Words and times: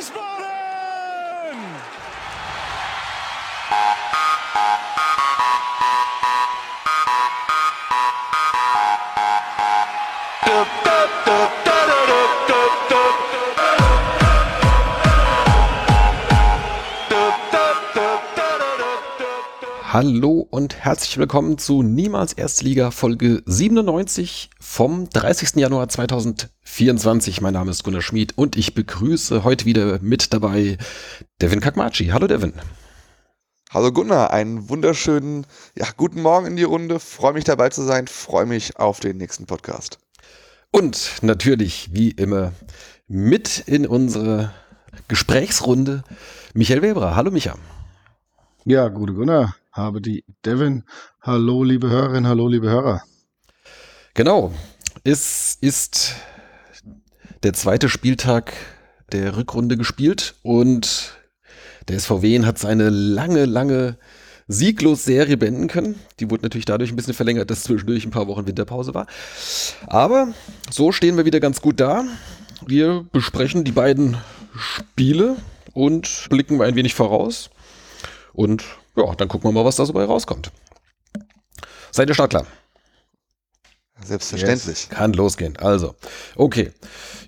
Lisboa! 0.00 0.49
Hallo 20.02 20.46
und 20.48 20.76
herzlich 20.76 21.18
willkommen 21.18 21.58
zu 21.58 21.82
Niemals 21.82 22.32
Erstliga 22.32 22.90
Folge 22.90 23.42
97 23.44 24.48
vom 24.58 25.10
30. 25.10 25.56
Januar 25.56 25.90
2024. 25.90 27.42
Mein 27.42 27.52
Name 27.52 27.70
ist 27.70 27.84
Gunnar 27.84 28.00
Schmid 28.00 28.38
und 28.38 28.56
ich 28.56 28.72
begrüße 28.72 29.44
heute 29.44 29.66
wieder 29.66 29.98
mit 30.00 30.32
dabei 30.32 30.78
Devin 31.42 31.60
Kakmachi. 31.60 32.06
Hallo 32.06 32.26
Devin. 32.26 32.54
Hallo 33.68 33.92
Gunnar, 33.92 34.30
einen 34.30 34.70
wunderschönen 34.70 35.46
ja, 35.76 35.84
guten 35.94 36.22
Morgen 36.22 36.46
in 36.46 36.56
die 36.56 36.62
Runde. 36.62 36.98
Freue 36.98 37.34
mich 37.34 37.44
dabei 37.44 37.68
zu 37.68 37.82
sein, 37.82 38.06
freue 38.06 38.46
mich 38.46 38.78
auf 38.78 39.00
den 39.00 39.18
nächsten 39.18 39.44
Podcast. 39.44 39.98
Und 40.70 41.18
natürlich, 41.20 41.90
wie 41.92 42.12
immer, 42.12 42.52
mit 43.06 43.64
in 43.66 43.86
unsere 43.86 44.54
Gesprächsrunde 45.08 46.04
Michael 46.54 46.80
Weber. 46.80 47.16
Hallo 47.16 47.30
Micha. 47.30 47.56
Ja, 48.64 48.88
gute 48.88 49.12
Gunnar 49.12 49.56
habe 49.72 50.00
die 50.00 50.24
Devin. 50.44 50.84
Hallo, 51.20 51.64
liebe 51.64 51.88
Hörerinnen, 51.88 52.26
hallo, 52.26 52.48
liebe 52.48 52.68
Hörer. 52.68 53.02
Genau. 54.14 54.52
Es 55.04 55.56
ist 55.60 56.14
der 57.42 57.52
zweite 57.52 57.88
Spieltag 57.88 58.52
der 59.12 59.36
Rückrunde 59.36 59.76
gespielt 59.76 60.34
und 60.42 61.18
der 61.88 61.98
SVW 61.98 62.44
hat 62.44 62.58
seine 62.58 62.90
lange, 62.90 63.46
lange 63.46 63.98
sieglos 64.46 65.04
Serie 65.04 65.36
beenden 65.36 65.68
können. 65.68 65.94
Die 66.18 66.30
wurde 66.30 66.42
natürlich 66.42 66.64
dadurch 66.64 66.90
ein 66.90 66.96
bisschen 66.96 67.14
verlängert, 67.14 67.50
dass 67.50 67.62
zwischendurch 67.62 68.04
ein 68.04 68.10
paar 68.10 68.26
Wochen 68.26 68.46
Winterpause 68.46 68.94
war. 68.94 69.06
Aber 69.86 70.34
so 70.70 70.92
stehen 70.92 71.16
wir 71.16 71.24
wieder 71.24 71.40
ganz 71.40 71.60
gut 71.60 71.80
da. 71.80 72.04
Wir 72.66 73.06
besprechen 73.12 73.64
die 73.64 73.72
beiden 73.72 74.16
Spiele 74.56 75.36
und 75.72 76.26
blicken 76.30 76.60
ein 76.60 76.74
wenig 76.74 76.94
voraus. 76.94 77.50
Und 78.32 78.64
ja, 78.96 79.14
dann 79.14 79.28
gucken 79.28 79.48
wir 79.48 79.52
mal, 79.52 79.64
was 79.64 79.76
da 79.76 79.84
so 79.84 79.92
bei 79.92 80.04
rauskommt. 80.04 80.50
Seid 81.90 82.08
ihr 82.08 82.14
startklar? 82.14 82.46
Selbstverständlich. 84.02 84.66
Yes. 84.66 84.88
Kann 84.88 85.12
losgehen. 85.12 85.56
Also, 85.58 85.94
okay. 86.36 86.72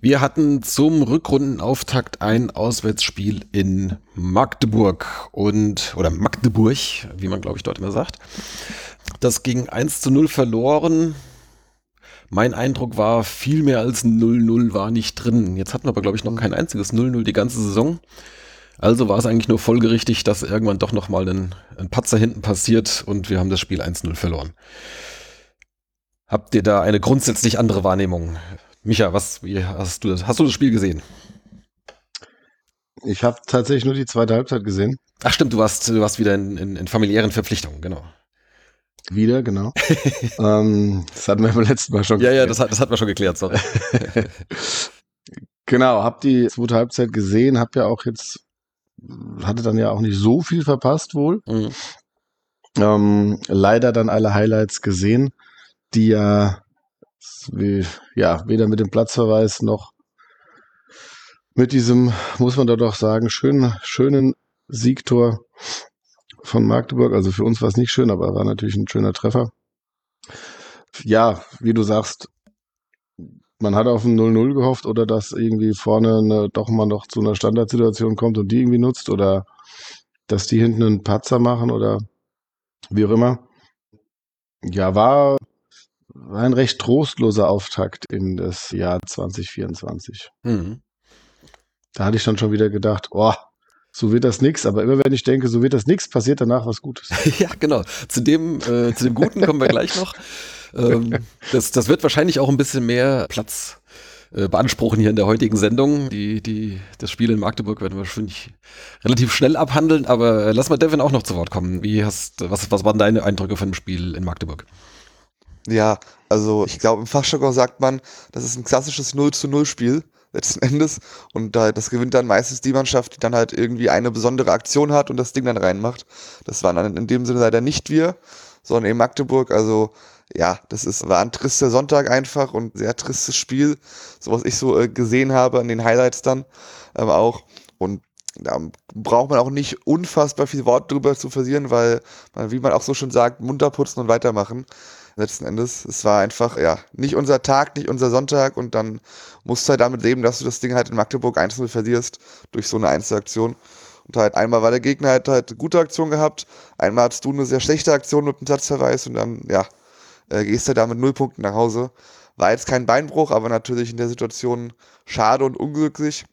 Wir 0.00 0.20
hatten 0.20 0.62
zum 0.62 1.02
Rückrundenauftakt 1.02 2.22
ein 2.22 2.50
Auswärtsspiel 2.50 3.44
in 3.52 3.98
Magdeburg 4.14 5.28
und, 5.32 5.94
oder 5.96 6.10
Magdeburg, 6.10 6.78
wie 7.16 7.28
man 7.28 7.40
glaube 7.40 7.58
ich 7.58 7.62
dort 7.62 7.78
immer 7.78 7.92
sagt. 7.92 8.16
Das 9.20 9.42
ging 9.42 9.68
1 9.68 10.00
zu 10.00 10.10
0 10.10 10.28
verloren. 10.28 11.14
Mein 12.30 12.54
Eindruck 12.54 12.96
war, 12.96 13.24
viel 13.24 13.62
mehr 13.62 13.80
als 13.80 14.04
0-0 14.04 14.72
war 14.72 14.90
nicht 14.90 15.14
drin. 15.16 15.56
Jetzt 15.56 15.74
hatten 15.74 15.84
wir 15.84 15.90
aber, 15.90 16.00
glaube 16.00 16.16
ich, 16.16 16.24
noch 16.24 16.34
kein 16.34 16.54
einziges 16.54 16.92
0-0 16.94 17.24
die 17.24 17.34
ganze 17.34 17.60
Saison. 17.60 18.00
Also 18.78 19.08
war 19.08 19.18
es 19.18 19.26
eigentlich 19.26 19.48
nur 19.48 19.58
folgerichtig, 19.58 20.24
dass 20.24 20.42
irgendwann 20.42 20.78
doch 20.78 20.92
nochmal 20.92 21.28
ein, 21.28 21.54
ein 21.76 21.90
Patzer 21.90 22.18
hinten 22.18 22.42
passiert 22.42 23.04
und 23.06 23.30
wir 23.30 23.38
haben 23.38 23.50
das 23.50 23.60
Spiel 23.60 23.80
1-0 23.80 24.14
verloren. 24.14 24.54
Habt 26.26 26.54
ihr 26.54 26.62
da 26.62 26.80
eine 26.80 26.98
grundsätzlich 26.98 27.58
andere 27.58 27.84
Wahrnehmung? 27.84 28.38
Micha, 28.82 29.12
was, 29.12 29.42
wie 29.42 29.64
hast 29.64 30.02
du 30.02 30.08
das? 30.08 30.26
Hast 30.26 30.40
du 30.40 30.44
das 30.44 30.52
Spiel 30.52 30.70
gesehen? 30.70 31.02
Ich 33.04 33.22
habe 33.22 33.38
tatsächlich 33.46 33.84
nur 33.84 33.94
die 33.94 34.06
zweite 34.06 34.34
Halbzeit 34.34 34.64
gesehen. 34.64 34.96
Ach 35.22 35.32
stimmt, 35.32 35.52
du 35.52 35.58
warst, 35.58 35.88
du 35.88 36.00
warst 36.00 36.18
wieder 36.18 36.34
in, 36.34 36.56
in, 36.56 36.76
in 36.76 36.88
familiären 36.88 37.30
Verpflichtungen, 37.30 37.80
genau. 37.80 38.02
Wieder, 39.10 39.42
genau. 39.42 39.72
ähm, 40.38 41.04
das 41.12 41.28
hatten 41.28 41.42
wir 41.42 41.52
beim 41.52 41.64
letzten 41.64 41.92
Mal 41.92 42.04
schon 42.04 42.18
geklärt. 42.18 42.34
Ja, 42.34 42.42
ja, 42.42 42.46
das, 42.46 42.60
hat, 42.60 42.70
das 42.70 42.80
hatten 42.80 42.90
wir 42.90 42.96
schon 42.96 43.08
geklärt, 43.08 43.36
sorry. 43.36 43.58
genau, 45.66 46.02
hab 46.02 46.20
die 46.20 46.46
zweite 46.46 46.76
Halbzeit 46.76 47.12
gesehen, 47.12 47.58
hab 47.58 47.74
ja 47.76 47.86
auch 47.86 48.04
jetzt 48.04 48.40
hatte 49.42 49.62
dann 49.62 49.78
ja 49.78 49.90
auch 49.90 50.00
nicht 50.00 50.16
so 50.16 50.42
viel 50.42 50.62
verpasst 50.62 51.14
wohl. 51.14 51.40
Mhm. 51.46 51.70
Ähm, 52.76 53.40
leider 53.48 53.92
dann 53.92 54.08
alle 54.08 54.34
Highlights 54.34 54.80
gesehen, 54.80 55.30
die 55.94 56.08
ja, 56.08 56.62
wie, 57.50 57.84
ja 58.14 58.46
weder 58.46 58.66
mit 58.68 58.80
dem 58.80 58.90
Platzverweis 58.90 59.60
noch 59.60 59.92
mit 61.54 61.72
diesem, 61.72 62.12
muss 62.38 62.56
man 62.56 62.66
da 62.66 62.76
doch 62.76 62.94
sagen, 62.94 63.28
schönen, 63.28 63.74
schönen 63.82 64.34
Siegtor 64.68 65.44
von 66.42 66.66
Magdeburg. 66.66 67.12
Also 67.12 67.30
für 67.30 67.44
uns 67.44 67.60
war 67.60 67.68
es 67.68 67.76
nicht 67.76 67.92
schön, 67.92 68.10
aber 68.10 68.34
war 68.34 68.44
natürlich 68.44 68.76
ein 68.76 68.88
schöner 68.88 69.12
Treffer. 69.12 69.50
Ja, 71.02 71.44
wie 71.60 71.74
du 71.74 71.82
sagst, 71.82 72.28
man 73.62 73.74
hat 73.74 73.86
auf 73.86 74.04
ein 74.04 74.18
0-0 74.18 74.54
gehofft 74.54 74.86
oder 74.86 75.06
dass 75.06 75.32
irgendwie 75.32 75.72
vorne 75.74 76.18
eine, 76.18 76.48
doch 76.50 76.68
mal 76.68 76.86
noch 76.86 77.06
zu 77.06 77.20
einer 77.20 77.34
Standardsituation 77.34 78.16
kommt 78.16 78.36
und 78.36 78.48
die 78.50 78.60
irgendwie 78.60 78.78
nutzt 78.78 79.08
oder 79.08 79.44
dass 80.26 80.46
die 80.46 80.58
hinten 80.58 80.82
einen 80.82 81.02
Patzer 81.02 81.38
machen 81.38 81.70
oder 81.70 81.98
wie 82.90 83.04
auch 83.06 83.10
immer. 83.10 83.46
Ja, 84.64 84.94
war, 84.94 85.36
ein 86.32 86.52
recht 86.52 86.78
trostloser 86.78 87.48
Auftakt 87.48 88.04
in 88.12 88.36
das 88.36 88.70
Jahr 88.70 89.00
2024. 89.06 90.30
Mhm. 90.42 90.82
Da 91.94 92.04
hatte 92.04 92.16
ich 92.16 92.24
dann 92.24 92.38
schon 92.38 92.52
wieder 92.52 92.70
gedacht, 92.70 93.08
oh, 93.10 93.34
so 93.90 94.12
wird 94.12 94.24
das 94.24 94.40
nix. 94.40 94.64
Aber 94.66 94.82
immer 94.82 94.98
wenn 95.04 95.12
ich 95.12 95.22
denke, 95.22 95.48
so 95.48 95.62
wird 95.62 95.74
das 95.74 95.86
nix, 95.86 96.08
passiert 96.08 96.40
danach 96.40 96.66
was 96.66 96.80
Gutes. 96.80 97.10
ja, 97.38 97.50
genau. 97.58 97.82
Zu 98.08 98.22
dem, 98.22 98.56
äh, 98.60 98.94
zu 98.94 99.04
dem 99.04 99.14
Guten 99.14 99.44
kommen 99.44 99.60
wir 99.60 99.68
gleich 99.68 99.96
noch. 99.96 100.14
Ähm, 100.76 101.18
das, 101.52 101.70
das 101.70 101.88
wird 101.88 102.02
wahrscheinlich 102.02 102.38
auch 102.40 102.48
ein 102.48 102.56
bisschen 102.56 102.86
mehr 102.86 103.26
Platz 103.28 103.80
äh, 104.34 104.48
beanspruchen 104.48 105.00
hier 105.00 105.10
in 105.10 105.16
der 105.16 105.26
heutigen 105.26 105.56
Sendung. 105.56 106.08
Die, 106.08 106.42
die, 106.42 106.80
das 106.98 107.10
Spiel 107.10 107.30
in 107.30 107.38
Magdeburg 107.38 107.80
werden 107.80 107.94
wir 107.94 107.98
wahrscheinlich 107.98 108.50
relativ 109.04 109.32
schnell 109.32 109.56
abhandeln, 109.56 110.06
aber 110.06 110.52
lass 110.54 110.70
mal 110.70 110.78
Devin 110.78 111.00
auch 111.00 111.12
noch 111.12 111.22
zu 111.22 111.36
Wort 111.36 111.50
kommen. 111.50 111.82
Wie 111.82 112.04
hast, 112.04 112.48
was, 112.50 112.70
was 112.70 112.84
waren 112.84 112.98
deine 112.98 113.24
Eindrücke 113.24 113.56
von 113.56 113.70
dem 113.70 113.74
Spiel 113.74 114.14
in 114.14 114.24
Magdeburg? 114.24 114.66
Ja, 115.68 115.98
also 116.28 116.64
ich 116.66 116.78
glaube, 116.78 117.02
im 117.02 117.06
Fachjargon 117.06 117.52
sagt 117.52 117.80
man, 117.80 118.00
das 118.32 118.44
ist 118.44 118.56
ein 118.56 118.64
klassisches 118.64 119.14
0 119.14 119.32
zu 119.32 119.48
0 119.48 119.66
Spiel 119.66 120.02
letzten 120.32 120.60
Endes. 120.62 121.00
Und 121.32 121.54
da, 121.54 121.72
das 121.72 121.90
gewinnt 121.90 122.14
dann 122.14 122.26
meistens 122.26 122.60
die 122.60 122.72
Mannschaft, 122.72 123.16
die 123.16 123.20
dann 123.20 123.34
halt 123.34 123.52
irgendwie 123.52 123.90
eine 123.90 124.10
besondere 124.10 124.52
Aktion 124.52 124.92
hat 124.92 125.10
und 125.10 125.16
das 125.16 125.32
Ding 125.32 125.44
dann 125.44 125.56
reinmacht. 125.56 126.06
Das 126.44 126.62
waren 126.62 126.76
dann 126.76 126.96
in 126.96 127.06
dem 127.06 127.26
Sinne 127.26 127.40
leider 127.40 127.60
nicht 127.60 127.90
wir, 127.90 128.16
sondern 128.62 128.90
eben 128.90 128.98
Magdeburg. 128.98 129.50
Also 129.50 129.92
ja, 130.36 130.60
das 130.68 130.84
ist, 130.84 131.08
war 131.08 131.20
ein 131.20 131.32
trister 131.32 131.70
Sonntag 131.70 132.10
einfach 132.10 132.54
und 132.54 132.76
sehr 132.76 132.96
tristes 132.96 133.36
Spiel, 133.36 133.78
so 134.20 134.30
was 134.32 134.44
ich 134.44 134.56
so 134.56 134.78
äh, 134.78 134.88
gesehen 134.88 135.32
habe 135.32 135.60
an 135.60 135.68
den 135.68 135.84
Highlights 135.84 136.22
dann 136.22 136.44
ähm, 136.96 137.08
auch. 137.08 137.42
Und 137.78 138.02
da 138.36 138.58
braucht 138.94 139.30
man 139.30 139.38
auch 139.38 139.50
nicht 139.50 139.86
unfassbar 139.86 140.46
viel 140.46 140.64
Wort 140.64 140.90
drüber 140.90 141.14
zu 141.16 141.28
versieren, 141.28 141.70
weil 141.70 142.00
man, 142.34 142.50
wie 142.50 142.60
man 142.60 142.72
auch 142.72 142.82
so 142.82 142.94
schon 142.94 143.10
sagt, 143.10 143.40
munter 143.40 143.70
putzen 143.70 144.00
und 144.00 144.08
weitermachen. 144.08 144.64
Letzten 145.16 145.44
Endes. 145.44 145.84
Es 145.84 146.06
war 146.06 146.20
einfach, 146.20 146.56
ja, 146.56 146.78
nicht 146.94 147.16
unser 147.16 147.42
Tag, 147.42 147.76
nicht 147.76 147.88
unser 147.88 148.08
Sonntag 148.10 148.56
und 148.56 148.74
dann 148.74 149.00
musst 149.44 149.68
du 149.68 149.70
halt 149.70 149.80
damit 149.80 150.02
leben, 150.02 150.22
dass 150.22 150.38
du 150.38 150.46
das 150.46 150.60
Ding 150.60 150.74
halt 150.74 150.88
in 150.88 150.96
Magdeburg 150.96 151.36
einzeln 151.36 151.68
verlierst 151.68 152.18
durch 152.52 152.66
so 152.66 152.78
eine 152.78 152.88
Einzelaktion. 152.88 153.56
Und 154.06 154.16
halt 154.16 154.34
einmal 154.34 154.62
war 154.62 154.70
der 154.70 154.80
Gegner 154.80 155.10
halt, 155.10 155.28
halt 155.28 155.50
eine 155.50 155.58
gute 155.58 155.78
Aktion 155.78 156.10
gehabt, 156.10 156.46
einmal 156.78 157.04
hattest 157.04 157.24
du 157.24 157.30
eine 157.30 157.44
sehr 157.44 157.60
schlechte 157.60 157.92
Aktion 157.92 158.24
mit 158.24 158.38
einem 158.38 158.46
Satzverweis 158.46 159.06
und 159.06 159.14
dann, 159.14 159.42
ja, 159.48 159.66
äh, 160.32 160.44
gehst 160.44 160.68
du 160.68 160.74
da 160.74 160.86
mit 160.86 160.98
null 160.98 161.12
Punkten 161.12 161.42
nach 161.42 161.54
Hause. 161.54 161.90
War 162.36 162.50
jetzt 162.50 162.66
kein 162.66 162.86
Beinbruch, 162.86 163.30
aber 163.30 163.48
natürlich 163.48 163.90
in 163.90 163.98
der 163.98 164.08
Situation 164.08 164.72
schade 165.04 165.44
und 165.44 165.56
unglücklich. 165.56 166.24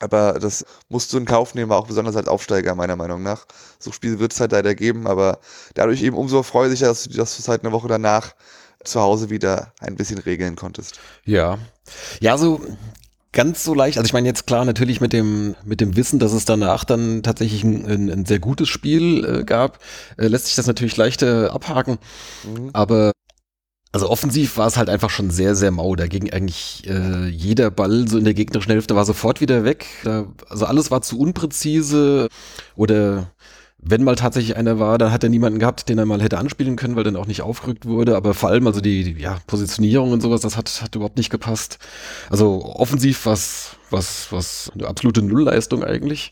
Aber 0.00 0.40
das 0.40 0.64
musst 0.88 1.12
du 1.12 1.18
in 1.18 1.26
Kauf 1.26 1.54
nehmen, 1.54 1.70
auch 1.70 1.86
besonders 1.86 2.16
als 2.16 2.26
Aufsteiger, 2.26 2.74
meiner 2.74 2.96
Meinung 2.96 3.22
nach. 3.22 3.46
So 3.78 3.92
Spiel 3.92 4.18
wird 4.18 4.32
es 4.32 4.40
halt 4.40 4.50
leider 4.50 4.74
geben, 4.74 5.06
aber 5.06 5.38
dadurch 5.74 6.02
eben 6.02 6.16
umso 6.16 6.42
freudiger, 6.42 6.88
dass 6.88 7.04
du 7.04 7.16
das 7.16 7.46
halt 7.46 7.62
eine 7.62 7.72
Woche 7.72 7.86
danach 7.86 8.34
zu 8.82 9.00
Hause 9.00 9.30
wieder 9.30 9.72
ein 9.78 9.94
bisschen 9.94 10.18
regeln 10.18 10.56
konntest. 10.56 10.98
Ja. 11.24 11.58
Ja, 12.20 12.36
so 12.36 12.60
ganz 13.32 13.64
so 13.64 13.74
leicht. 13.74 13.98
Also 13.98 14.06
ich 14.06 14.12
meine 14.12 14.28
jetzt 14.28 14.46
klar 14.46 14.64
natürlich 14.64 15.00
mit 15.00 15.12
dem 15.12 15.56
mit 15.64 15.80
dem 15.80 15.96
Wissen, 15.96 16.18
dass 16.18 16.32
es 16.32 16.44
danach 16.44 16.84
dann 16.84 17.22
tatsächlich 17.22 17.64
ein, 17.64 17.86
ein, 17.86 18.10
ein 18.10 18.24
sehr 18.26 18.38
gutes 18.38 18.68
Spiel 18.68 19.24
äh, 19.24 19.44
gab, 19.44 19.78
äh, 20.18 20.26
lässt 20.28 20.46
sich 20.46 20.54
das 20.54 20.66
natürlich 20.66 20.96
leichter 20.96 21.52
abhaken. 21.52 21.98
Mhm. 22.44 22.70
Aber 22.72 23.12
also 23.94 24.08
offensiv 24.08 24.56
war 24.56 24.66
es 24.66 24.78
halt 24.78 24.88
einfach 24.88 25.10
schon 25.10 25.30
sehr, 25.30 25.54
sehr 25.54 25.70
mau. 25.70 25.94
Da 25.96 26.06
ging 26.06 26.32
eigentlich 26.32 26.88
äh, 26.88 27.28
jeder 27.28 27.70
Ball 27.70 28.08
so 28.08 28.16
in 28.16 28.24
der 28.24 28.32
gegnerischen 28.32 28.72
Hälfte 28.72 28.96
war 28.96 29.04
sofort 29.04 29.42
wieder 29.42 29.64
weg. 29.64 29.86
Da, 30.02 30.26
also 30.48 30.64
alles 30.64 30.90
war 30.90 31.02
zu 31.02 31.18
unpräzise 31.18 32.28
oder 32.74 33.30
wenn 33.84 34.04
mal 34.04 34.14
tatsächlich 34.14 34.56
einer 34.56 34.78
war, 34.78 34.96
dann 34.96 35.10
hat 35.10 35.24
er 35.24 35.28
niemanden 35.28 35.58
gehabt, 35.58 35.88
den 35.88 35.98
er 35.98 36.06
mal 36.06 36.22
hätte 36.22 36.38
anspielen 36.38 36.76
können, 36.76 36.94
weil 36.94 37.02
dann 37.02 37.16
auch 37.16 37.26
nicht 37.26 37.42
aufgerückt 37.42 37.84
wurde. 37.84 38.16
Aber 38.16 38.32
vor 38.32 38.48
allem, 38.48 38.66
also 38.68 38.80
die, 38.80 39.02
die 39.02 39.20
ja, 39.20 39.38
Positionierung 39.48 40.12
und 40.12 40.22
sowas, 40.22 40.40
das 40.40 40.56
hat, 40.56 40.82
hat 40.82 40.94
überhaupt 40.94 41.16
nicht 41.16 41.30
gepasst. 41.30 41.78
Also 42.30 42.64
offensiv 42.64 43.26
was, 43.26 43.76
was, 43.90 44.30
was 44.30 44.70
eine 44.74 44.86
absolute 44.86 45.20
Nullleistung 45.20 45.82
eigentlich. 45.82 46.30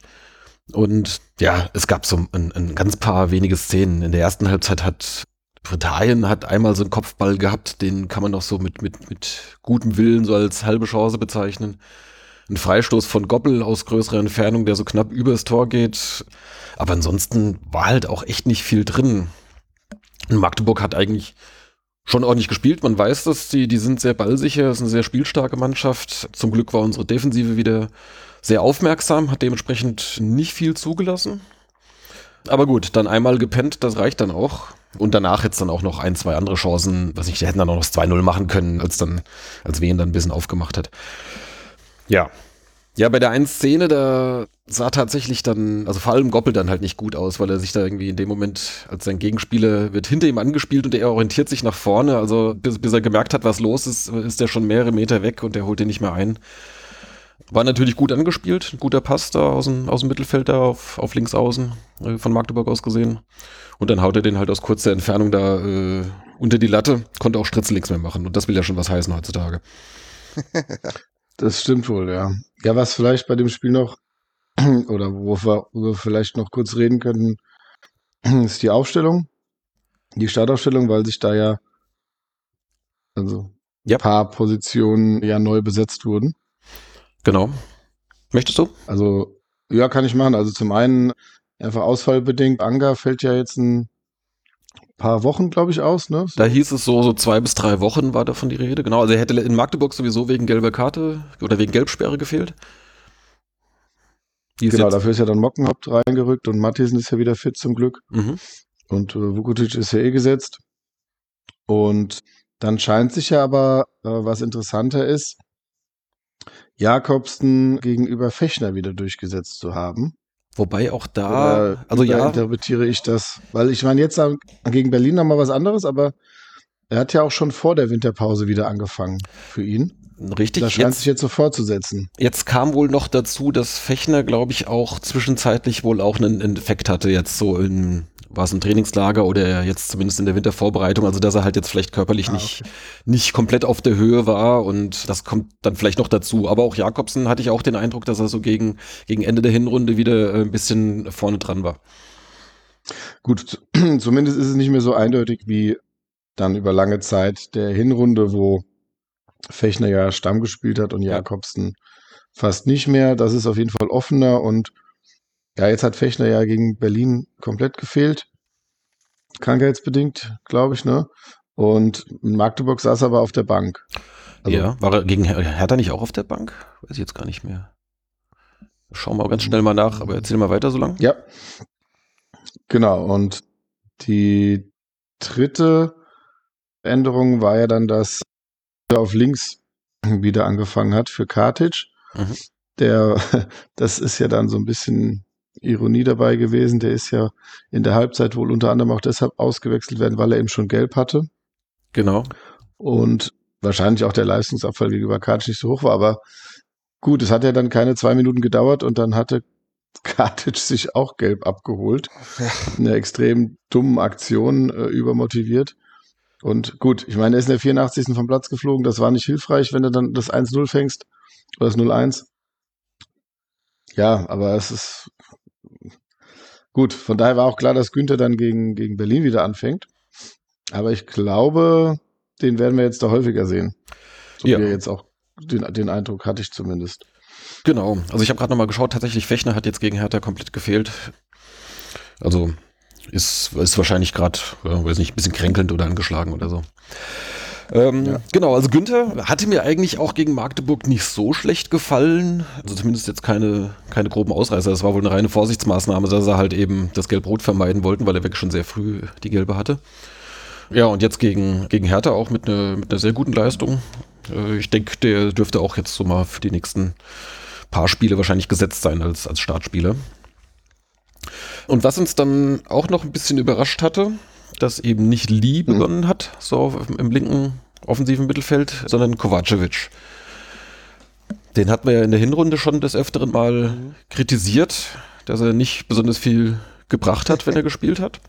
Und 0.72 1.20
ja, 1.40 1.68
es 1.72 1.88
gab 1.88 2.06
so 2.06 2.24
ein, 2.30 2.52
ein 2.52 2.76
ganz 2.76 2.96
paar 2.96 3.32
wenige 3.32 3.56
Szenen. 3.56 4.02
In 4.02 4.12
der 4.12 4.20
ersten 4.20 4.48
Halbzeit 4.48 4.84
hat 4.84 5.24
Britannien 5.64 6.28
hat 6.28 6.44
einmal 6.44 6.76
so 6.76 6.84
einen 6.84 6.90
Kopfball 6.90 7.36
gehabt, 7.36 7.82
den 7.82 8.08
kann 8.08 8.22
man 8.22 8.32
doch 8.32 8.42
so 8.42 8.58
mit, 8.58 8.80
mit, 8.80 9.10
mit 9.10 9.58
gutem 9.62 9.96
Willen 9.96 10.24
so 10.24 10.34
als 10.34 10.64
halbe 10.64 10.86
Chance 10.86 11.18
bezeichnen. 11.18 11.78
Ein 12.50 12.56
Freistoß 12.56 13.06
von 13.06 13.28
Goppel 13.28 13.62
aus 13.62 13.86
größerer 13.86 14.18
Entfernung, 14.18 14.66
der 14.66 14.74
so 14.74 14.84
knapp 14.84 15.12
übers 15.12 15.44
Tor 15.44 15.68
geht. 15.68 16.24
Aber 16.76 16.94
ansonsten 16.94 17.60
war 17.70 17.86
halt 17.86 18.08
auch 18.08 18.24
echt 18.24 18.46
nicht 18.46 18.64
viel 18.64 18.84
drin. 18.84 19.28
Magdeburg 20.28 20.82
hat 20.82 20.96
eigentlich 20.96 21.36
schon 22.04 22.24
ordentlich 22.24 22.48
gespielt. 22.48 22.82
Man 22.82 22.98
weiß 22.98 23.22
das, 23.22 23.48
die, 23.50 23.68
die 23.68 23.78
sind 23.78 24.00
sehr 24.00 24.14
ballsicher, 24.14 24.68
ist 24.68 24.80
eine 24.80 24.90
sehr 24.90 25.04
spielstarke 25.04 25.56
Mannschaft. 25.56 26.28
Zum 26.32 26.50
Glück 26.50 26.72
war 26.72 26.80
unsere 26.80 27.04
Defensive 27.04 27.56
wieder 27.56 27.86
sehr 28.42 28.62
aufmerksam, 28.62 29.30
hat 29.30 29.42
dementsprechend 29.42 30.18
nicht 30.20 30.52
viel 30.52 30.74
zugelassen. 30.74 31.42
Aber 32.48 32.66
gut, 32.66 32.96
dann 32.96 33.06
einmal 33.06 33.38
gepennt, 33.38 33.84
das 33.84 33.96
reicht 33.96 34.20
dann 34.20 34.32
auch. 34.32 34.68
Und 34.98 35.14
danach 35.14 35.44
jetzt 35.44 35.60
dann 35.60 35.70
auch 35.70 35.82
noch 35.82 36.00
ein, 36.00 36.16
zwei 36.16 36.34
andere 36.34 36.56
Chancen, 36.56 37.12
was 37.14 37.28
ich, 37.28 37.38
die 37.38 37.46
hätten 37.46 37.58
dann 37.58 37.70
auch 37.70 37.76
noch 37.76 37.84
das 37.84 37.94
2-0 37.94 38.22
machen 38.22 38.48
können, 38.48 38.80
als 38.80 38.96
dann, 38.96 39.20
als 39.62 39.80
Wien 39.80 39.98
dann 39.98 40.08
ein 40.08 40.12
bisschen 40.12 40.32
aufgemacht 40.32 40.76
hat. 40.76 40.90
Ja. 42.10 42.30
Ja, 42.96 43.08
bei 43.08 43.20
der 43.20 43.30
einen 43.30 43.46
Szene, 43.46 43.86
da 43.86 44.46
sah 44.66 44.90
tatsächlich 44.90 45.42
dann, 45.42 45.86
also 45.86 46.00
vor 46.00 46.12
allem 46.12 46.30
Goppel 46.30 46.52
dann 46.52 46.68
halt 46.68 46.82
nicht 46.82 46.96
gut 46.96 47.14
aus, 47.14 47.38
weil 47.38 47.48
er 47.48 47.60
sich 47.60 47.70
da 47.72 47.82
irgendwie 47.82 48.08
in 48.08 48.16
dem 48.16 48.28
Moment, 48.28 48.86
als 48.88 49.04
sein 49.04 49.20
Gegenspieler 49.20 49.92
wird 49.92 50.08
hinter 50.08 50.26
ihm 50.26 50.38
angespielt 50.38 50.84
und 50.86 50.94
er 50.94 51.08
orientiert 51.10 51.48
sich 51.48 51.62
nach 51.62 51.74
vorne, 51.74 52.18
also 52.18 52.54
bis, 52.56 52.78
bis 52.78 52.92
er 52.92 53.00
gemerkt 53.00 53.32
hat, 53.32 53.44
was 53.44 53.60
los 53.60 53.86
ist, 53.86 54.08
ist 54.08 54.40
er 54.40 54.48
schon 54.48 54.66
mehrere 54.66 54.92
Meter 54.92 55.22
weg 55.22 55.44
und 55.44 55.56
er 55.56 55.66
holt 55.66 55.80
ihn 55.80 55.86
nicht 55.86 56.00
mehr 56.00 56.12
ein. 56.12 56.38
War 57.52 57.64
natürlich 57.64 57.96
gut 57.96 58.12
angespielt, 58.12 58.72
ein 58.72 58.80
guter 58.80 59.00
Pass 59.00 59.30
da 59.30 59.40
aus 59.40 59.64
dem, 59.64 59.88
aus 59.88 60.00
dem 60.00 60.08
Mittelfeld 60.08 60.48
da 60.48 60.58
auf, 60.58 60.98
auf 60.98 61.14
links 61.14 61.34
außen, 61.34 61.72
äh, 62.04 62.18
von 62.18 62.32
Magdeburg 62.32 62.68
aus 62.68 62.82
gesehen. 62.82 63.20
Und 63.78 63.88
dann 63.88 64.02
haut 64.02 64.16
er 64.16 64.22
den 64.22 64.36
halt 64.36 64.50
aus 64.50 64.60
kurzer 64.60 64.92
Entfernung 64.92 65.30
da 65.30 65.58
äh, 65.64 66.04
unter 66.38 66.58
die 66.58 66.66
Latte, 66.66 67.02
konnte 67.18 67.38
auch 67.38 67.46
Stritzel 67.46 67.74
nichts 67.74 67.88
mehr 67.88 67.98
machen. 67.98 68.26
Und 68.26 68.36
das 68.36 68.46
will 68.46 68.56
ja 68.56 68.62
schon 68.62 68.76
was 68.76 68.90
heißen 68.90 69.14
heutzutage. 69.14 69.60
das 71.40 71.60
stimmt 71.60 71.88
wohl, 71.88 72.10
ja. 72.10 72.32
Ja, 72.62 72.76
was 72.76 72.94
vielleicht 72.94 73.26
bei 73.26 73.36
dem 73.36 73.48
Spiel 73.48 73.70
noch, 73.70 73.98
oder 74.88 75.12
wo 75.12 75.36
wir, 75.36 75.94
vielleicht 75.94 76.36
noch 76.36 76.50
kurz 76.50 76.76
reden 76.76 77.00
könnten, 77.00 77.36
ist 78.44 78.62
die 78.62 78.70
Aufstellung. 78.70 79.28
Die 80.16 80.28
Startaufstellung, 80.28 80.88
weil 80.88 81.06
sich 81.06 81.18
da 81.18 81.34
ja 81.34 81.58
also 83.14 83.52
ja. 83.84 83.96
ein 83.96 84.00
paar 84.00 84.30
Positionen 84.30 85.22
ja 85.22 85.38
neu 85.38 85.62
besetzt 85.62 86.04
wurden. 86.04 86.34
Genau. 87.22 87.50
Möchtest 88.32 88.58
du? 88.58 88.68
Also, 88.86 89.40
ja, 89.70 89.88
kann 89.88 90.04
ich 90.04 90.14
machen. 90.14 90.34
Also 90.34 90.52
zum 90.52 90.72
einen 90.72 91.12
Einfach 91.60 91.82
ausfallbedingt. 91.82 92.62
Anga 92.62 92.94
fällt 92.94 93.22
ja 93.22 93.34
jetzt 93.34 93.58
ein 93.58 93.90
paar 95.00 95.24
Wochen, 95.24 95.50
glaube 95.50 95.72
ich, 95.72 95.80
aus. 95.80 96.10
Ne? 96.10 96.26
Da 96.36 96.44
hieß 96.44 96.72
es 96.72 96.84
so, 96.84 97.02
so 97.02 97.14
zwei 97.14 97.40
bis 97.40 97.54
drei 97.54 97.80
Wochen 97.80 98.12
war 98.14 98.24
davon 98.26 98.50
die 98.50 98.56
Rede. 98.56 98.84
Genau, 98.84 99.00
also 99.00 99.14
er 99.14 99.18
hätte 99.18 99.34
in 99.40 99.54
Magdeburg 99.54 99.94
sowieso 99.94 100.28
wegen 100.28 100.46
gelber 100.46 100.70
Karte 100.70 101.24
oder 101.40 101.58
wegen 101.58 101.72
Gelbsperre 101.72 102.18
gefehlt. 102.18 102.54
genau, 104.58 104.84
jetzt? 104.84 104.92
dafür 104.92 105.10
ist 105.10 105.18
ja 105.18 105.24
dann 105.24 105.38
Mockenhaupt 105.38 105.88
reingerückt 105.88 106.46
und 106.48 106.58
Matthiesen 106.58 106.98
ist 106.98 107.10
ja 107.10 107.18
wieder 107.18 107.34
fit 107.34 107.56
zum 107.56 107.74
Glück. 107.74 108.00
Mhm. 108.10 108.38
Und 108.88 109.16
äh, 109.16 109.36
Vukotic 109.36 109.74
ist 109.74 109.92
ja 109.92 110.00
eh 110.00 110.10
gesetzt. 110.10 110.58
Und 111.66 112.20
dann 112.58 112.78
scheint 112.78 113.12
sich 113.12 113.30
ja 113.30 113.42
aber, 113.42 113.86
äh, 114.04 114.10
was 114.10 114.42
interessanter 114.42 115.06
ist, 115.06 115.38
Jakobsen 116.76 117.80
gegenüber 117.80 118.30
Fechner 118.30 118.74
wieder 118.74 118.92
durchgesetzt 118.92 119.58
zu 119.60 119.74
haben. 119.74 120.12
Wobei 120.56 120.92
auch 120.92 121.06
da, 121.06 121.28
Oder 121.28 121.84
also 121.88 122.02
ja. 122.02 122.26
interpretiere 122.26 122.86
ich 122.86 123.02
das. 123.02 123.40
Weil 123.52 123.70
ich 123.70 123.82
meine, 123.82 124.00
jetzt 124.00 124.20
gegen 124.70 124.90
Berlin 124.90 125.14
nochmal 125.14 125.38
was 125.38 125.50
anderes, 125.50 125.84
aber 125.84 126.12
er 126.88 126.98
hat 126.98 127.12
ja 127.12 127.22
auch 127.22 127.30
schon 127.30 127.52
vor 127.52 127.76
der 127.76 127.88
Winterpause 127.88 128.48
wieder 128.48 128.66
angefangen 128.66 129.18
für 129.30 129.62
ihn. 129.62 129.92
Richtig. 130.38 130.62
Das 130.62 130.72
scheint 130.72 130.88
jetzt, 130.88 130.98
sich 130.98 131.06
jetzt 131.06 131.20
so 131.20 131.28
fortzusetzen. 131.28 132.10
Jetzt 132.18 132.44
kam 132.44 132.74
wohl 132.74 132.88
noch 132.88 133.08
dazu, 133.08 133.52
dass 133.52 133.78
Fechner, 133.78 134.22
glaube 134.22 134.52
ich, 134.52 134.66
auch 134.66 134.98
zwischenzeitlich 134.98 135.82
wohl 135.82 136.00
auch 136.00 136.18
einen 136.18 136.56
Effekt 136.56 136.90
hatte, 136.90 137.08
jetzt 137.08 137.38
so 137.38 137.56
in, 137.56 138.06
war 138.32 138.44
es 138.44 138.52
ein 138.52 138.60
Trainingslager 138.60 139.26
oder 139.26 139.64
jetzt 139.64 139.88
zumindest 139.88 140.20
in 140.20 140.26
der 140.26 140.36
Wintervorbereitung, 140.36 141.04
also 141.04 141.18
dass 141.18 141.34
er 141.34 141.42
halt 141.42 141.56
jetzt 141.56 141.68
vielleicht 141.68 141.92
körperlich 141.92 142.28
ah, 142.28 142.32
nicht, 142.32 142.60
okay. 142.60 142.70
nicht 143.04 143.32
komplett 143.32 143.64
auf 143.64 143.82
der 143.82 143.96
Höhe 143.96 144.26
war 144.26 144.64
und 144.64 145.08
das 145.08 145.24
kommt 145.24 145.52
dann 145.62 145.74
vielleicht 145.74 145.98
noch 145.98 146.06
dazu. 146.08 146.48
Aber 146.48 146.62
auch 146.62 146.76
Jakobsen 146.76 147.28
hatte 147.28 147.42
ich 147.42 147.50
auch 147.50 147.62
den 147.62 147.74
Eindruck, 147.74 148.04
dass 148.04 148.20
er 148.20 148.28
so 148.28 148.40
gegen, 148.40 148.78
gegen 149.06 149.22
Ende 149.22 149.42
der 149.42 149.50
Hinrunde 149.50 149.96
wieder 149.96 150.32
äh, 150.32 150.42
ein 150.42 150.52
bisschen 150.52 151.10
vorne 151.10 151.38
dran 151.38 151.64
war. 151.64 151.80
Gut, 153.22 153.60
zumindest 153.98 154.38
ist 154.38 154.46
es 154.46 154.54
nicht 154.54 154.70
mehr 154.70 154.80
so 154.80 154.94
eindeutig 154.94 155.42
wie 155.46 155.76
dann 156.36 156.54
über 156.54 156.72
lange 156.72 157.00
Zeit 157.00 157.54
der 157.56 157.70
Hinrunde, 157.70 158.32
wo 158.32 158.62
Fechner 159.50 159.88
ja 159.88 160.12
Stamm 160.12 160.40
gespielt 160.40 160.78
hat 160.78 160.94
und 160.94 161.02
Jakobsen 161.02 161.74
fast 162.32 162.68
nicht 162.68 162.86
mehr. 162.86 163.16
Das 163.16 163.32
ist 163.32 163.46
auf 163.46 163.56
jeden 163.56 163.70
Fall 163.70 163.88
offener 163.88 164.40
und 164.40 164.72
ja, 165.58 165.68
jetzt 165.68 165.82
hat 165.82 165.96
Fechner 165.96 166.28
ja 166.28 166.44
gegen 166.44 166.76
Berlin 166.78 167.26
komplett 167.40 167.76
gefehlt. 167.76 168.26
Krankheitsbedingt, 169.40 170.36
glaube 170.44 170.74
ich, 170.74 170.84
ne? 170.84 171.08
Und 171.54 172.06
in 172.22 172.36
Magdeburg 172.36 172.80
saß 172.80 173.02
er 173.02 173.06
aber 173.06 173.20
auf 173.20 173.32
der 173.32 173.42
Bank. 173.42 173.86
Also, 174.42 174.56
ja, 174.56 174.80
war 174.80 174.94
er 174.94 175.04
gegen 175.04 175.24
Her 175.24 175.38
Hertha 175.38 175.76
nicht 175.76 175.90
auch 175.90 176.02
auf 176.02 176.12
der 176.12 176.22
Bank? 176.22 176.52
Weiß 176.82 176.92
ich 176.92 176.98
jetzt 176.98 177.14
gar 177.14 177.26
nicht 177.26 177.44
mehr. 177.44 177.72
Schauen 178.92 179.18
wir 179.18 179.28
ganz 179.28 179.42
schnell 179.42 179.62
mal 179.62 179.74
nach, 179.74 180.00
aber 180.00 180.14
erzähl 180.14 180.36
mal 180.36 180.50
weiter 180.50 180.70
so 180.70 180.78
lang. 180.78 180.96
Ja. 180.98 181.14
Genau, 182.68 183.04
und 183.04 183.44
die 184.02 184.72
dritte 185.18 185.94
Änderung 186.82 187.40
war 187.40 187.58
ja 187.58 187.66
dann, 187.66 187.86
dass 187.86 188.22
er 188.90 189.00
auf 189.00 189.12
links 189.12 189.60
wieder 190.04 190.46
angefangen 190.46 190.94
hat 190.94 191.08
für 191.08 191.26
Kartic. 191.26 191.86
Mhm. 192.14 192.36
Der, 192.78 193.20
das 193.76 193.98
ist 193.98 194.18
ja 194.18 194.28
dann 194.28 194.48
so 194.48 194.56
ein 194.56 194.64
bisschen 194.64 195.24
Ironie 195.60 196.04
dabei 196.04 196.36
gewesen. 196.36 196.80
Der 196.80 196.92
ist 196.92 197.10
ja 197.10 197.30
in 197.70 197.82
der 197.82 197.94
Halbzeit 197.94 198.36
wohl 198.36 198.50
unter 198.52 198.70
anderem 198.70 198.90
auch 198.90 199.00
deshalb 199.00 199.32
ausgewechselt 199.36 200.00
werden, 200.00 200.18
weil 200.18 200.32
er 200.32 200.38
eben 200.38 200.48
schon 200.48 200.68
gelb 200.68 200.96
hatte. 200.96 201.22
Genau. 201.92 202.24
Und 202.76 203.32
wahrscheinlich 203.60 204.04
auch 204.04 204.12
der 204.12 204.24
Leistungsabfall 204.24 204.88
gegenüber 204.88 205.20
Kartic 205.20 205.48
nicht 205.48 205.60
so 205.60 205.70
hoch 205.70 205.82
war. 205.82 205.92
Aber 205.92 206.20
gut, 207.00 207.22
es 207.22 207.30
hat 207.30 207.44
ja 207.44 207.52
dann 207.52 207.68
keine 207.68 207.94
zwei 207.94 208.14
Minuten 208.14 208.40
gedauert 208.40 208.82
und 208.82 208.98
dann 208.98 209.14
hatte 209.14 209.42
Kartic 210.02 210.56
sich 210.56 210.94
auch 210.94 211.16
gelb 211.16 211.46
abgeholt. 211.46 212.08
Ja. 212.38 212.50
Eine 212.78 212.94
extrem 212.94 213.58
dummen 213.70 213.98
Aktion, 213.98 214.70
äh, 214.70 214.86
übermotiviert. 214.86 215.76
Und 216.42 216.78
gut, 216.78 217.06
ich 217.06 217.16
meine, 217.16 217.36
er 217.36 217.40
ist 217.40 217.46
in 217.46 217.52
der 217.52 217.60
84. 217.60 218.14
vom 218.14 218.26
Platz 218.26 218.48
geflogen. 218.48 218.82
Das 218.82 218.98
war 218.98 219.10
nicht 219.10 219.26
hilfreich, 219.26 219.72
wenn 219.72 219.82
du 219.82 219.90
dann 219.90 220.14
das 220.14 220.32
1-0 220.32 220.66
fängst 220.66 221.04
oder 221.58 221.68
das 221.68 221.76
0-1. 221.76 222.24
Ja, 223.94 224.28
aber 224.28 224.54
es 224.54 224.70
ist 224.70 225.10
Gut, 226.80 226.94
von 226.94 227.18
daher 227.18 227.36
war 227.36 227.44
auch 227.44 227.58
klar, 227.58 227.74
dass 227.74 227.92
Günther 227.92 228.16
dann 228.16 228.38
gegen, 228.38 228.74
gegen 228.74 228.96
Berlin 228.96 229.22
wieder 229.22 229.44
anfängt. 229.44 229.86
Aber 230.72 230.92
ich 230.92 231.04
glaube, 231.04 231.98
den 232.40 232.58
werden 232.58 232.78
wir 232.78 232.84
jetzt 232.84 233.02
da 233.02 233.10
häufiger 233.10 233.44
sehen. 233.44 233.74
So 234.38 234.48
ja. 234.48 234.58
wie 234.58 234.64
jetzt 234.64 234.88
auch 234.88 235.04
den, 235.36 235.70
den 235.74 235.90
Eindruck 235.90 236.24
hatte 236.24 236.40
ich 236.40 236.52
zumindest. 236.52 237.04
Genau. 237.64 237.98
Also 238.10 238.22
ich 238.22 238.30
habe 238.30 238.38
gerade 238.38 238.50
nochmal 238.50 238.66
geschaut, 238.66 238.94
tatsächlich 238.94 239.26
Fechner 239.26 239.54
hat 239.54 239.66
jetzt 239.66 239.82
gegen 239.82 239.98
Hertha 239.98 240.20
komplett 240.20 240.54
gefehlt. 240.54 240.90
Also 242.18 242.50
ist, 243.10 243.52
ist 243.52 243.76
wahrscheinlich 243.76 244.14
gerade, 244.14 244.38
ja, 244.64 244.82
weiß 244.82 244.96
nicht, 244.96 245.12
ein 245.12 245.16
bisschen 245.16 245.34
kränkelnd 245.34 245.72
oder 245.72 245.84
angeschlagen 245.84 246.32
oder 246.32 246.48
so. 246.48 246.62
Ähm, 247.72 248.06
ja. 248.06 248.20
Genau, 248.32 248.54
also 248.54 248.68
Günther 248.68 249.14
hatte 249.26 249.46
mir 249.46 249.62
eigentlich 249.62 249.98
auch 249.98 250.14
gegen 250.14 250.34
Magdeburg 250.34 250.86
nicht 250.86 251.04
so 251.04 251.32
schlecht 251.32 251.70
gefallen. 251.70 252.44
Also 252.62 252.74
zumindest 252.74 253.06
jetzt 253.06 253.22
keine, 253.22 253.70
keine 253.90 254.08
groben 254.08 254.32
Ausreißer. 254.32 254.70
Das 254.70 254.82
war 254.82 254.94
wohl 254.94 255.00
eine 255.00 255.10
reine 255.10 255.28
Vorsichtsmaßnahme, 255.28 256.08
dass 256.08 256.26
er 256.26 256.36
halt 256.36 256.52
eben 256.52 256.90
das 256.94 257.08
Gelb-Rot 257.08 257.42
vermeiden 257.42 257.84
wollten, 257.84 258.06
weil 258.06 258.16
er 258.16 258.24
wirklich 258.24 258.40
schon 258.40 258.50
sehr 258.50 258.64
früh 258.64 259.02
die 259.22 259.30
gelbe 259.30 259.56
hatte. 259.56 259.78
Ja, 260.70 260.86
und 260.86 261.02
jetzt 261.02 261.18
gegen, 261.18 261.68
gegen 261.68 261.86
Hertha 261.86 262.10
auch 262.10 262.30
mit, 262.30 262.46
ne, 262.46 262.76
mit 262.78 262.90
einer 262.90 262.98
sehr 262.98 263.12
guten 263.12 263.32
Leistung. 263.32 263.80
Äh, 264.32 264.56
ich 264.58 264.70
denke, 264.70 264.96
der 264.96 265.32
dürfte 265.32 265.60
auch 265.60 265.76
jetzt 265.76 265.94
so 265.94 266.04
mal 266.04 266.24
für 266.24 266.40
die 266.40 266.50
nächsten 266.50 266.94
paar 267.70 267.88
Spiele 267.88 268.16
wahrscheinlich 268.16 268.48
gesetzt 268.48 268.82
sein 268.82 269.02
als, 269.02 269.26
als 269.26 269.40
Startspieler. 269.40 269.94
Und 271.66 271.84
was 271.84 271.98
uns 271.98 272.14
dann 272.14 272.62
auch 272.68 272.88
noch 272.88 273.04
ein 273.04 273.12
bisschen 273.12 273.38
überrascht 273.38 273.82
hatte, 273.82 274.12
dass 274.58 274.78
eben 274.78 275.08
nicht 275.08 275.30
Lee 275.30 275.62
mhm. 275.62 275.66
begonnen 275.66 276.08
hat, 276.08 276.30
so 276.38 276.80
im 276.98 277.10
linken 277.10 277.52
offensiven 277.86 278.26
Mittelfeld, 278.26 278.84
sondern 278.86 279.16
Kovacevic. 279.16 279.90
Den 281.56 281.70
hat 281.70 281.84
man 281.84 281.94
ja 281.94 282.02
in 282.02 282.10
der 282.10 282.20
Hinrunde 282.20 282.58
schon 282.58 282.80
des 282.80 282.94
Öfteren 282.94 283.30
mal 283.30 283.70
mhm. 283.70 283.94
kritisiert, 284.08 284.98
dass 285.24 285.40
er 285.40 285.52
nicht 285.52 285.88
besonders 285.88 286.18
viel 286.18 286.58
gebracht 286.88 287.30
hat, 287.30 287.46
wenn 287.46 287.56
er 287.56 287.62
gespielt 287.62 288.00
hat. 288.00 288.20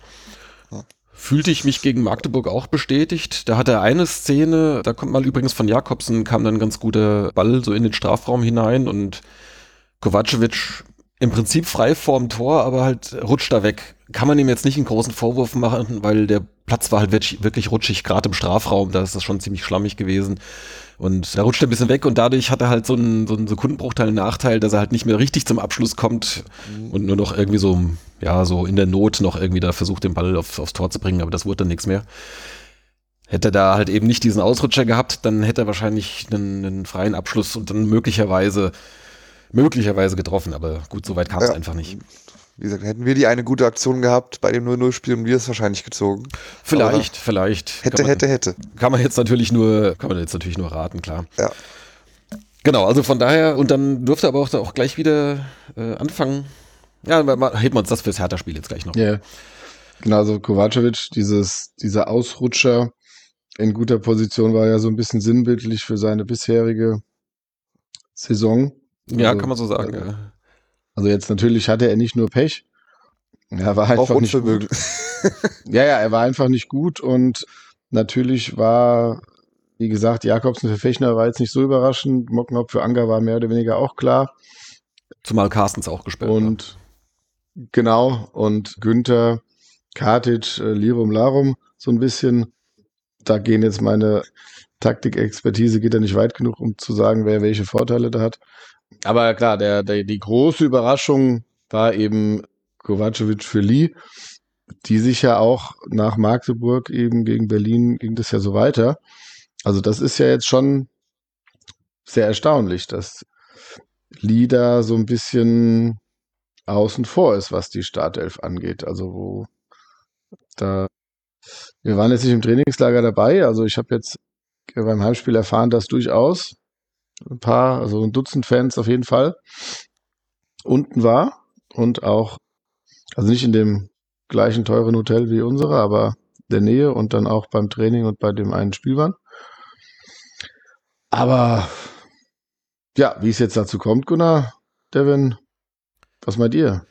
Fühlte 1.14 1.52
ich 1.52 1.66
mich 1.66 1.84
gegen 1.84 2.02
Magdeburg 2.02 2.48
auch 2.48 2.66
bestätigt. 2.66 3.48
Da 3.48 3.56
hat 3.56 3.68
er 3.68 3.82
eine 3.82 4.08
Szene, 4.08 4.82
da 4.84 4.94
kommt 4.94 5.12
mal 5.12 5.24
übrigens 5.24 5.54
von 5.54 5.68
Jakobsen, 5.68 6.24
kam 6.24 6.44
dann 6.44 6.56
ein 6.56 6.60
ganz 6.60 6.80
guter 6.80 7.32
Ball 7.34 7.64
so 7.64 7.74
in 7.74 7.84
den 7.84 7.94
Strafraum 7.94 8.42
hinein 8.42 8.88
und 8.88 9.22
Kovacevic 10.00 10.84
im 11.20 11.30
Prinzip 11.30 11.68
frei 11.68 11.94
vorm 11.94 12.28
Tor, 12.28 12.64
aber 12.64 12.84
halt 12.84 13.16
rutscht 13.24 13.54
da 13.54 13.62
weg. 13.62 13.94
Kann 14.12 14.28
man 14.28 14.40
ihm 14.40 14.50
jetzt 14.50 14.66
nicht 14.66 14.78
einen 14.78 14.86
großen 14.86 15.14
Vorwurf 15.14 15.56
machen, 15.56 16.04
weil 16.04 16.28
der 16.28 16.42
Platz 16.66 16.92
war 16.92 17.00
halt 17.00 17.12
wirklich, 17.12 17.44
wirklich 17.44 17.72
rutschig, 17.72 18.04
gerade 18.04 18.30
im 18.30 18.34
Strafraum, 18.34 18.92
da 18.92 19.02
ist 19.02 19.16
das 19.16 19.24
schon 19.24 19.40
ziemlich 19.40 19.64
schlammig 19.64 19.98
gewesen. 19.98 20.40
Und 20.98 21.36
da 21.36 21.42
rutscht 21.42 21.62
er 21.64 21.68
ein 21.68 21.70
bisschen 21.72 21.90
weg 21.90 22.06
und 22.06 22.18
dadurch 22.18 22.52
hat 22.52 22.62
er 22.62 22.70
halt 22.70 22.86
so 22.86 22.94
einen, 22.94 23.26
so 23.26 23.36
einen 23.36 23.48
Sekundenbruchteil 23.48 24.08
einen 24.08 24.16
Nachteil, 24.16 24.60
dass 24.60 24.74
er 24.74 24.80
halt 24.80 24.92
nicht 24.92 25.06
mehr 25.06 25.18
richtig 25.18 25.46
zum 25.46 25.58
Abschluss 25.58 25.96
kommt 25.96 26.44
mhm. 26.78 26.92
und 26.92 27.06
nur 27.06 27.16
noch 27.16 27.36
irgendwie 27.36 27.58
so, 27.58 27.80
ja, 28.22 28.46
so 28.46 28.66
in 28.66 28.76
der 28.76 28.86
Not 28.86 29.20
noch 29.20 29.36
irgendwie 29.36 29.60
da 29.60 29.72
versucht, 29.72 30.04
den 30.04 30.14
Ball 30.14 30.36
auf, 30.38 30.60
aufs 30.60 30.74
Tor 30.74 30.92
zu 30.92 31.00
bringen, 31.00 31.22
aber 31.22 31.32
das 31.32 31.46
wurde 31.46 31.58
dann 31.58 31.70
nichts 31.70 31.88
mehr. 31.88 32.04
Hätte 33.28 33.48
er 33.48 33.52
da 33.52 33.76
halt 33.76 33.90
eben 33.90 34.06
nicht 34.06 34.24
diesen 34.24 34.42
Ausrutscher 34.42 34.86
gehabt, 34.86 35.20
dann 35.24 35.42
hätte 35.42 35.62
er 35.62 35.68
wahrscheinlich 35.68 36.28
einen, 36.32 36.66
einen 36.66 36.86
freien 36.86 37.16
Abschluss 37.16 37.56
und 37.56 37.70
dann 37.70 37.86
möglicherweise 37.86 38.72
möglicherweise 39.54 40.16
getroffen, 40.16 40.54
aber 40.54 40.82
gut, 40.90 41.06
so 41.06 41.16
weit 41.16 41.30
kam 41.30 41.42
es 41.42 41.50
ja. 41.50 41.56
einfach 41.56 41.74
nicht. 41.74 41.98
Wie 42.58 42.64
gesagt, 42.64 42.84
hätten 42.84 43.06
wir 43.06 43.16
die 43.16 43.28
eine 43.28 43.44
gute 43.44 43.66
Aktion 43.66 44.02
gehabt 44.02 44.42
bei 44.42 44.52
dem 44.52 44.68
0-0-Spiel 44.68 45.16
und 45.16 45.26
wir 45.26 45.36
es 45.36 45.48
wahrscheinlich 45.48 45.84
gezogen. 45.84 46.24
Vielleicht, 46.64 47.18
vielleicht. 47.18 47.84
Hätte, 47.84 48.04
man, 48.04 48.10
hätte, 48.10 48.28
hätte. 48.28 48.56
Kann 48.78 48.92
man 48.92 49.02
jetzt 49.02 49.18
natürlich 49.18 49.52
nur, 49.52 49.96
kann 49.96 50.10
man 50.10 50.20
jetzt 50.20 50.34
natürlich 50.34 50.58
nur 50.58 50.72
raten, 50.72 51.02
klar. 51.02 51.26
Ja. 51.38 51.52
Genau, 52.64 52.86
also 52.86 53.02
von 53.02 53.18
daher, 53.18 53.58
und 53.58 53.72
dann 53.72 54.06
durfte 54.06 54.28
aber 54.28 54.40
auch, 54.40 54.54
auch 54.54 54.74
gleich 54.74 54.98
wieder 54.98 55.46
äh, 55.76 55.96
anfangen. 55.96 56.46
Ja, 57.08 57.20
heben 57.58 57.76
wir 57.76 57.80
uns 57.80 57.90
das 57.90 58.02
fürs 58.02 58.20
Hertha-Spiel 58.20 58.56
jetzt 58.56 58.68
gleich 58.68 58.86
noch. 58.86 58.96
Ja. 58.96 59.04
Yeah. 59.04 59.22
Genau, 60.02 60.18
also 60.18 60.40
Kovacevic, 60.40 61.10
dieses, 61.16 61.74
dieser 61.76 62.08
Ausrutscher 62.08 62.92
in 63.58 63.74
guter 63.74 64.00
Position 64.00 64.54
war 64.54 64.68
ja 64.68 64.80
so 64.80 64.88
ein 64.88 64.96
bisschen 64.96 65.22
sinnbildlich 65.22 65.84
für 65.84 65.98
seine 65.98 66.26
bisherige 66.26 67.02
Saison. 68.14 68.72
Ja, 69.10 69.30
also, 69.30 69.40
kann 69.40 69.50
man 69.50 69.58
so 69.58 69.68
sagen. 69.68 69.94
Äh, 69.94 70.06
ja. 70.08 70.32
Also 70.96 71.10
jetzt 71.10 71.30
natürlich 71.30 71.70
hatte 71.70 71.90
er 71.90 71.96
nicht 71.96 72.16
nur 72.16 72.30
Pech, 72.30 72.66
er 73.52 73.76
war 73.76 73.90
einfach 73.90 74.20
nicht 74.20 74.40
gut. 74.42 74.68
ja, 75.66 75.84
ja, 75.84 76.00
er 76.00 76.12
war 76.12 76.24
einfach 76.24 76.48
nicht 76.48 76.70
gut 76.70 77.00
und 77.00 77.46
natürlich 77.90 78.58
war, 78.58 79.22
wie 79.78 79.90
gesagt, 79.90 80.24
Jakobsen 80.24 80.70
für 80.70 80.78
Fechner 80.78 81.16
war 81.16 81.28
jetzt 81.28 81.40
nicht 81.40 81.52
so 81.52 81.62
überraschend. 81.62 82.30
Mockenhaupt 82.30 82.72
für 82.72 82.82
Anger 82.82 83.08
war 83.10 83.20
mehr 83.20 83.36
oder 83.36 83.50
weniger 83.50 83.78
auch 83.78 83.96
klar. 83.96 84.34
Zumal 85.24 85.50
Carstens 85.50 85.88
auch 85.88 86.06
gespielt 86.06 86.32
Und 86.32 86.78
war. 87.56 87.68
genau, 87.74 88.30
und 88.32 88.78
Günther, 88.80 89.42
Katic, 89.96 90.60
äh, 90.60 90.72
Lirum 90.72 91.12
Larum, 91.12 91.56
so 91.78 91.92
ein 91.92 92.00
bisschen. 92.00 92.54
Da 93.24 93.38
gehen 93.38 93.62
jetzt 93.62 93.82
meine 93.82 94.24
Taktikexpertise 94.80 95.80
geht 95.80 95.94
ja 95.94 96.00
nicht 96.00 96.16
weit 96.16 96.34
genug, 96.34 96.60
um 96.60 96.78
zu 96.78 96.94
sagen, 96.94 97.26
wer 97.26 97.42
welche 97.42 97.66
Vorteile 97.66 98.10
da 98.10 98.20
hat. 98.20 98.40
Aber 99.04 99.34
klar, 99.34 99.58
der, 99.58 99.84
der, 99.84 100.04
die 100.04 100.20
große 100.20 100.66
Überraschung 100.66 101.44
war 101.70 101.94
eben 101.94 102.44
Kovacevic 102.80 103.44
für 103.44 103.62
Lee, 103.62 103.94
die 104.86 105.00
sich 105.00 105.22
ja 105.22 105.38
auch 105.38 105.76
nach 105.90 106.18
Magdeburg 106.18 106.90
eben 106.90 107.26
gegen 107.26 107.48
Berlin 107.48 107.98
ging 107.98 108.16
das 108.16 108.32
ja 108.32 108.40
so 108.40 108.54
weiter. 108.54 109.00
Also 109.64 109.82
das 109.82 110.00
ist 110.00 110.18
ja 110.18 110.28
jetzt 110.28 110.48
schon 110.48 110.88
sehr 112.06 112.28
erstaunlich, 112.28 112.88
dass 112.88 113.26
Lee 114.20 114.48
da 114.48 114.84
so 114.84 114.96
ein 114.96 115.06
bisschen 115.06 116.00
außen 116.66 117.06
vor 117.06 117.36
ist, 117.36 117.52
was 117.52 117.70
die 117.70 117.84
Startelf 117.84 118.40
angeht. 118.40 118.84
Also 118.86 119.14
wo 119.14 119.46
da 120.56 120.88
wir 121.84 121.98
waren 121.98 122.12
jetzt 122.12 122.24
nicht 122.24 122.34
im 122.34 122.42
Trainingslager 122.42 123.02
dabei, 123.02 123.46
also 123.46 123.66
ich 123.66 123.78
habe 123.78 123.96
jetzt 123.96 124.20
beim 124.76 125.04
Heimspiel 125.04 125.36
erfahren, 125.36 125.72
dass 125.72 125.88
durchaus 125.88 126.56
ein 127.30 127.40
paar, 127.40 127.80
also 127.82 128.04
ein 128.04 128.12
Dutzend 128.12 128.46
Fans 128.46 128.78
auf 128.78 128.88
jeden 128.88 129.04
Fall 129.04 129.36
unten 130.64 131.04
war 131.04 131.44
und 131.74 132.04
auch, 132.04 132.38
also 133.16 133.30
nicht 133.30 133.44
in 133.44 133.54
dem 133.54 133.90
gleichen 134.28 134.66
teuren 134.66 134.96
Hotel 134.96 135.30
wie 135.30 135.42
unsere, 135.42 135.76
aber 135.78 136.16
der 136.50 136.62
Nähe 136.62 136.94
und 136.94 137.14
dann 137.14 137.28
auch 137.28 137.48
beim 137.48 137.70
Training 137.70 138.06
und 138.06 138.20
bei 138.20 138.32
dem 138.32 138.54
einen 138.54 138.74
Spiel 138.74 138.98
waren. 138.98 139.16
Aber 141.10 141.68
ja, 142.98 143.18
wie 143.22 143.30
es 143.30 143.40
jetzt 143.40 143.58
dazu 143.58 143.78
kommt, 143.78 144.06
Gunnar, 144.06 144.54
Devin, 144.94 145.36
was 146.22 146.38
meint 146.38 146.56
ihr? 146.56 146.86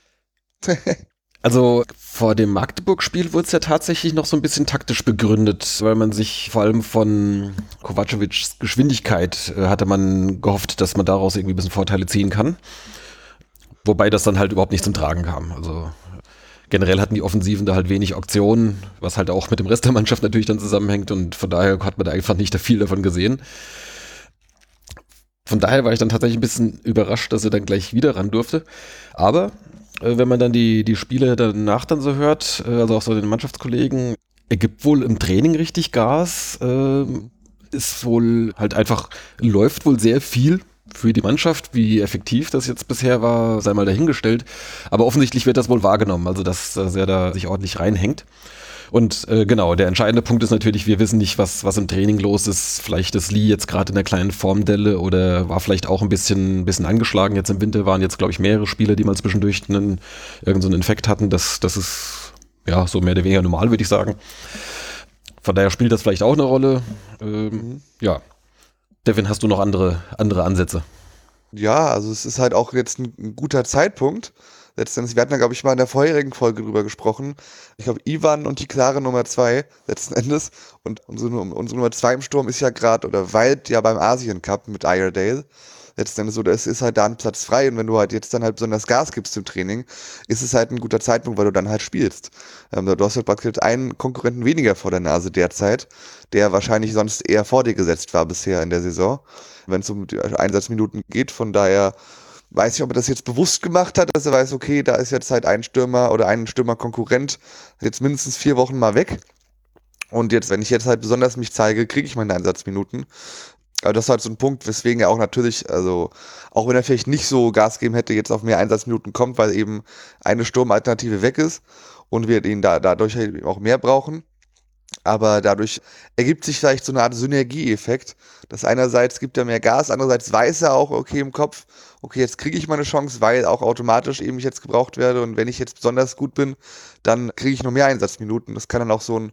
Also 1.42 1.84
vor 1.96 2.34
dem 2.34 2.52
Magdeburg-Spiel 2.52 3.32
wurde 3.32 3.46
es 3.46 3.52
ja 3.52 3.60
tatsächlich 3.60 4.12
noch 4.12 4.26
so 4.26 4.36
ein 4.36 4.42
bisschen 4.42 4.66
taktisch 4.66 5.04
begründet, 5.04 5.78
weil 5.80 5.94
man 5.94 6.12
sich 6.12 6.50
vor 6.50 6.62
allem 6.62 6.82
von 6.82 7.54
Kovacevics 7.82 8.58
Geschwindigkeit 8.58 9.54
äh, 9.56 9.66
hatte 9.66 9.86
man 9.86 10.42
gehofft, 10.42 10.82
dass 10.82 10.98
man 10.98 11.06
daraus 11.06 11.36
irgendwie 11.36 11.54
ein 11.54 11.56
bisschen 11.56 11.70
Vorteile 11.70 12.04
ziehen 12.04 12.28
kann. 12.28 12.56
Wobei 13.86 14.10
das 14.10 14.22
dann 14.22 14.38
halt 14.38 14.52
überhaupt 14.52 14.72
nicht 14.72 14.84
zum 14.84 14.92
Tragen 14.92 15.22
kam. 15.22 15.52
Also 15.52 15.90
generell 16.68 17.00
hatten 17.00 17.14
die 17.14 17.22
Offensiven 17.22 17.64
da 17.64 17.74
halt 17.74 17.88
wenig 17.88 18.14
Auktionen, 18.14 18.82
was 19.00 19.16
halt 19.16 19.30
auch 19.30 19.48
mit 19.50 19.60
dem 19.60 19.66
Rest 19.66 19.86
der 19.86 19.92
Mannschaft 19.92 20.22
natürlich 20.22 20.46
dann 20.46 20.58
zusammenhängt 20.58 21.10
und 21.10 21.34
von 21.34 21.48
daher 21.48 21.78
hat 21.80 21.96
man 21.96 22.04
da 22.04 22.12
einfach 22.12 22.36
nicht 22.36 22.54
viel 22.58 22.80
davon 22.80 23.02
gesehen. 23.02 23.40
Von 25.46 25.58
daher 25.58 25.84
war 25.84 25.92
ich 25.92 25.98
dann 25.98 26.10
tatsächlich 26.10 26.36
ein 26.36 26.42
bisschen 26.42 26.80
überrascht, 26.84 27.32
dass 27.32 27.44
er 27.44 27.50
dann 27.50 27.64
gleich 27.64 27.94
wieder 27.94 28.14
ran 28.14 28.30
durfte. 28.30 28.64
Aber 29.14 29.50
wenn 30.00 30.28
man 30.28 30.40
dann 30.40 30.52
die, 30.52 30.84
die 30.84 30.96
Spiele 30.96 31.36
danach 31.36 31.84
dann 31.84 32.00
so 32.00 32.14
hört, 32.14 32.64
äh, 32.66 32.70
also 32.70 32.96
auch 32.96 33.02
so 33.02 33.14
den 33.14 33.28
Mannschaftskollegen, 33.28 34.14
er 34.48 34.56
gibt 34.56 34.84
wohl 34.84 35.02
im 35.02 35.18
Training 35.18 35.54
richtig 35.54 35.92
Gas, 35.92 36.58
äh, 36.60 37.04
ist 37.70 38.04
wohl 38.04 38.52
halt 38.56 38.74
einfach, 38.74 39.10
läuft 39.38 39.86
wohl 39.86 40.00
sehr 40.00 40.20
viel 40.20 40.60
für 40.92 41.12
die 41.12 41.20
Mannschaft. 41.20 41.70
Wie 41.72 42.00
effektiv 42.00 42.50
das 42.50 42.66
jetzt 42.66 42.88
bisher 42.88 43.22
war, 43.22 43.60
sei 43.60 43.74
mal 43.74 43.86
dahingestellt. 43.86 44.44
Aber 44.90 45.06
offensichtlich 45.06 45.46
wird 45.46 45.56
das 45.56 45.68
wohl 45.68 45.82
wahrgenommen, 45.82 46.26
also 46.26 46.42
dass, 46.42 46.74
dass 46.74 46.96
er 46.96 47.06
da 47.06 47.32
sich 47.32 47.46
ordentlich 47.46 47.78
reinhängt. 47.78 48.24
Und 48.90 49.28
äh, 49.28 49.46
genau, 49.46 49.74
der 49.74 49.86
entscheidende 49.86 50.22
Punkt 50.22 50.42
ist 50.42 50.50
natürlich, 50.50 50.86
wir 50.86 50.98
wissen 50.98 51.18
nicht, 51.18 51.38
was, 51.38 51.64
was 51.64 51.76
im 51.76 51.86
Training 51.86 52.18
los 52.18 52.46
ist. 52.46 52.80
Vielleicht 52.82 53.14
ist 53.14 53.30
Lee 53.30 53.46
jetzt 53.46 53.68
gerade 53.68 53.92
in 53.92 53.96
einer 53.96 54.04
kleinen 54.04 54.32
Formdelle 54.32 54.98
oder 54.98 55.48
war 55.48 55.60
vielleicht 55.60 55.86
auch 55.86 56.02
ein 56.02 56.08
bisschen, 56.08 56.64
bisschen 56.64 56.86
angeschlagen. 56.86 57.36
Jetzt 57.36 57.50
im 57.50 57.60
Winter 57.60 57.86
waren 57.86 58.02
jetzt, 58.02 58.18
glaube 58.18 58.32
ich, 58.32 58.40
mehrere 58.40 58.66
Spieler, 58.66 58.96
die 58.96 59.04
mal 59.04 59.14
zwischendurch 59.14 59.62
einen, 59.68 60.00
irgendeinen 60.44 60.74
Infekt 60.74 61.06
hatten. 61.06 61.30
Das, 61.30 61.60
das 61.60 61.76
ist 61.76 62.32
ja 62.66 62.86
so 62.86 63.00
mehr 63.00 63.12
oder 63.12 63.24
weniger 63.24 63.42
normal, 63.42 63.70
würde 63.70 63.82
ich 63.82 63.88
sagen. 63.88 64.16
Von 65.40 65.54
daher 65.54 65.70
spielt 65.70 65.92
das 65.92 66.02
vielleicht 66.02 66.22
auch 66.22 66.34
eine 66.34 66.42
Rolle. 66.42 66.82
Ähm. 67.20 67.80
Ja. 68.00 68.20
Devin, 69.06 69.28
hast 69.28 69.42
du 69.42 69.48
noch 69.48 69.60
andere, 69.60 70.02
andere 70.18 70.44
Ansätze? 70.44 70.82
Ja, 71.52 71.88
also 71.88 72.10
es 72.12 72.26
ist 72.26 72.38
halt 72.38 72.54
auch 72.54 72.72
jetzt 72.72 72.98
ein, 72.98 73.14
ein 73.18 73.36
guter 73.36 73.64
Zeitpunkt 73.64 74.32
letztendlich, 74.80 75.14
wir 75.14 75.20
hatten 75.20 75.32
ja, 75.32 75.38
glaube 75.38 75.54
ich, 75.54 75.62
mal 75.62 75.72
in 75.72 75.78
der 75.78 75.86
vorherigen 75.86 76.32
Folge 76.32 76.62
drüber 76.62 76.82
gesprochen. 76.82 77.36
Ich 77.76 77.84
glaube, 77.84 78.00
Ivan 78.04 78.46
und 78.46 78.60
die 78.60 78.66
klare 78.66 79.00
Nummer 79.00 79.24
zwei 79.24 79.64
letzten 79.86 80.14
Endes. 80.14 80.50
Und 80.82 81.06
unsere, 81.06 81.30
unsere 81.38 81.76
Nummer 81.76 81.92
zwei 81.92 82.14
im 82.14 82.22
Sturm 82.22 82.48
ist 82.48 82.60
ja 82.60 82.70
gerade, 82.70 83.06
oder 83.06 83.32
weilt 83.32 83.68
ja 83.68 83.80
beim 83.80 83.98
Asien 83.98 84.42
Cup 84.42 84.66
mit 84.68 84.84
Iredale. 84.84 85.44
Letzten 85.96 86.22
Endes 86.22 86.36
so, 86.36 86.42
es 86.42 86.66
ist 86.66 86.80
halt 86.80 86.96
da 86.96 87.04
ein 87.04 87.18
Platz 87.18 87.44
frei 87.44 87.68
und 87.68 87.76
wenn 87.76 87.86
du 87.86 87.98
halt 87.98 88.12
jetzt 88.12 88.32
dann 88.32 88.42
halt 88.42 88.56
besonders 88.56 88.86
Gas 88.86 89.12
gibst 89.12 89.36
im 89.36 89.44
Training, 89.44 89.84
ist 90.28 90.40
es 90.40 90.54
halt 90.54 90.70
ein 90.70 90.78
guter 90.78 91.00
Zeitpunkt, 91.00 91.38
weil 91.38 91.44
du 91.44 91.52
dann 91.52 91.68
halt 91.68 91.82
spielst. 91.82 92.30
Ähm, 92.72 92.86
du 92.86 93.04
hast 93.04 93.16
halt 93.16 93.26
praktisch 93.26 93.60
einen 93.60 93.98
Konkurrenten 93.98 94.46
weniger 94.46 94.74
vor 94.76 94.90
der 94.90 95.00
Nase 95.00 95.30
derzeit, 95.30 95.88
der 96.32 96.52
wahrscheinlich 96.52 96.94
sonst 96.94 97.28
eher 97.28 97.44
vor 97.44 97.64
dir 97.64 97.74
gesetzt 97.74 98.14
war 98.14 98.24
bisher 98.24 98.62
in 98.62 98.70
der 98.70 98.80
Saison, 98.80 99.20
wenn 99.66 99.82
es 99.82 99.90
um 99.90 100.06
die 100.06 100.20
Einsatzminuten 100.20 101.02
geht. 101.10 101.30
Von 101.32 101.52
daher 101.52 101.92
weiß 102.50 102.74
nicht, 102.74 102.82
ob 102.82 102.90
er 102.90 102.94
das 102.94 103.08
jetzt 103.08 103.24
bewusst 103.24 103.62
gemacht 103.62 103.98
hat, 103.98 104.14
dass 104.14 104.26
er 104.26 104.32
weiß, 104.32 104.52
okay, 104.52 104.82
da 104.82 104.96
ist 104.96 105.10
jetzt 105.10 105.30
halt 105.30 105.46
ein 105.46 105.62
Stürmer 105.62 106.12
oder 106.12 106.26
ein 106.26 106.46
Stürmer-Konkurrent 106.46 107.38
jetzt 107.80 108.00
mindestens 108.00 108.36
vier 108.36 108.56
Wochen 108.56 108.78
mal 108.78 108.94
weg. 108.94 109.18
Und 110.10 110.32
jetzt, 110.32 110.50
wenn 110.50 110.62
ich 110.62 110.70
jetzt 110.70 110.86
halt 110.86 111.00
besonders 111.00 111.36
mich 111.36 111.52
zeige, 111.52 111.86
kriege 111.86 112.06
ich 112.06 112.16
meine 112.16 112.34
Einsatzminuten. 112.34 113.06
Aber 113.82 113.92
das 113.92 114.06
ist 114.06 114.08
halt 114.10 114.20
so 114.20 114.28
ein 114.28 114.36
Punkt, 114.36 114.66
weswegen 114.66 115.00
er 115.00 115.08
auch 115.08 115.18
natürlich, 115.18 115.70
also 115.70 116.10
auch 116.50 116.68
wenn 116.68 116.76
er 116.76 116.82
vielleicht 116.82 117.06
nicht 117.06 117.26
so 117.26 117.52
Gas 117.52 117.78
geben 117.78 117.94
hätte, 117.94 118.12
jetzt 118.12 118.30
auf 118.30 118.42
mehr 118.42 118.58
Einsatzminuten 118.58 119.12
kommt, 119.12 119.38
weil 119.38 119.54
eben 119.54 119.82
eine 120.20 120.44
Sturmalternative 120.44 121.22
weg 121.22 121.38
ist 121.38 121.62
und 122.10 122.28
wir 122.28 122.44
ihn 122.44 122.60
da 122.60 122.80
dadurch 122.80 123.16
halt 123.16 123.42
auch 123.44 123.58
mehr 123.58 123.78
brauchen. 123.78 124.24
Aber 125.02 125.40
dadurch 125.40 125.80
ergibt 126.16 126.44
sich 126.44 126.58
vielleicht 126.58 126.84
so 126.84 126.92
eine 126.92 127.02
Art 127.02 127.14
Synergieeffekt, 127.14 128.16
dass 128.48 128.64
einerseits 128.64 129.18
gibt 129.18 129.38
er 129.38 129.44
mehr 129.46 129.60
Gas, 129.60 129.90
andererseits 129.90 130.30
weiß 130.32 130.62
er 130.62 130.74
auch, 130.74 130.90
okay, 130.90 131.20
im 131.20 131.32
Kopf, 131.32 131.66
okay, 132.02 132.20
jetzt 132.20 132.36
kriege 132.36 132.58
ich 132.58 132.68
meine 132.68 132.82
Chance, 132.82 133.20
weil 133.20 133.46
auch 133.46 133.62
automatisch 133.62 134.20
eben 134.20 134.38
ich 134.38 134.44
jetzt 134.44 134.62
gebraucht 134.62 134.98
werde 134.98 135.22
und 135.22 135.36
wenn 135.36 135.48
ich 135.48 135.58
jetzt 135.58 135.76
besonders 135.76 136.16
gut 136.16 136.34
bin, 136.34 136.54
dann 137.02 137.34
kriege 137.34 137.54
ich 137.54 137.62
noch 137.62 137.70
mehr 137.70 137.86
Einsatzminuten. 137.86 138.54
Das 138.54 138.68
kann 138.68 138.80
dann 138.80 138.90
auch 138.90 139.00
so 139.00 139.18
ein 139.18 139.32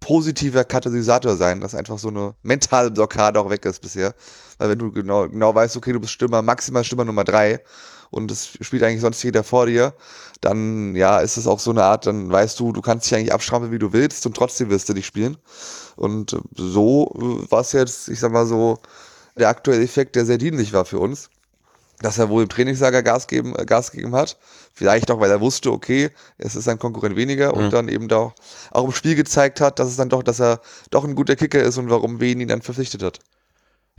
positiver 0.00 0.64
Katalysator 0.64 1.36
sein, 1.36 1.60
dass 1.60 1.74
einfach 1.74 1.98
so 1.98 2.08
eine 2.08 2.34
mentale 2.42 2.90
Blockade 2.90 3.38
auch 3.38 3.50
weg 3.50 3.64
ist 3.66 3.80
bisher. 3.80 4.14
Weil 4.58 4.70
wenn 4.70 4.78
du 4.78 4.92
genau, 4.92 5.28
genau 5.28 5.54
weißt, 5.54 5.76
okay, 5.76 5.92
du 5.92 6.00
bist 6.00 6.12
Stürmer, 6.12 6.42
maximal 6.42 6.84
Stürmer 6.84 7.04
Nummer 7.04 7.24
drei 7.24 7.60
und 8.10 8.30
es 8.30 8.58
spielt 8.60 8.82
eigentlich 8.82 9.00
sonst 9.00 9.22
jeder 9.22 9.44
vor 9.44 9.66
dir, 9.66 9.94
dann 10.40 10.94
ja, 10.96 11.20
ist 11.20 11.36
es 11.36 11.46
auch 11.46 11.58
so 11.58 11.70
eine 11.70 11.84
Art, 11.84 12.06
dann 12.06 12.30
weißt 12.30 12.58
du, 12.60 12.72
du 12.72 12.80
kannst 12.80 13.06
dich 13.06 13.14
eigentlich 13.14 13.32
abschrauben, 13.32 13.70
wie 13.70 13.78
du 13.78 13.92
willst 13.92 14.26
und 14.26 14.36
trotzdem 14.36 14.70
wirst 14.70 14.88
du 14.88 14.94
nicht 14.94 15.06
spielen. 15.06 15.36
Und 15.96 16.36
so 16.56 17.12
äh, 17.16 17.50
war 17.50 17.60
es 17.60 17.72
jetzt, 17.72 18.08
ich 18.08 18.20
sag 18.20 18.32
mal 18.32 18.46
so, 18.46 18.78
der 19.38 19.48
aktuelle 19.48 19.82
Effekt, 19.82 20.16
der 20.16 20.26
sehr 20.26 20.38
dienlich 20.38 20.72
war 20.72 20.84
für 20.84 20.98
uns 20.98 21.30
dass 22.00 22.18
er 22.18 22.28
wohl 22.28 22.42
im 22.42 22.48
Trainingslager 22.48 23.02
Gas, 23.02 23.26
geben, 23.26 23.54
äh, 23.56 23.64
Gas 23.64 23.92
gegeben 23.92 24.14
hat. 24.14 24.38
Vielleicht 24.74 25.10
auch, 25.10 25.20
weil 25.20 25.30
er 25.30 25.40
wusste, 25.40 25.70
okay, 25.70 26.10
es 26.38 26.56
ist 26.56 26.68
ein 26.68 26.78
Konkurrent 26.78 27.16
weniger 27.16 27.54
und 27.54 27.66
mhm. 27.66 27.70
dann 27.70 27.88
eben 27.88 28.08
doch 28.08 28.34
auch 28.70 28.84
im 28.84 28.92
Spiel 28.92 29.14
gezeigt 29.14 29.60
hat, 29.60 29.78
dass 29.78 29.88
es 29.88 29.96
dann 29.96 30.08
doch, 30.08 30.22
dass 30.22 30.40
er 30.40 30.60
doch 30.90 31.04
ein 31.04 31.14
guter 31.14 31.36
Kicker 31.36 31.62
ist 31.62 31.78
und 31.78 31.90
warum 31.90 32.20
Wen 32.20 32.40
ihn 32.40 32.48
dann 32.48 32.62
verpflichtet 32.62 33.02
hat. 33.02 33.20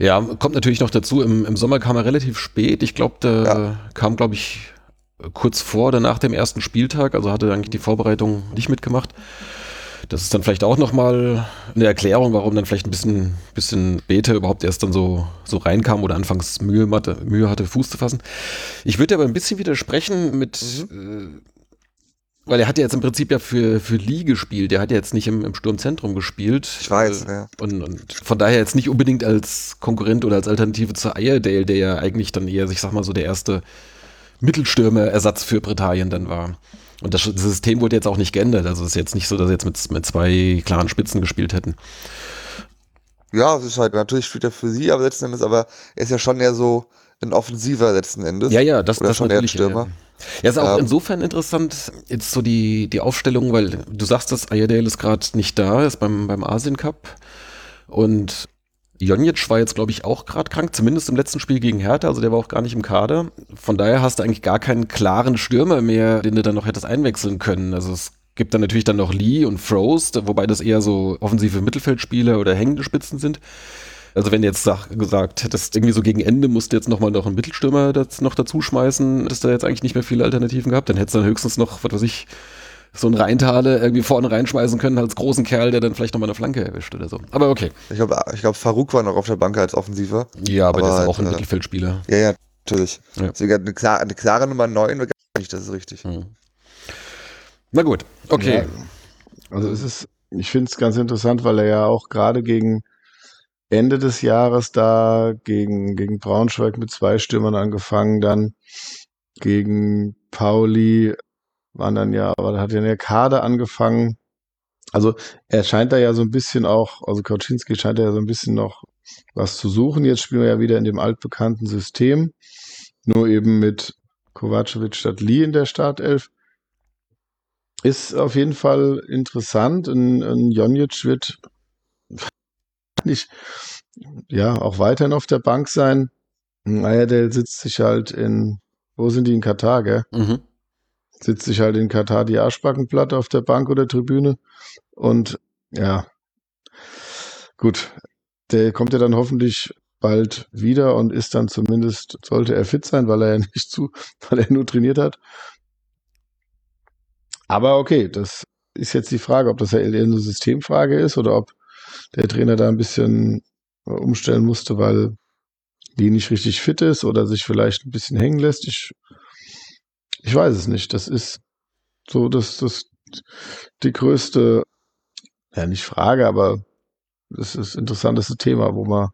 Ja, 0.02 0.20
kommt 0.20 0.56
natürlich 0.56 0.80
noch 0.80 0.90
dazu, 0.90 1.22
im, 1.22 1.46
im 1.46 1.56
Sommer 1.56 1.78
kam 1.78 1.96
er 1.96 2.04
relativ 2.04 2.36
spät. 2.36 2.82
Ich 2.82 2.96
glaube, 2.96 3.14
der 3.22 3.42
ja. 3.44 3.80
kam, 3.94 4.16
glaube 4.16 4.34
ich, 4.34 4.72
kurz 5.32 5.60
vor 5.60 5.88
oder 5.88 6.00
nach 6.00 6.18
dem 6.18 6.34
ersten 6.34 6.60
Spieltag, 6.60 7.14
also 7.14 7.30
hatte 7.30 7.52
eigentlich 7.52 7.70
die 7.70 7.78
Vorbereitung 7.78 8.42
nicht 8.52 8.68
mitgemacht. 8.68 9.10
Das 10.08 10.22
ist 10.22 10.34
dann 10.34 10.42
vielleicht 10.42 10.64
auch 10.64 10.76
nochmal 10.76 11.46
eine 11.76 11.86
Erklärung, 11.86 12.32
warum 12.32 12.56
dann 12.56 12.66
vielleicht 12.66 12.88
ein 12.88 12.90
bisschen, 12.90 13.34
bisschen 13.54 14.02
Bete 14.08 14.34
überhaupt 14.34 14.64
erst 14.64 14.82
dann 14.82 14.92
so, 14.92 15.28
so 15.44 15.58
reinkam 15.58 16.02
oder 16.02 16.16
anfangs 16.16 16.60
Mühe 16.60 16.90
hatte, 16.90 17.18
Mühe 17.24 17.48
hatte, 17.48 17.64
Fuß 17.64 17.90
zu 17.90 17.96
fassen. 17.96 18.18
Ich 18.82 18.98
würde 18.98 19.14
aber 19.14 19.22
ein 19.22 19.32
bisschen 19.32 19.60
widersprechen 19.60 20.36
mit, 20.36 20.60
mhm. 20.90 21.42
äh, 21.44 21.61
weil 22.44 22.60
er 22.60 22.66
hat 22.66 22.78
ja 22.78 22.82
jetzt 22.82 22.94
im 22.94 23.00
Prinzip 23.00 23.30
ja 23.30 23.38
für, 23.38 23.78
für 23.78 23.96
Lee 23.96 24.24
gespielt. 24.24 24.72
Der 24.72 24.80
hat 24.80 24.90
ja 24.90 24.96
jetzt 24.96 25.14
nicht 25.14 25.28
im, 25.28 25.44
im 25.44 25.54
Sturmzentrum 25.54 26.14
gespielt. 26.14 26.68
Ich 26.80 26.90
weiß, 26.90 27.24
äh, 27.24 27.32
ja. 27.32 27.46
Und, 27.60 27.82
und 27.82 28.12
von 28.12 28.38
daher 28.38 28.58
jetzt 28.58 28.74
nicht 28.74 28.88
unbedingt 28.88 29.22
als 29.22 29.76
Konkurrent 29.78 30.24
oder 30.24 30.36
als 30.36 30.48
Alternative 30.48 30.92
zu 30.92 31.10
Iredale, 31.16 31.64
der 31.64 31.76
ja 31.76 31.98
eigentlich 31.98 32.32
dann 32.32 32.48
eher, 32.48 32.68
ich 32.68 32.80
sag 32.80 32.92
mal 32.92 33.04
so, 33.04 33.12
der 33.12 33.24
erste 33.24 33.62
Mittelstürmer-Ersatz 34.40 35.44
für 35.44 35.60
Britannien 35.60 36.10
dann 36.10 36.28
war. 36.28 36.56
Und 37.00 37.14
das 37.14 37.22
System 37.22 37.80
wurde 37.80 37.96
jetzt 37.96 38.06
auch 38.06 38.16
nicht 38.16 38.32
geändert. 38.32 38.66
Also 38.66 38.82
es 38.82 38.90
ist 38.90 38.96
jetzt 38.96 39.14
nicht 39.14 39.28
so, 39.28 39.36
dass 39.36 39.46
sie 39.48 39.52
jetzt 39.52 39.64
mit, 39.64 39.90
mit 39.90 40.06
zwei 40.06 40.62
klaren 40.64 40.88
Spitzen 40.88 41.20
gespielt 41.20 41.52
hätten. 41.52 41.74
Ja, 43.32 43.56
es 43.56 43.64
ist 43.64 43.78
halt 43.78 43.94
natürlich 43.94 44.26
spielt 44.26 44.44
er 44.44 44.50
für 44.50 44.68
sie, 44.68 44.90
aber 44.92 45.04
letzten 45.04 45.26
Endes, 45.26 45.42
aber 45.42 45.66
er 45.96 46.02
ist 46.02 46.10
ja 46.10 46.18
schon 46.18 46.40
eher 46.40 46.54
so 46.54 46.86
ein 47.22 47.32
Offensiver 47.32 47.92
letzten 47.92 48.24
Endes. 48.24 48.52
Ja, 48.52 48.60
ja, 48.60 48.82
das, 48.82 49.00
Oder 49.00 49.08
das 49.08 49.16
schon 49.16 49.30
eher 49.30 49.38
ein 49.38 49.48
Stürmer. 49.48 49.88
Ja, 50.42 50.50
ist 50.50 50.58
auch 50.58 50.74
ähm, 50.74 50.84
insofern 50.84 51.20
interessant, 51.20 51.92
jetzt 52.08 52.30
so 52.30 52.42
die, 52.42 52.88
die 52.88 53.00
Aufstellung, 53.00 53.52
weil 53.52 53.70
du 53.70 54.04
sagst, 54.04 54.30
dass 54.32 54.50
Ayadale 54.50 54.86
ist 54.86 54.98
gerade 54.98 55.26
nicht 55.34 55.58
da, 55.58 55.84
ist 55.84 55.98
beim, 55.98 56.26
beim 56.26 56.44
Asien 56.44 56.76
Cup. 56.76 57.08
Und 57.88 58.48
Jonic 59.00 59.50
war 59.50 59.58
jetzt, 59.58 59.74
glaube 59.74 59.90
ich, 59.90 60.04
auch 60.04 60.26
gerade 60.26 60.48
krank, 60.48 60.74
zumindest 60.74 61.08
im 61.08 61.16
letzten 61.16 61.40
Spiel 61.40 61.58
gegen 61.58 61.80
Hertha, 61.80 62.08
also 62.08 62.20
der 62.20 62.30
war 62.30 62.38
auch 62.38 62.48
gar 62.48 62.62
nicht 62.62 62.74
im 62.74 62.82
Kader. 62.82 63.32
Von 63.54 63.76
daher 63.76 64.00
hast 64.00 64.18
du 64.18 64.22
eigentlich 64.22 64.42
gar 64.42 64.60
keinen 64.60 64.86
klaren 64.86 65.36
Stürmer 65.36 65.82
mehr, 65.82 66.22
den 66.22 66.36
du 66.36 66.42
dann 66.42 66.54
noch 66.54 66.66
hättest 66.66 66.86
einwechseln 66.86 67.38
können. 67.38 67.74
Also 67.74 67.92
es 67.92 68.12
gibt 68.34 68.54
dann 68.54 68.60
natürlich 68.60 68.84
dann 68.84 68.96
noch 68.96 69.12
Lee 69.12 69.44
und 69.44 69.58
Frost, 69.58 70.26
wobei 70.26 70.46
das 70.46 70.60
eher 70.60 70.80
so 70.80 71.16
offensive 71.20 71.60
Mittelfeldspieler 71.60 72.38
oder 72.38 72.54
hängende 72.54 72.82
Spitzen 72.82 73.18
sind. 73.18 73.40
Also 74.14 74.30
wenn 74.30 74.42
jetzt 74.42 74.62
sag, 74.62 74.88
gesagt 74.90 75.42
hättest, 75.42 75.74
irgendwie 75.74 75.92
so 75.92 76.02
gegen 76.02 76.20
Ende 76.20 76.48
musst 76.48 76.72
du 76.72 76.76
jetzt 76.76 76.88
nochmal 76.88 77.10
noch 77.10 77.26
einen 77.26 77.34
Mittelstürmer 77.34 77.92
das 77.92 78.20
noch 78.20 78.34
dazu 78.34 78.60
schmeißen, 78.60 79.26
du 79.26 79.48
jetzt 79.48 79.64
eigentlich 79.64 79.82
nicht 79.82 79.94
mehr 79.94 80.04
viele 80.04 80.24
Alternativen 80.24 80.70
gehabt, 80.70 80.88
dann 80.88 80.96
hättest 80.96 81.14
du 81.14 81.20
dann 81.20 81.28
höchstens 81.28 81.56
noch, 81.56 81.82
was 81.82 81.92
weiß 81.92 82.02
ich, 82.02 82.26
so 82.94 83.06
einen 83.06 83.16
Reintale 83.16 83.78
irgendwie 83.78 84.02
vorne 84.02 84.30
reinschmeißen 84.30 84.78
können 84.78 84.98
als 84.98 85.16
großen 85.16 85.44
Kerl, 85.44 85.70
der 85.70 85.80
dann 85.80 85.94
vielleicht 85.94 86.12
nochmal 86.12 86.28
eine 86.28 86.34
Flanke 86.34 86.62
erwischt 86.62 86.94
oder 86.94 87.08
so. 87.08 87.20
Aber 87.30 87.48
okay. 87.48 87.70
Ich 87.88 87.96
glaube, 87.96 88.18
ich 88.34 88.40
glaub, 88.40 88.54
Farouk 88.54 88.92
war 88.92 89.02
noch 89.02 89.16
auf 89.16 89.26
der 89.26 89.36
Bank 89.36 89.56
als 89.56 89.74
Offensiver. 89.74 90.26
Ja, 90.46 90.68
aber, 90.68 90.80
aber 90.80 90.86
der 90.86 90.90
ist 90.90 90.98
halt, 91.00 91.08
auch 91.08 91.18
ein 91.18 91.26
äh, 91.26 91.30
Mittelfeldspieler. 91.30 92.02
Ja, 92.10 92.16
ja, 92.18 92.34
natürlich. 92.66 93.00
Ja. 93.14 93.28
Deswegen 93.28 93.54
eine, 93.54 93.72
klar, 93.72 94.00
eine 94.00 94.14
klare 94.14 94.46
Nummer 94.46 94.66
9 94.66 94.98
gar 94.98 95.06
nicht, 95.38 95.52
das 95.52 95.62
ist 95.62 95.72
richtig. 95.72 96.04
Hm. 96.04 96.26
Na 97.72 97.82
gut, 97.82 98.04
okay. 98.28 98.66
Ja, 98.66 99.56
also 99.56 99.70
es 99.70 99.82
ist, 99.82 100.08
ich 100.30 100.50
finde 100.50 100.70
es 100.70 100.76
ganz 100.76 100.98
interessant, 100.98 101.42
weil 101.42 101.58
er 101.58 101.66
ja 101.66 101.86
auch 101.86 102.10
gerade 102.10 102.42
gegen 102.42 102.82
Ende 103.70 103.98
des 103.98 104.20
Jahres 104.20 104.72
da 104.72 105.32
gegen, 105.44 105.96
gegen 105.96 106.18
Braunschweig 106.18 106.76
mit 106.76 106.90
zwei 106.90 107.16
Stürmern 107.16 107.54
angefangen, 107.54 108.20
dann 108.20 108.54
gegen 109.40 110.14
Pauli 110.30 111.14
waren 111.72 111.94
dann 111.94 112.12
ja, 112.12 112.34
aber 112.36 112.52
da 112.52 112.60
hat 112.60 112.72
ja 112.72 112.82
der 112.82 112.98
Kader 112.98 113.42
angefangen. 113.42 114.18
Also 114.92 115.14
er 115.48 115.64
scheint 115.64 115.92
da 115.92 115.96
ja 115.96 116.12
so 116.12 116.20
ein 116.20 116.30
bisschen 116.30 116.66
auch, 116.66 117.00
also 117.06 117.22
Kauczynski 117.22 117.76
scheint 117.76 117.98
da 117.98 118.02
ja 118.02 118.12
so 118.12 118.18
ein 118.18 118.26
bisschen 118.26 118.54
noch 118.54 118.84
was 119.34 119.56
zu 119.56 119.70
suchen. 119.70 120.04
Jetzt 120.04 120.20
spielen 120.20 120.42
wir 120.42 120.48
ja 120.48 120.60
wieder 120.60 120.76
in 120.76 120.84
dem 120.84 120.98
altbekannten 120.98 121.66
System, 121.66 122.34
nur 123.06 123.28
eben 123.28 123.58
mit 123.58 123.94
Kovacevic 124.34 124.94
statt 124.94 125.22
Lee 125.22 125.42
in 125.42 125.52
der 125.52 125.64
Startelf. 125.64 126.28
Ist 127.82 128.14
auf 128.14 128.34
jeden 128.34 128.52
Fall 128.52 129.02
interessant. 129.08 129.88
Ein, 129.88 130.22
ein 130.22 130.50
Jonic 130.50 131.04
wird 131.04 131.38
nicht, 133.04 133.28
ja, 134.28 134.54
auch 134.54 134.78
weiterhin 134.78 135.12
auf 135.12 135.26
der 135.26 135.40
Bank 135.40 135.68
sein. 135.68 136.10
Ayadel 136.64 137.32
sitzt 137.32 137.60
sich 137.60 137.80
halt 137.80 138.12
in, 138.12 138.60
wo 138.96 139.10
sind 139.10 139.26
die 139.26 139.34
in 139.34 139.40
Katar, 139.40 139.82
gell? 139.82 140.04
Mhm 140.12 140.42
sitzt 141.24 141.44
sich 141.44 141.60
halt 141.60 141.76
in 141.76 141.88
Katar 141.88 142.24
die 142.24 142.38
Arschbacken 142.38 142.88
platt 142.88 143.12
auf 143.12 143.28
der 143.28 143.42
Bank 143.42 143.70
oder 143.70 143.86
Tribüne. 143.86 144.38
Und 144.92 145.38
ja, 145.70 146.06
gut, 147.56 147.92
der 148.50 148.72
kommt 148.72 148.92
ja 148.92 148.98
dann 148.98 149.14
hoffentlich 149.14 149.72
bald 150.00 150.48
wieder 150.50 150.96
und 150.96 151.12
ist 151.12 151.34
dann 151.34 151.48
zumindest, 151.48 152.18
sollte 152.24 152.54
er 152.54 152.64
fit 152.64 152.84
sein, 152.84 153.06
weil 153.06 153.22
er 153.22 153.32
ja 153.34 153.38
nicht 153.54 153.70
zu, 153.70 153.90
weil 154.28 154.40
er 154.40 154.52
nur 154.52 154.66
trainiert 154.66 154.98
hat. 154.98 155.18
Aber 157.52 157.78
okay, 157.78 158.08
das 158.08 158.44
ist 158.72 158.94
jetzt 158.94 159.10
die 159.10 159.18
Frage, 159.18 159.50
ob 159.50 159.58
das 159.58 159.72
ja 159.72 159.78
eher 159.78 160.02
eine 160.02 160.18
Systemfrage 160.18 160.98
ist 160.98 161.18
oder 161.18 161.36
ob 161.36 161.52
der 162.16 162.26
Trainer 162.26 162.56
da 162.56 162.66
ein 162.68 162.78
bisschen 162.78 163.42
umstellen 163.84 164.46
musste, 164.46 164.78
weil 164.78 165.10
die 165.98 166.08
nicht 166.08 166.30
richtig 166.30 166.62
fit 166.62 166.80
ist 166.80 167.04
oder 167.04 167.26
sich 167.26 167.44
vielleicht 167.44 167.84
ein 167.84 167.90
bisschen 167.90 168.16
hängen 168.16 168.38
lässt. 168.38 168.66
Ich 168.66 168.92
ich 170.22 170.34
weiß 170.34 170.56
es 170.56 170.66
nicht. 170.66 170.94
Das 170.94 171.08
ist 171.08 171.40
so, 172.08 172.30
das, 172.30 172.56
das, 172.56 172.84
die 173.82 173.92
größte, 173.92 174.62
ja, 175.54 175.66
nicht 175.66 175.84
Frage, 175.84 176.26
aber 176.26 176.58
das 177.28 177.54
ist 177.54 177.56
das 177.56 177.74
interessanteste 177.74 178.36
Thema, 178.36 178.74
wo 178.74 178.86
wir 178.86 179.10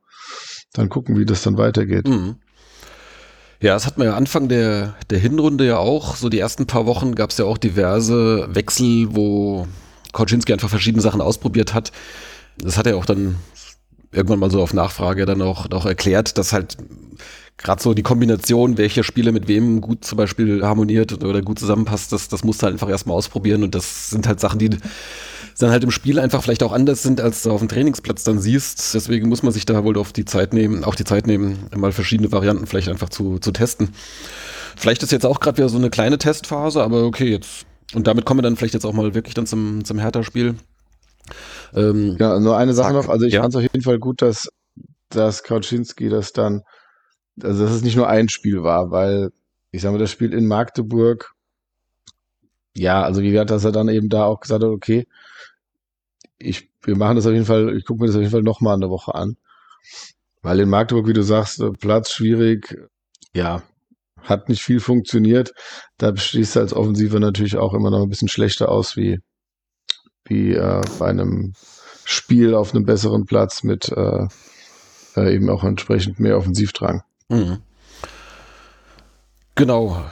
dann 0.74 0.88
gucken, 0.88 1.18
wie 1.18 1.24
das 1.24 1.42
dann 1.42 1.59
weitergeht. 1.59 2.07
Mhm. 2.07 2.37
Ja, 3.60 3.74
das 3.74 3.86
hat 3.86 3.98
man 3.98 4.06
ja 4.06 4.14
Anfang 4.16 4.48
der, 4.48 4.94
der 5.10 5.18
Hinrunde 5.18 5.66
ja 5.66 5.78
auch. 5.78 6.14
So 6.14 6.28
die 6.28 6.38
ersten 6.38 6.66
paar 6.66 6.86
Wochen 6.86 7.14
gab 7.14 7.30
es 7.30 7.38
ja 7.38 7.44
auch 7.44 7.58
diverse 7.58 8.48
Wechsel, 8.54 9.08
wo 9.10 9.66
Koczynski 10.12 10.52
einfach 10.52 10.68
verschiedene 10.68 11.02
Sachen 11.02 11.20
ausprobiert 11.20 11.74
hat. 11.74 11.90
Das 12.58 12.78
hat 12.78 12.86
er 12.86 12.96
auch 12.96 13.04
dann 13.04 13.36
irgendwann 14.12 14.38
mal 14.38 14.50
so 14.50 14.62
auf 14.62 14.74
Nachfrage 14.74 15.26
dann 15.26 15.42
auch, 15.42 15.70
auch 15.70 15.86
erklärt, 15.86 16.38
dass 16.38 16.52
halt 16.52 16.76
gerade 17.56 17.82
so 17.82 17.92
die 17.92 18.02
Kombination, 18.02 18.78
welcher 18.78 19.02
Spieler 19.02 19.32
mit 19.32 19.48
wem 19.48 19.80
gut 19.80 20.04
zum 20.04 20.16
Beispiel 20.16 20.62
harmoniert 20.62 21.12
oder 21.24 21.42
gut 21.42 21.58
zusammenpasst, 21.58 22.12
das, 22.12 22.28
das 22.28 22.44
musst 22.44 22.62
du 22.62 22.64
halt 22.64 22.74
einfach 22.74 22.88
erstmal 22.88 23.16
ausprobieren 23.16 23.64
und 23.64 23.74
das 23.74 24.10
sind 24.10 24.28
halt 24.28 24.38
Sachen, 24.38 24.60
die 24.60 24.70
dann 25.58 25.70
halt 25.70 25.84
im 25.84 25.90
Spiel 25.90 26.18
einfach 26.18 26.42
vielleicht 26.42 26.62
auch 26.62 26.72
anders 26.72 27.02
sind, 27.02 27.20
als 27.20 27.42
du 27.42 27.50
auf 27.50 27.60
dem 27.60 27.68
Trainingsplatz 27.68 28.24
dann 28.24 28.38
siehst. 28.38 28.94
Deswegen 28.94 29.28
muss 29.28 29.42
man 29.42 29.52
sich 29.52 29.66
da 29.66 29.84
wohl 29.84 29.98
auf 29.98 30.12
die 30.12 30.24
Zeit 30.24 30.52
nehmen, 30.52 30.84
auch 30.84 30.94
die 30.94 31.04
Zeit 31.04 31.26
nehmen, 31.26 31.68
mal 31.76 31.92
verschiedene 31.92 32.32
Varianten 32.32 32.66
vielleicht 32.66 32.88
einfach 32.88 33.08
zu, 33.08 33.38
zu 33.38 33.52
testen. 33.52 33.90
Vielleicht 34.76 35.02
ist 35.02 35.12
jetzt 35.12 35.26
auch 35.26 35.40
gerade 35.40 35.58
wieder 35.58 35.68
so 35.68 35.78
eine 35.78 35.90
kleine 35.90 36.18
Testphase, 36.18 36.82
aber 36.82 37.04
okay, 37.04 37.30
jetzt. 37.30 37.66
Und 37.94 38.06
damit 38.06 38.24
kommen 38.24 38.38
wir 38.38 38.42
dann 38.42 38.56
vielleicht 38.56 38.74
jetzt 38.74 38.84
auch 38.84 38.92
mal 38.92 39.14
wirklich 39.14 39.34
dann 39.34 39.46
zum, 39.46 39.84
zum 39.84 39.98
Hertha-Spiel. 39.98 40.54
Ähm, 41.74 42.16
ja, 42.18 42.38
nur 42.38 42.56
eine 42.56 42.74
Sache 42.74 42.92
noch. 42.92 43.08
Also 43.08 43.26
ich 43.26 43.34
ja. 43.34 43.42
fand 43.42 43.54
es 43.54 43.56
auf 43.56 43.62
jeden 43.62 43.82
Fall 43.82 43.98
gut, 43.98 44.22
dass, 44.22 44.48
dass 45.08 45.42
Kauczynski 45.42 46.08
das 46.08 46.32
dann 46.32 46.62
also 47.42 47.64
dass 47.64 47.72
es 47.72 47.82
nicht 47.82 47.96
nur 47.96 48.08
ein 48.08 48.28
Spiel 48.28 48.62
war, 48.62 48.90
weil 48.90 49.30
ich 49.70 49.82
sage 49.82 49.92
mal, 49.92 49.98
das 49.98 50.10
Spiel 50.10 50.32
in 50.32 50.46
Magdeburg, 50.46 51.32
ja, 52.74 53.02
also 53.02 53.22
wie 53.22 53.30
gesagt, 53.30 53.50
dass 53.50 53.64
er 53.64 53.72
dann 53.72 53.88
eben 53.88 54.08
da 54.08 54.24
auch 54.24 54.40
gesagt 54.40 54.62
hat, 54.62 54.70
okay, 54.70 55.06
ich, 56.38 56.70
wir 56.83 56.96
machen 56.96 57.16
das 57.16 57.27
auf 57.27 57.33
jeden 57.33 57.44
Fall, 57.44 57.77
ich 57.77 57.85
gucke 57.85 58.01
mir 58.01 58.07
das 58.07 58.16
auf 58.16 58.22
jeden 58.22 58.33
Fall 58.33 58.42
nochmal 58.42 58.74
eine 58.74 58.90
Woche 58.90 59.14
an. 59.14 59.37
Weil 60.42 60.61
in 60.61 60.68
Magdeburg, 60.68 61.09
wie 61.09 61.12
du 61.12 61.22
sagst, 61.22 61.62
Platz 61.81 62.12
schwierig, 62.12 62.77
ja, 63.35 63.62
hat 64.22 64.48
nicht 64.48 64.62
viel 64.62 64.81
funktioniert. 64.81 65.53
Da 65.96 66.16
stehst 66.16 66.57
du 66.57 66.61
als 66.61 66.72
Offensive 66.72 67.18
natürlich 67.20 67.57
auch 67.57 67.74
immer 67.74 67.90
noch 67.90 68.03
ein 68.03 68.09
bisschen 68.09 68.29
schlechter 68.29 68.68
aus 68.68 68.96
wie, 68.96 69.18
wie 70.24 70.53
äh, 70.53 70.83
bei 70.98 71.07
einem 71.09 71.55
Spiel 72.05 72.55
auf 72.55 72.74
einem 72.74 72.85
besseren 72.85 73.27
Platz 73.27 73.62
mit 73.62 73.90
äh, 73.90 74.27
äh, 75.16 75.35
eben 75.35 75.51
auch 75.51 75.64
entsprechend 75.64 76.20
mehr 76.20 76.38
Offensivdrang. 76.38 77.03
Mhm. 77.29 77.59
Genau. 79.55 80.05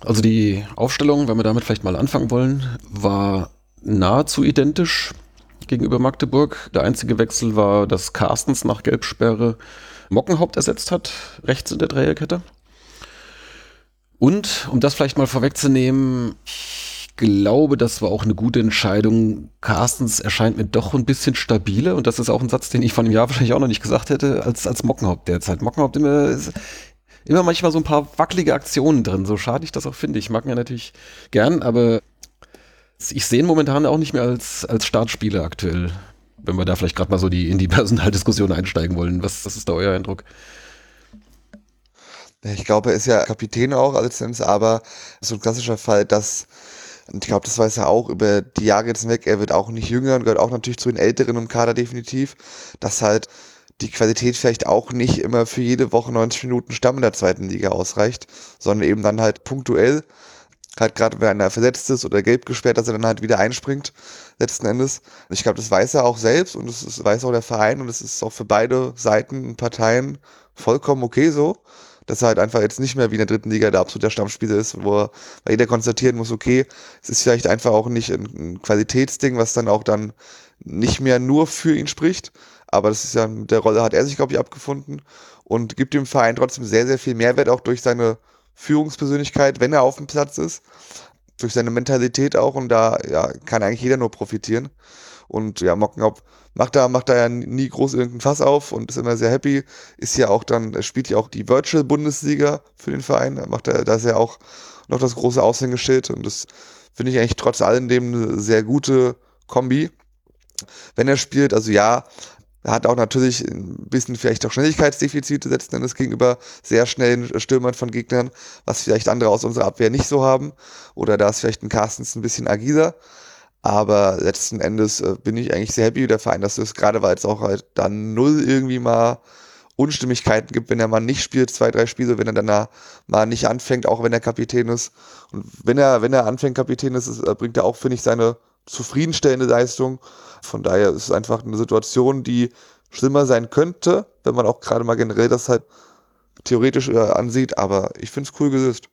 Also 0.00 0.22
die 0.22 0.64
Aufstellung, 0.76 1.28
wenn 1.28 1.36
wir 1.36 1.42
damit 1.42 1.64
vielleicht 1.64 1.84
mal 1.84 1.96
anfangen 1.96 2.30
wollen, 2.30 2.78
war 2.88 3.50
nahezu 3.82 4.42
identisch. 4.42 5.12
Gegenüber 5.68 5.98
Magdeburg. 5.98 6.70
Der 6.74 6.82
einzige 6.82 7.18
Wechsel 7.18 7.56
war, 7.56 7.86
dass 7.86 8.12
Carstens 8.12 8.64
nach 8.64 8.82
Gelbsperre 8.82 9.56
Mockenhaupt 10.10 10.56
ersetzt 10.56 10.90
hat, 10.90 11.12
rechts 11.44 11.70
in 11.70 11.78
der 11.78 11.88
Dreierkette. 11.88 12.42
Und, 14.18 14.68
um 14.70 14.80
das 14.80 14.94
vielleicht 14.94 15.16
mal 15.16 15.26
vorwegzunehmen, 15.26 16.34
ich 16.44 17.08
glaube, 17.16 17.76
das 17.76 18.02
war 18.02 18.10
auch 18.10 18.24
eine 18.24 18.34
gute 18.34 18.60
Entscheidung. 18.60 19.50
Carstens 19.60 20.20
erscheint 20.20 20.56
mir 20.56 20.64
doch 20.64 20.94
ein 20.94 21.04
bisschen 21.04 21.34
stabiler 21.34 21.96
und 21.96 22.06
das 22.06 22.18
ist 22.18 22.28
auch 22.28 22.42
ein 22.42 22.48
Satz, 22.48 22.68
den 22.68 22.82
ich 22.82 22.92
von 22.92 23.06
einem 23.06 23.14
Jahr 23.14 23.28
wahrscheinlich 23.28 23.54
auch 23.54 23.60
noch 23.60 23.68
nicht 23.68 23.82
gesagt 23.82 24.10
hätte, 24.10 24.44
als, 24.44 24.66
als 24.66 24.82
Mockenhaupt 24.82 25.28
derzeit. 25.28 25.62
Mockenhaupt 25.62 25.96
immer, 25.96 26.28
ist, 26.28 26.52
immer 27.24 27.42
manchmal 27.42 27.72
so 27.72 27.78
ein 27.78 27.84
paar 27.84 28.08
wackelige 28.18 28.54
Aktionen 28.54 29.04
drin, 29.04 29.26
so 29.26 29.36
schade 29.36 29.64
ich 29.64 29.72
das 29.72 29.86
auch 29.86 29.94
finde. 29.94 30.18
Ich 30.18 30.28
mag 30.30 30.44
ihn 30.44 30.50
ja 30.50 30.54
natürlich 30.54 30.92
gern, 31.30 31.62
aber 31.62 32.00
ich 33.08 33.26
sehe 33.26 33.40
ihn 33.40 33.46
momentan 33.46 33.86
auch 33.86 33.98
nicht 33.98 34.12
mehr 34.12 34.22
als, 34.22 34.64
als 34.64 34.84
Startspieler 34.84 35.42
aktuell. 35.42 35.90
Wenn 36.36 36.56
wir 36.56 36.64
da 36.64 36.76
vielleicht 36.76 36.96
gerade 36.96 37.10
mal 37.10 37.18
so 37.18 37.28
die, 37.28 37.50
in 37.50 37.58
die 37.58 37.68
Personaldiskussion 37.68 38.52
einsteigen 38.52 38.96
wollen. 38.96 39.22
Was, 39.22 39.44
was 39.44 39.56
ist 39.56 39.68
da 39.68 39.72
euer 39.72 39.94
Eindruck? 39.94 40.24
Ich 42.42 42.64
glaube, 42.64 42.90
er 42.90 42.96
ist 42.96 43.06
ja 43.06 43.24
Kapitän 43.24 43.74
auch 43.74 43.94
als 43.94 44.18
Sims, 44.18 44.40
aber 44.40 44.82
so 45.20 45.34
ein 45.34 45.40
klassischer 45.40 45.76
Fall, 45.76 46.06
dass, 46.06 46.46
und 47.12 47.22
ich 47.24 47.28
glaube, 47.28 47.44
das 47.44 47.58
weiß 47.58 47.76
er 47.76 47.88
auch 47.88 48.08
über 48.08 48.40
die 48.40 48.64
Jahre 48.64 48.86
jetzt 48.86 49.06
weg, 49.08 49.26
er 49.26 49.40
wird 49.40 49.52
auch 49.52 49.68
nicht 49.68 49.90
jünger 49.90 50.14
und 50.14 50.24
gehört 50.24 50.38
auch 50.38 50.50
natürlich 50.50 50.78
zu 50.78 50.90
den 50.90 50.96
Älteren 50.98 51.36
im 51.36 51.48
Kader 51.48 51.74
definitiv, 51.74 52.36
dass 52.80 53.02
halt 53.02 53.28
die 53.82 53.90
Qualität 53.90 54.36
vielleicht 54.36 54.66
auch 54.66 54.92
nicht 54.92 55.18
immer 55.18 55.44
für 55.44 55.60
jede 55.60 55.92
Woche 55.92 56.12
90 56.12 56.44
Minuten 56.44 56.72
Stamm 56.72 56.96
in 56.96 57.02
der 57.02 57.12
zweiten 57.12 57.48
Liga 57.48 57.70
ausreicht, 57.70 58.26
sondern 58.58 58.88
eben 58.88 59.02
dann 59.02 59.20
halt 59.20 59.44
punktuell, 59.44 60.02
halt 60.78 60.94
gerade 60.94 61.20
wenn 61.20 61.28
einer 61.28 61.50
versetzt 61.50 61.90
ist 61.90 62.04
oder 62.04 62.22
gelb 62.22 62.46
gesperrt, 62.46 62.78
dass 62.78 62.86
er 62.86 62.92
dann 62.92 63.06
halt 63.06 63.22
wieder 63.22 63.38
einspringt, 63.38 63.92
letzten 64.38 64.66
Endes. 64.66 65.02
Ich 65.28 65.42
glaube, 65.42 65.56
das 65.56 65.70
weiß 65.70 65.94
er 65.94 66.04
auch 66.04 66.16
selbst 66.16 66.56
und 66.56 66.68
das 66.68 67.04
weiß 67.04 67.24
auch 67.24 67.32
der 67.32 67.42
Verein 67.42 67.80
und 67.80 67.88
es 67.88 68.00
ist 68.00 68.22
auch 68.22 68.32
für 68.32 68.44
beide 68.44 68.92
Seiten 68.96 69.44
und 69.44 69.56
Parteien 69.56 70.18
vollkommen 70.54 71.02
okay 71.02 71.30
so 71.30 71.56
dass 72.10 72.22
er 72.22 72.28
halt 72.28 72.38
einfach 72.40 72.60
jetzt 72.60 72.80
nicht 72.80 72.96
mehr 72.96 73.10
wie 73.10 73.14
in 73.14 73.20
der 73.20 73.26
dritten 73.26 73.50
Liga 73.50 73.70
der 73.70 73.80
absolute 73.80 74.10
Stammspieler 74.10 74.56
ist, 74.56 74.82
wo 74.82 75.02
er, 75.02 75.10
weil 75.44 75.52
jeder 75.52 75.66
konstatieren 75.66 76.16
muss, 76.16 76.32
okay, 76.32 76.66
es 77.02 77.08
ist 77.08 77.22
vielleicht 77.22 77.46
einfach 77.46 77.70
auch 77.70 77.88
nicht 77.88 78.10
ein, 78.10 78.24
ein 78.36 78.62
Qualitätsding, 78.62 79.36
was 79.36 79.52
dann 79.52 79.68
auch 79.68 79.84
dann 79.84 80.12
nicht 80.58 81.00
mehr 81.00 81.20
nur 81.20 81.46
für 81.46 81.74
ihn 81.74 81.86
spricht, 81.86 82.32
aber 82.66 82.88
das 82.88 83.04
ist 83.04 83.14
ja, 83.14 83.28
mit 83.28 83.50
der 83.52 83.60
Rolle 83.60 83.82
hat 83.82 83.94
er 83.94 84.04
sich, 84.04 84.16
glaube 84.16 84.32
ich, 84.32 84.38
abgefunden 84.38 85.02
und 85.44 85.76
gibt 85.76 85.94
dem 85.94 86.04
Verein 86.04 86.36
trotzdem 86.36 86.64
sehr, 86.64 86.86
sehr 86.86 86.98
viel 86.98 87.14
Mehrwert 87.14 87.48
auch 87.48 87.60
durch 87.60 87.80
seine 87.80 88.18
Führungspersönlichkeit, 88.60 89.58
wenn 89.58 89.72
er 89.72 89.80
auf 89.80 89.96
dem 89.96 90.06
Platz 90.06 90.36
ist, 90.36 90.62
durch 91.38 91.54
seine 91.54 91.70
Mentalität 91.70 92.36
auch 92.36 92.54
und 92.54 92.68
da 92.68 92.98
ja, 93.08 93.32
kann 93.46 93.62
eigentlich 93.62 93.80
jeder 93.80 93.96
nur 93.96 94.10
profitieren. 94.10 94.68
Und 95.28 95.62
ja, 95.62 95.76
Mockenhaupt 95.76 96.22
macht 96.52 96.76
da, 96.76 96.88
macht 96.88 97.08
da 97.08 97.16
ja 97.16 97.28
nie 97.30 97.70
groß 97.70 97.94
irgendein 97.94 98.20
Fass 98.20 98.42
auf 98.42 98.72
und 98.72 98.90
ist 98.90 98.98
immer 98.98 99.16
sehr 99.16 99.30
happy. 99.30 99.64
Ist 99.96 100.18
ja 100.18 100.28
auch 100.28 100.44
dann, 100.44 100.82
spielt 100.82 101.08
ja 101.08 101.16
auch 101.16 101.28
die 101.28 101.48
Virtual 101.48 101.84
Bundesliga 101.84 102.60
für 102.76 102.90
den 102.90 103.00
Verein. 103.00 103.42
Macht 103.48 103.66
er, 103.66 103.82
da 103.84 103.94
ist 103.94 104.04
ja 104.04 104.16
auch 104.16 104.38
noch 104.88 104.98
das 104.98 105.14
große 105.14 105.42
Aushängeschild 105.42 106.10
und 106.10 106.26
das 106.26 106.46
finde 106.92 107.12
ich 107.12 107.18
eigentlich 107.18 107.36
trotz 107.36 107.62
allem 107.62 107.88
dem 107.88 108.12
eine 108.12 108.40
sehr 108.40 108.62
gute 108.62 109.16
Kombi. 109.46 109.90
Wenn 110.96 111.08
er 111.08 111.16
spielt, 111.16 111.54
also 111.54 111.70
ja, 111.70 112.04
er 112.62 112.72
hat 112.72 112.86
auch 112.86 112.96
natürlich 112.96 113.42
ein 113.42 113.88
bisschen 113.88 114.16
vielleicht 114.16 114.44
auch 114.44 114.52
Schnelligkeitsdefizite 114.52 115.48
letzten 115.48 115.76
Endes 115.76 115.94
gegenüber 115.94 116.38
sehr 116.62 116.84
schnellen 116.86 117.40
Stürmern 117.40 117.74
von 117.74 117.90
Gegnern, 117.90 118.30
was 118.66 118.82
vielleicht 118.82 119.08
andere 119.08 119.30
aus 119.30 119.44
unserer 119.44 119.64
Abwehr 119.64 119.90
nicht 119.90 120.06
so 120.06 120.22
haben. 120.22 120.52
Oder 120.94 121.16
da 121.16 121.28
ist 121.30 121.40
vielleicht 121.40 121.62
ein 121.62 121.70
Carstens 121.70 122.16
ein 122.16 122.22
bisschen 122.22 122.48
agiler. 122.48 122.94
Aber 123.62 124.18
letzten 124.20 124.60
Endes 124.60 125.00
äh, 125.00 125.16
bin 125.22 125.36
ich 125.36 125.54
eigentlich 125.54 125.72
sehr 125.72 125.86
happy 125.86 126.02
mit 126.02 126.10
der 126.10 126.18
Verein, 126.18 126.40
dass 126.40 126.58
es 126.58 126.74
gerade, 126.74 127.02
weil 127.02 127.14
es 127.14 127.26
auch 127.26 127.40
halt 127.40 127.66
dann 127.74 128.14
null 128.14 128.42
irgendwie 128.46 128.78
mal 128.78 129.18
Unstimmigkeiten 129.76 130.52
gibt, 130.52 130.68
wenn 130.68 130.80
er 130.80 130.88
mal 130.88 131.00
nicht 131.00 131.22
spielt, 131.22 131.50
zwei, 131.50 131.70
drei 131.70 131.86
Spiele, 131.86 132.18
wenn 132.18 132.26
er 132.26 132.34
dann 132.34 132.68
mal 133.06 133.26
nicht 133.26 133.48
anfängt, 133.48 133.86
auch 133.86 134.02
wenn 134.02 134.12
er 134.12 134.20
Kapitän 134.20 134.68
ist. 134.68 134.92
Und 135.32 135.46
wenn 135.64 135.78
er, 135.78 136.02
wenn 136.02 136.12
er 136.12 136.26
anfängt, 136.26 136.56
Kapitän 136.56 136.94
ist, 136.94 137.06
ist 137.06 137.22
bringt 137.38 137.56
er 137.56 137.64
auch, 137.64 137.76
finde 137.76 137.94
ich, 137.94 138.02
seine 138.02 138.36
zufriedenstellende 138.70 139.46
Leistung. 139.46 139.98
Von 140.42 140.62
daher 140.62 140.90
ist 140.90 141.04
es 141.04 141.10
einfach 141.10 141.44
eine 141.44 141.56
Situation, 141.56 142.22
die 142.22 142.50
schlimmer 142.90 143.26
sein 143.26 143.50
könnte, 143.50 144.06
wenn 144.24 144.34
man 144.34 144.46
auch 144.46 144.60
gerade 144.60 144.84
mal 144.84 144.96
generell 144.96 145.28
das 145.28 145.48
halt 145.48 145.62
theoretisch 146.44 146.88
äh, 146.88 146.98
ansieht, 146.98 147.58
aber 147.58 147.90
ich 147.98 148.10
finde 148.10 148.30
es 148.30 148.40
cool 148.40 148.50
gelöst. 148.50 148.88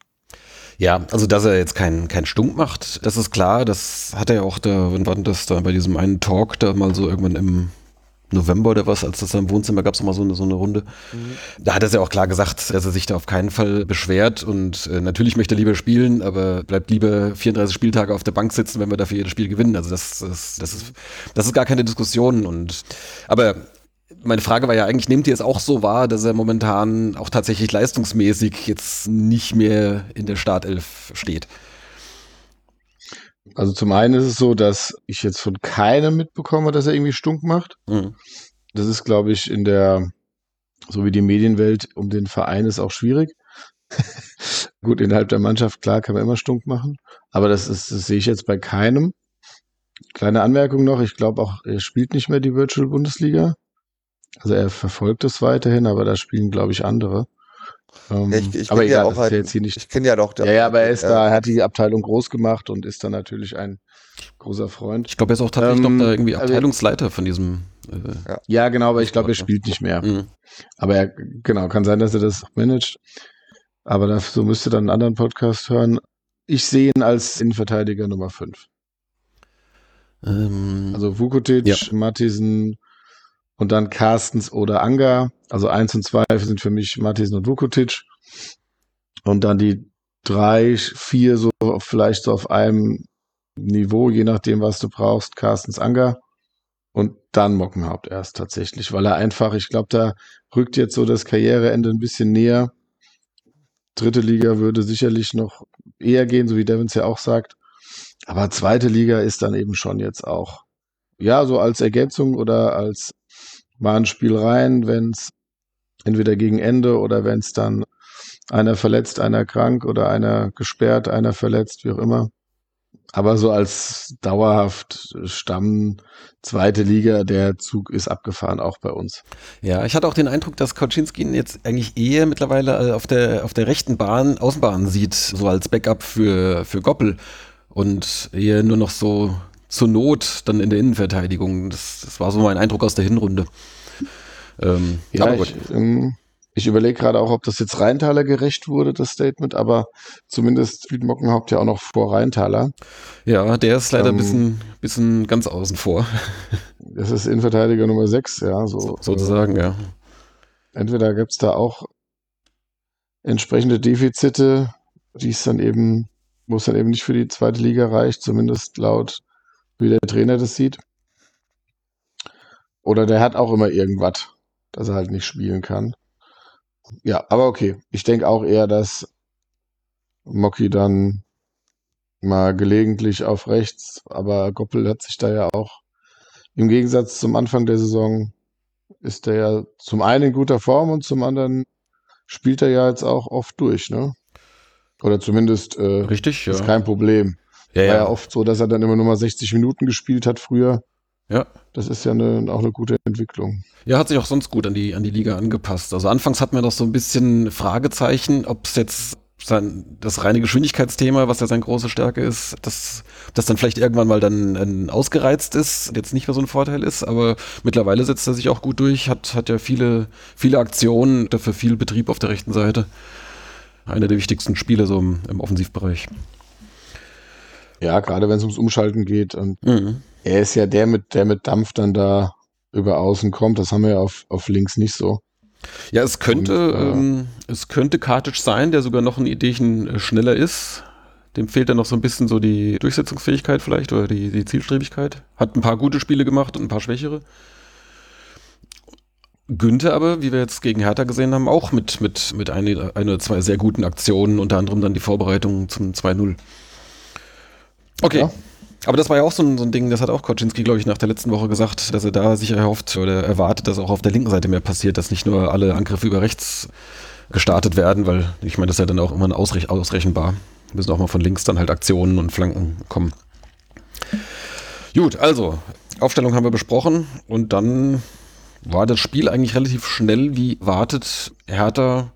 Ja, 0.78 1.06
also 1.12 1.26
dass 1.26 1.46
er 1.46 1.58
jetzt 1.58 1.74
keinen 1.74 2.08
kein 2.08 2.26
Stunk 2.26 2.56
macht, 2.56 3.04
das 3.06 3.18
ist 3.18 3.32
klar. 3.32 3.66
Das 3.66 4.12
hat 4.16 4.30
er 4.30 4.38
ja 4.38 4.42
auch 4.44 4.60
da, 4.60 4.92
wann 4.92 5.06
war 5.06 5.16
das 5.16 5.48
da 5.48 5.60
bei 5.62 5.72
diesem 5.72 5.98
einen 5.98 6.20
Talk 6.20 6.60
da 6.60 6.74
mal 6.74 6.94
so 6.94 7.10
irgendwann 7.10 7.36
im 7.36 7.70
November 8.32 8.72
oder 8.72 8.88
was, 8.88 9.04
als 9.04 9.20
das 9.20 9.32
da 9.32 9.40
im 9.40 9.50
Wohnzimmer 9.50 9.84
gab 9.84 9.94
es 9.94 10.04
mal 10.04 10.14
so 10.14 10.22
eine, 10.22 10.36
so 10.36 10.44
eine 10.44 10.54
Runde. 10.54 10.84
Mhm. 11.14 11.38
Da 11.60 11.76
hat 11.76 11.84
er 11.84 11.90
ja 11.90 12.00
auch 12.02 12.10
klar 12.10 12.28
gesagt, 12.28 12.74
dass 12.74 12.86
er 12.86 12.92
sich 12.92 13.06
da 13.06 13.16
auf 13.16 13.26
keinen 13.26 13.52
Fall 13.52 13.86
beschwert 13.86 14.44
und 14.44 14.88
äh, 14.88 15.00
natürlich 15.00 15.38
möchte 15.38 15.56
er 15.56 15.60
lieber 15.60 15.76
spielen, 15.76 16.22
aber 16.22 16.64
bleibt 16.64 16.92
lieber 16.92 17.36
34 17.36 17.74
Spieltage 17.74 18.14
auf 18.14 18.24
der 18.24 18.32
Bank 18.32 18.52
sitzen, 18.52 18.80
wenn 18.80 18.90
wir 18.90 18.98
dafür 18.98 19.18
jedes 19.18 19.32
Spiel 19.32 19.48
gewinnen. 19.48 19.76
Also 19.76 19.90
das, 19.90 20.20
das, 20.20 20.58
das, 20.60 20.74
ist, 20.74 20.94
das 21.34 21.46
ist 21.46 21.54
gar 21.54 21.66
keine 21.66 21.86
Diskussion. 21.86 22.46
Und 22.46 22.84
aber 23.28 23.56
meine 24.24 24.42
Frage 24.42 24.68
war 24.68 24.76
ja 24.76 24.86
eigentlich, 24.86 25.10
nehmt 25.10 25.28
ihr 25.28 25.34
es 25.34 25.42
auch 25.42 25.60
so 25.60 25.84
wahr, 25.84 26.08
dass 26.08 26.24
er 26.24 26.34
momentan 26.34 27.16
auch 27.16 27.30
tatsächlich 27.30 27.72
leistungsmäßig 27.72 28.68
jetzt 28.68 29.08
nicht 29.08 29.56
mehr 29.56 30.06
in 30.16 30.26
der 30.26 30.36
Startelf 30.36 31.12
steht? 31.14 31.48
Also 33.56 33.74
zum 33.74 33.92
einen 33.92 34.14
ist 34.14 34.26
es 34.26 34.38
so, 34.38 34.54
dass 34.54 34.96
ich 35.06 35.24
jetzt 35.24 35.40
von 35.40 35.62
keinem 35.62 36.18
mitbekomme, 36.18 36.72
dass 36.72 36.88
er 36.88 36.94
irgendwie 36.94 37.14
stunk 37.14 37.44
macht. 37.44 37.76
Mhm. 37.88 38.16
Das 38.74 38.88
ist, 38.88 39.04
glaube 39.04 39.32
ich, 39.32 39.50
in 39.50 39.64
der, 39.64 40.12
so 40.90 41.06
wie 41.06 41.12
die 41.12 41.22
Medienwelt 41.22 41.90
um 41.96 42.10
den 42.10 42.28
Verein 42.28 42.66
ist 42.66 42.80
auch 42.80 42.92
schwierig. 42.92 43.34
Gut, 44.84 45.02
innerhalb 45.02 45.30
der 45.30 45.40
Mannschaft, 45.40 45.82
klar, 45.82 46.02
kann 46.02 46.14
man 46.14 46.24
immer 46.24 46.38
stunk 46.38 46.68
machen. 46.68 46.98
Aber 47.32 47.50
das, 47.50 47.68
ist, 47.68 47.92
das 47.92 48.08
sehe 48.08 48.18
ich 48.18 48.26
jetzt 48.26 48.46
bei 48.46 48.58
keinem. 48.58 49.14
Kleine 50.14 50.42
Anmerkung 50.42 50.84
noch, 50.84 51.02
ich 51.02 51.16
glaube 51.16 51.42
auch, 51.42 51.64
er 51.66 51.80
spielt 51.80 52.14
nicht 52.14 52.30
mehr 52.30 52.40
die 52.40 52.54
Virtual 52.54 52.88
Bundesliga. 52.88 53.56
Also 54.40 54.54
er 54.54 54.70
verfolgt 54.70 55.24
es 55.24 55.42
weiterhin, 55.42 55.88
aber 55.88 56.06
da 56.06 56.16
spielen, 56.16 56.52
glaube 56.52 56.72
ich, 56.72 56.86
andere. 56.86 57.26
Ähm, 58.10 58.32
ja, 58.32 58.40
ich, 58.40 58.56
ich 58.56 58.72
aber 58.72 58.84
egal, 58.84 59.06
ja 59.06 59.12
auch 59.12 59.18
halt, 59.18 59.32
jetzt 59.32 59.52
hier 59.52 59.62
nicht. 59.62 59.78
Ich 59.78 59.90
kenne 59.90 60.08
ja 60.08 60.16
doch. 60.16 60.34
Ja, 60.38 60.46
ja, 60.46 60.66
aber 60.66 60.82
er 60.82 60.90
ist 60.90 61.04
ja. 61.04 61.10
da, 61.10 61.28
er 61.28 61.32
hat 61.32 61.46
die 61.46 61.62
Abteilung 61.62 62.02
groß 62.02 62.30
gemacht 62.30 62.70
und 62.70 62.86
ist 62.86 63.04
dann 63.04 63.12
natürlich 63.12 63.58
ein 63.58 63.80
großer 64.40 64.70
Freund. 64.70 65.08
Ich 65.08 65.18
glaube, 65.18 65.32
er 65.32 65.36
ist 65.36 65.42
auch 65.42 65.52
tatsächlich 65.52 65.86
ähm, 65.86 65.98
noch 65.98 66.06
da 66.06 66.12
irgendwie 66.12 66.36
also 66.36 66.54
Abteilungsleiter 66.54 67.10
von 67.10 67.26
diesem. 67.26 67.64
Äh, 67.92 68.30
ja. 68.30 68.42
ja, 68.48 68.70
genau, 68.70 68.90
aber 68.90 69.04
ich 69.04 69.12
glaube, 69.12 69.32
er 69.32 69.36
spielt 69.36 69.66
nicht 69.66 69.82
mehr. 69.82 70.04
Mhm. 70.04 70.28
Aber 70.78 70.96
er, 70.96 71.08
genau, 71.08 71.68
kann 71.68 71.84
sein, 71.84 72.00
dass 72.00 72.14
er 72.14 72.20
das 72.20 72.44
managt. 72.56 72.98
Aber 73.84 74.08
das, 74.08 74.34
so 74.34 74.44
müsste 74.44 74.70
dann 74.70 74.84
einen 74.84 74.90
anderen 74.90 75.16
Podcast 75.16 75.70
hören. 75.70 76.00
Ich 76.46 76.66
sehe 76.66 76.92
ihn 76.96 77.04
als 77.04 77.40
Innenverteidiger 77.40 78.08
Nummer 78.08 78.30
5. 78.30 78.68
Ähm, 80.26 80.92
also 80.94 81.20
Vukotic, 81.20 81.68
ja. 81.68 81.76
Mattisen, 81.92 82.78
und 83.58 83.72
dann 83.72 83.90
Carstens 83.90 84.52
oder 84.52 84.82
Anga. 84.82 85.32
Also 85.50 85.70
eins 85.70 85.96
und 85.96 86.04
zwei 86.04 86.26
sind 86.36 86.62
für 86.62 86.70
mich 86.70 86.98
Mattisen 86.98 87.38
und 87.38 87.48
Vukotic. 87.48 88.04
Und 89.24 89.44
dann 89.44 89.58
die 89.58 89.90
drei, 90.24 90.78
vier 90.78 91.38
so 91.38 91.52
vielleicht 91.80 92.24
so 92.24 92.34
auf 92.34 92.50
einem 92.50 93.06
Niveau, 93.56 94.10
je 94.10 94.24
nachdem, 94.24 94.62
was 94.62 94.80
du 94.80 94.90
brauchst, 94.90 95.36
Carstens 95.36 95.80
Anga. 95.80 96.18
Und 96.92 97.16
dann 97.32 97.56
Mockenhaupt 97.56 98.08
erst 98.08 98.38
tatsächlich, 98.38 98.92
weil 98.92 99.06
er 99.06 99.16
einfach, 99.16 99.54
ich 99.54 99.70
glaube, 99.70 99.88
da 99.90 100.16
rückt 100.56 100.78
jetzt 100.78 100.96
so 100.96 101.06
das 101.06 101.26
Karriereende 101.26 101.90
ein 101.90 102.00
bisschen 102.00 102.32
näher. 102.32 102.72
Dritte 103.96 104.22
Liga 104.22 104.58
würde 104.58 104.84
sicherlich 104.84 105.34
noch 105.34 105.64
eher 106.00 106.26
gehen, 106.26 106.48
so 106.48 106.58
wie 106.58 106.66
Devins 106.66 106.94
ja 106.94 107.06
auch 107.06 107.20
sagt. 107.20 107.56
Aber 108.26 108.50
zweite 108.50 108.88
Liga 108.88 109.20
ist 109.20 109.42
dann 109.42 109.54
eben 109.54 109.76
schon 109.76 110.00
jetzt 110.00 110.26
auch, 110.26 110.64
ja, 111.20 111.46
so 111.46 111.60
als 111.60 111.82
Ergänzung 111.82 112.36
oder 112.36 112.76
als 112.76 113.12
mal 113.78 113.98
ein 113.98 114.06
Spiel 114.06 114.36
rein, 114.36 114.88
wenn 114.88 115.12
es 115.12 115.30
entweder 116.08 116.36
gegen 116.36 116.60
Ende 116.60 116.98
oder 117.00 117.24
wenn 117.24 117.40
es 117.40 117.54
dann 117.54 117.84
einer 118.50 118.76
verletzt, 118.76 119.20
einer 119.20 119.46
krank 119.46 119.86
oder 119.86 120.10
einer 120.10 120.52
gesperrt, 120.52 121.08
einer 121.08 121.34
verletzt, 121.34 121.84
wie 121.84 121.92
auch 121.92 121.98
immer. 121.98 122.30
Aber 123.14 123.38
so 123.38 123.52
als 123.52 124.16
dauerhaft 124.22 125.16
Stamm 125.26 125.98
zweite 126.42 126.84
Liga, 126.84 127.24
der 127.24 127.58
Zug 127.58 127.90
ist 127.90 128.08
abgefahren, 128.08 128.60
auch 128.60 128.78
bei 128.80 128.90
uns. 128.90 129.24
Ja, 129.62 129.86
ich 129.86 129.96
hatte 129.96 130.08
auch 130.08 130.14
den 130.14 130.28
Eindruck, 130.28 130.58
dass 130.58 130.76
Kaczynski 130.76 131.22
ihn 131.22 131.34
jetzt 131.34 131.60
eigentlich 131.66 131.98
eher 131.98 132.26
mittlerweile 132.26 132.96
auf 132.96 133.08
der, 133.08 133.44
auf 133.46 133.54
der 133.54 133.68
rechten 133.68 133.98
Bahn, 133.98 134.38
Außenbahn 134.38 134.88
sieht, 134.88 135.14
so 135.14 135.48
als 135.48 135.70
Backup 135.70 136.04
für, 136.04 136.66
für 136.66 136.82
Goppel 136.82 137.18
und 137.70 138.30
eher 138.34 138.64
nur 138.64 138.78
noch 138.78 138.90
so 138.90 139.36
zur 139.70 139.88
Not 139.88 140.44
dann 140.46 140.60
in 140.60 140.70
der 140.70 140.80
Innenverteidigung. 140.80 141.70
Das, 141.70 142.02
das 142.04 142.20
war 142.20 142.32
so 142.32 142.40
mein 142.40 142.58
Eindruck 142.58 142.84
aus 142.84 142.96
der 142.96 143.06
Hinrunde. 143.06 143.46
Ähm, 144.62 145.00
ja, 145.12 145.34
ich, 145.34 145.56
ähm, 145.72 146.16
Ich 146.58 146.66
überlege 146.66 146.98
gerade 146.98 147.20
auch, 147.20 147.30
ob 147.30 147.44
das 147.44 147.60
jetzt 147.60 147.80
Rheintaler 147.80 148.24
gerecht 148.24 148.68
wurde, 148.68 148.92
das 148.92 149.12
Statement, 149.12 149.54
aber 149.54 149.86
zumindest 150.28 150.86
spielt 150.86 151.04
Mockenhaupt 151.04 151.52
ja 151.52 151.60
auch 151.60 151.66
noch 151.66 151.80
vor 151.80 152.12
Rheintaler. 152.12 152.72
Ja, 153.26 153.58
der 153.58 153.78
ist 153.78 153.92
leider 153.92 154.10
ähm, 154.10 154.16
ein 154.16 154.18
bisschen, 154.18 154.62
bisschen 154.82 155.28
ganz 155.28 155.46
außen 155.46 155.78
vor. 155.78 156.08
Das 156.80 157.12
ist 157.12 157.28
Innenverteidiger 157.28 157.86
Nummer 157.86 158.08
6, 158.08 158.40
ja. 158.40 158.66
So, 158.66 158.80
so 158.80 158.98
sozusagen, 159.02 159.56
äh, 159.58 159.62
ja. 159.62 159.76
Entweder 160.74 161.14
gibt 161.14 161.32
es 161.34 161.38
da 161.38 161.52
auch 161.52 161.86
entsprechende 163.22 163.80
Defizite, 163.80 164.74
die 165.14 165.30
es 165.30 165.44
dann 165.44 165.60
eben, 165.60 166.08
wo 166.48 166.56
es 166.56 166.66
dann 166.66 166.76
eben 166.76 166.90
nicht 166.90 167.04
für 167.04 167.14
die 167.14 167.28
zweite 167.28 167.62
Liga 167.62 167.88
reicht, 167.88 168.24
zumindest 168.24 168.80
laut 168.80 169.20
wie 169.78 169.90
der 169.90 170.00
Trainer 170.00 170.38
das 170.38 170.56
sieht. 170.56 170.80
Oder 172.82 173.06
der 173.06 173.20
hat 173.20 173.36
auch 173.36 173.54
immer 173.54 173.70
irgendwas, 173.70 174.30
dass 174.72 174.90
er 174.90 174.96
halt 174.96 175.12
nicht 175.12 175.26
spielen 175.26 175.62
kann. 175.62 175.94
Ja, 177.04 177.26
aber 177.30 177.48
okay. 177.48 177.82
Ich 177.92 178.04
denke 178.04 178.28
auch 178.28 178.44
eher, 178.44 178.68
dass 178.68 179.14
Mocky 180.24 180.70
dann 180.70 181.24
mal 182.22 182.56
gelegentlich 182.56 183.24
auf 183.24 183.48
rechts, 183.48 184.02
aber 184.06 184.52
Goppel 184.52 184.88
hat 184.88 185.02
sich 185.02 185.18
da 185.18 185.34
ja 185.34 185.50
auch 185.54 185.82
im 186.56 186.70
Gegensatz 186.70 187.20
zum 187.20 187.36
Anfang 187.36 187.66
der 187.66 187.78
Saison 187.78 188.34
ist 189.02 189.28
der 189.28 189.36
ja 189.36 189.64
zum 189.78 190.02
einen 190.02 190.26
in 190.26 190.34
guter 190.34 190.60
Form 190.60 190.90
und 190.90 191.04
zum 191.04 191.24
anderen 191.24 191.66
spielt 192.26 192.62
er 192.62 192.70
ja 192.70 192.90
jetzt 192.90 193.04
auch 193.04 193.28
oft 193.28 193.60
durch, 193.60 193.90
ne? 193.90 194.14
Oder 195.02 195.20
zumindest 195.20 195.78
äh, 195.78 195.84
Richtig, 195.84 196.46
ja. 196.46 196.54
ist 196.54 196.66
kein 196.66 196.84
Problem. 196.84 197.38
Ja, 197.74 197.82
War 197.82 197.88
ja. 197.88 197.96
ja 197.96 198.08
oft 198.08 198.32
so, 198.32 198.44
dass 198.44 198.60
er 198.60 198.68
dann 198.68 198.82
immer 198.82 198.96
nur 198.96 199.06
mal 199.06 199.16
60 199.16 199.54
Minuten 199.54 199.86
gespielt 199.86 200.26
hat 200.26 200.40
früher. 200.40 200.82
Ja. 201.30 201.46
Das 201.74 201.88
ist 201.88 202.06
ja 202.06 202.12
eine, 202.12 202.52
auch 202.52 202.60
eine 202.60 202.72
gute 202.72 202.98
Entwicklung. 203.04 203.64
Ja, 203.86 204.00
hat 204.00 204.08
sich 204.08 204.18
auch 204.18 204.26
sonst 204.26 204.50
gut 204.50 204.66
an 204.66 204.74
die, 204.74 204.96
an 204.96 205.04
die 205.04 205.10
Liga 205.10 205.38
angepasst. 205.38 205.94
Also 205.94 206.10
anfangs 206.10 206.42
hat 206.42 206.54
man 206.54 206.64
doch 206.64 206.72
so 206.72 206.84
ein 206.84 206.92
bisschen 206.92 207.52
Fragezeichen, 207.52 208.46
ob 208.46 208.66
es 208.66 208.76
jetzt 208.76 209.18
sein, 209.44 209.86
das 210.00 210.24
reine 210.24 210.42
Geschwindigkeitsthema, 210.42 211.28
was 211.28 211.40
ja 211.40 211.48
seine 211.48 211.62
große 211.62 211.90
Stärke 211.90 212.22
ist, 212.22 212.56
dass 212.64 213.04
das 213.34 213.46
dann 213.46 213.58
vielleicht 213.58 213.78
irgendwann 213.78 214.08
mal 214.08 214.20
dann 214.20 214.88
äh, 214.88 214.92
ausgereizt 214.92 215.56
ist, 215.56 215.96
jetzt 215.96 216.14
nicht 216.14 216.28
mehr 216.28 216.34
so 216.34 216.42
ein 216.42 216.48
Vorteil 216.48 216.84
ist, 216.84 217.04
aber 217.04 217.36
mittlerweile 217.64 218.04
setzt 218.04 218.28
er 218.28 218.34
sich 218.34 218.50
auch 218.50 218.62
gut 218.62 218.80
durch, 218.80 219.10
hat, 219.10 219.36
hat 219.36 219.50
ja 219.50 219.60
viele, 219.60 220.08
viele 220.36 220.58
Aktionen, 220.58 221.30
dafür 221.30 221.54
viel 221.54 221.78
Betrieb 221.78 222.10
auf 222.10 222.20
der 222.20 222.30
rechten 222.30 222.52
Seite. 222.52 222.88
Einer 223.86 224.08
der 224.08 224.18
wichtigsten 224.18 224.56
Spiele 224.56 224.86
so 224.86 225.00
im, 225.00 225.20
im 225.30 225.40
Offensivbereich. 225.40 226.08
Ja, 227.80 228.00
gerade 228.00 228.28
wenn 228.28 228.38
es 228.38 228.44
ums 228.44 228.58
Umschalten 228.58 229.06
geht. 229.06 229.36
Und 229.36 229.64
mhm. 229.64 230.02
Er 230.28 230.42
ist 230.42 230.56
ja 230.56 230.66
der 230.66 230.88
mit, 230.88 231.14
der 231.14 231.26
mit 231.26 231.48
Dampf 231.48 231.74
dann 231.74 231.94
da 231.94 232.34
über 232.72 233.00
außen 233.00 233.32
kommt. 233.32 233.60
Das 233.60 233.72
haben 233.72 233.84
wir 233.84 233.92
ja 233.92 234.00
auf, 234.00 234.26
auf 234.30 234.50
links 234.50 234.78
nicht 234.78 234.94
so. 234.94 235.20
Ja, 235.92 236.04
es 236.04 236.20
könnte, 236.20 236.74
Und, 236.74 236.80
äh, 236.80 236.92
ähm, 236.92 237.28
es 237.48 237.68
könnte 237.68 238.00
Kartic 238.00 238.36
sein, 238.36 238.72
der 238.72 238.82
sogar 238.82 239.02
noch 239.02 239.18
ein 239.18 239.26
Ideen 239.26 239.88
äh, 239.88 240.00
schneller 240.00 240.36
ist. 240.36 240.84
Dem 241.36 241.48
fehlt 241.48 241.70
dann 241.70 241.78
noch 241.78 241.86
so 241.86 241.96
ein 241.96 242.02
bisschen 242.02 242.28
so 242.28 242.40
die 242.40 242.80
Durchsetzungsfähigkeit 242.80 243.62
vielleicht 243.62 243.94
oder 243.94 244.08
die, 244.08 244.32
die 244.32 244.46
Zielstrebigkeit. 244.46 245.24
Hat 245.36 245.56
ein 245.56 245.62
paar 245.62 245.78
gute 245.78 246.00
Spiele 246.00 246.26
gemacht 246.26 246.58
und 246.58 246.64
ein 246.64 246.68
paar 246.68 246.82
schwächere. 246.82 247.22
Günther 249.48 249.94
aber, 249.94 250.22
wie 250.22 250.32
wir 250.32 250.40
jetzt 250.40 250.62
gegen 250.62 250.82
Hertha 250.82 251.06
gesehen 251.06 251.34
haben, 251.34 251.48
auch 251.48 251.72
mit, 251.72 252.02
mit, 252.02 252.34
mit 252.36 252.50
ein, 252.50 252.68
ein 252.68 253.08
oder 253.08 253.20
zwei 253.20 253.40
sehr 253.40 253.58
guten 253.58 253.86
Aktionen, 253.86 254.40
unter 254.40 254.58
anderem 254.58 254.82
dann 254.82 254.94
die 254.94 255.00
Vorbereitung 255.00 255.70
zum 255.70 255.94
2-0. 255.94 256.36
Okay. 258.02 258.20
Ja. 258.20 258.32
Aber 258.88 258.96
das 258.96 259.10
war 259.10 259.18
ja 259.18 259.24
auch 259.24 259.34
so 259.34 259.44
ein, 259.44 259.58
so 259.58 259.66
ein 259.66 259.72
Ding, 259.74 259.90
das 259.90 260.00
hat 260.00 260.10
auch 260.10 260.22
Koczynski, 260.22 260.64
glaube 260.64 260.80
ich, 260.80 260.86
nach 260.86 260.98
der 260.98 261.10
letzten 261.10 261.30
Woche 261.30 261.50
gesagt, 261.50 261.94
dass 261.94 262.06
er 262.06 262.14
da 262.14 262.38
sich 262.38 262.52
erhofft 262.52 262.96
oder 262.96 263.22
erwartet, 263.22 263.68
dass 263.68 263.80
auch 263.80 263.90
auf 263.90 264.02
der 264.02 264.14
linken 264.14 264.30
Seite 264.30 264.48
mehr 264.48 264.62
passiert, 264.62 264.98
dass 264.98 265.12
nicht 265.12 265.26
nur 265.26 265.52
alle 265.52 265.76
Angriffe 265.76 266.08
über 266.08 266.22
rechts 266.22 266.70
gestartet 267.30 267.76
werden, 267.76 268.08
weil 268.08 268.30
ich 268.42 268.58
meine, 268.58 268.68
das 268.68 268.76
ist 268.76 268.80
ja 268.80 268.86
dann 268.86 269.00
auch 269.00 269.12
immer 269.12 269.38
ausrech 269.38 269.70
ausrechenbar. 269.70 270.36
Müssen 270.74 270.90
auch 270.92 271.00
mal 271.00 271.08
von 271.08 271.20
links 271.20 271.44
dann 271.44 271.60
halt 271.60 271.70
Aktionen 271.70 272.18
und 272.18 272.32
Flanken 272.32 272.78
kommen. 272.88 273.12
Gut, 274.96 275.18
also, 275.18 275.60
Aufstellung 276.00 276.34
haben 276.34 276.46
wir 276.46 276.52
besprochen 276.52 277.08
und 277.28 277.52
dann 277.52 278.02
war 278.64 278.86
das 278.86 279.02
Spiel 279.02 279.28
eigentlich 279.28 279.54
relativ 279.54 279.86
schnell 279.86 280.38
wie 280.38 280.58
wartet. 280.62 281.34
Hertha 281.46 282.14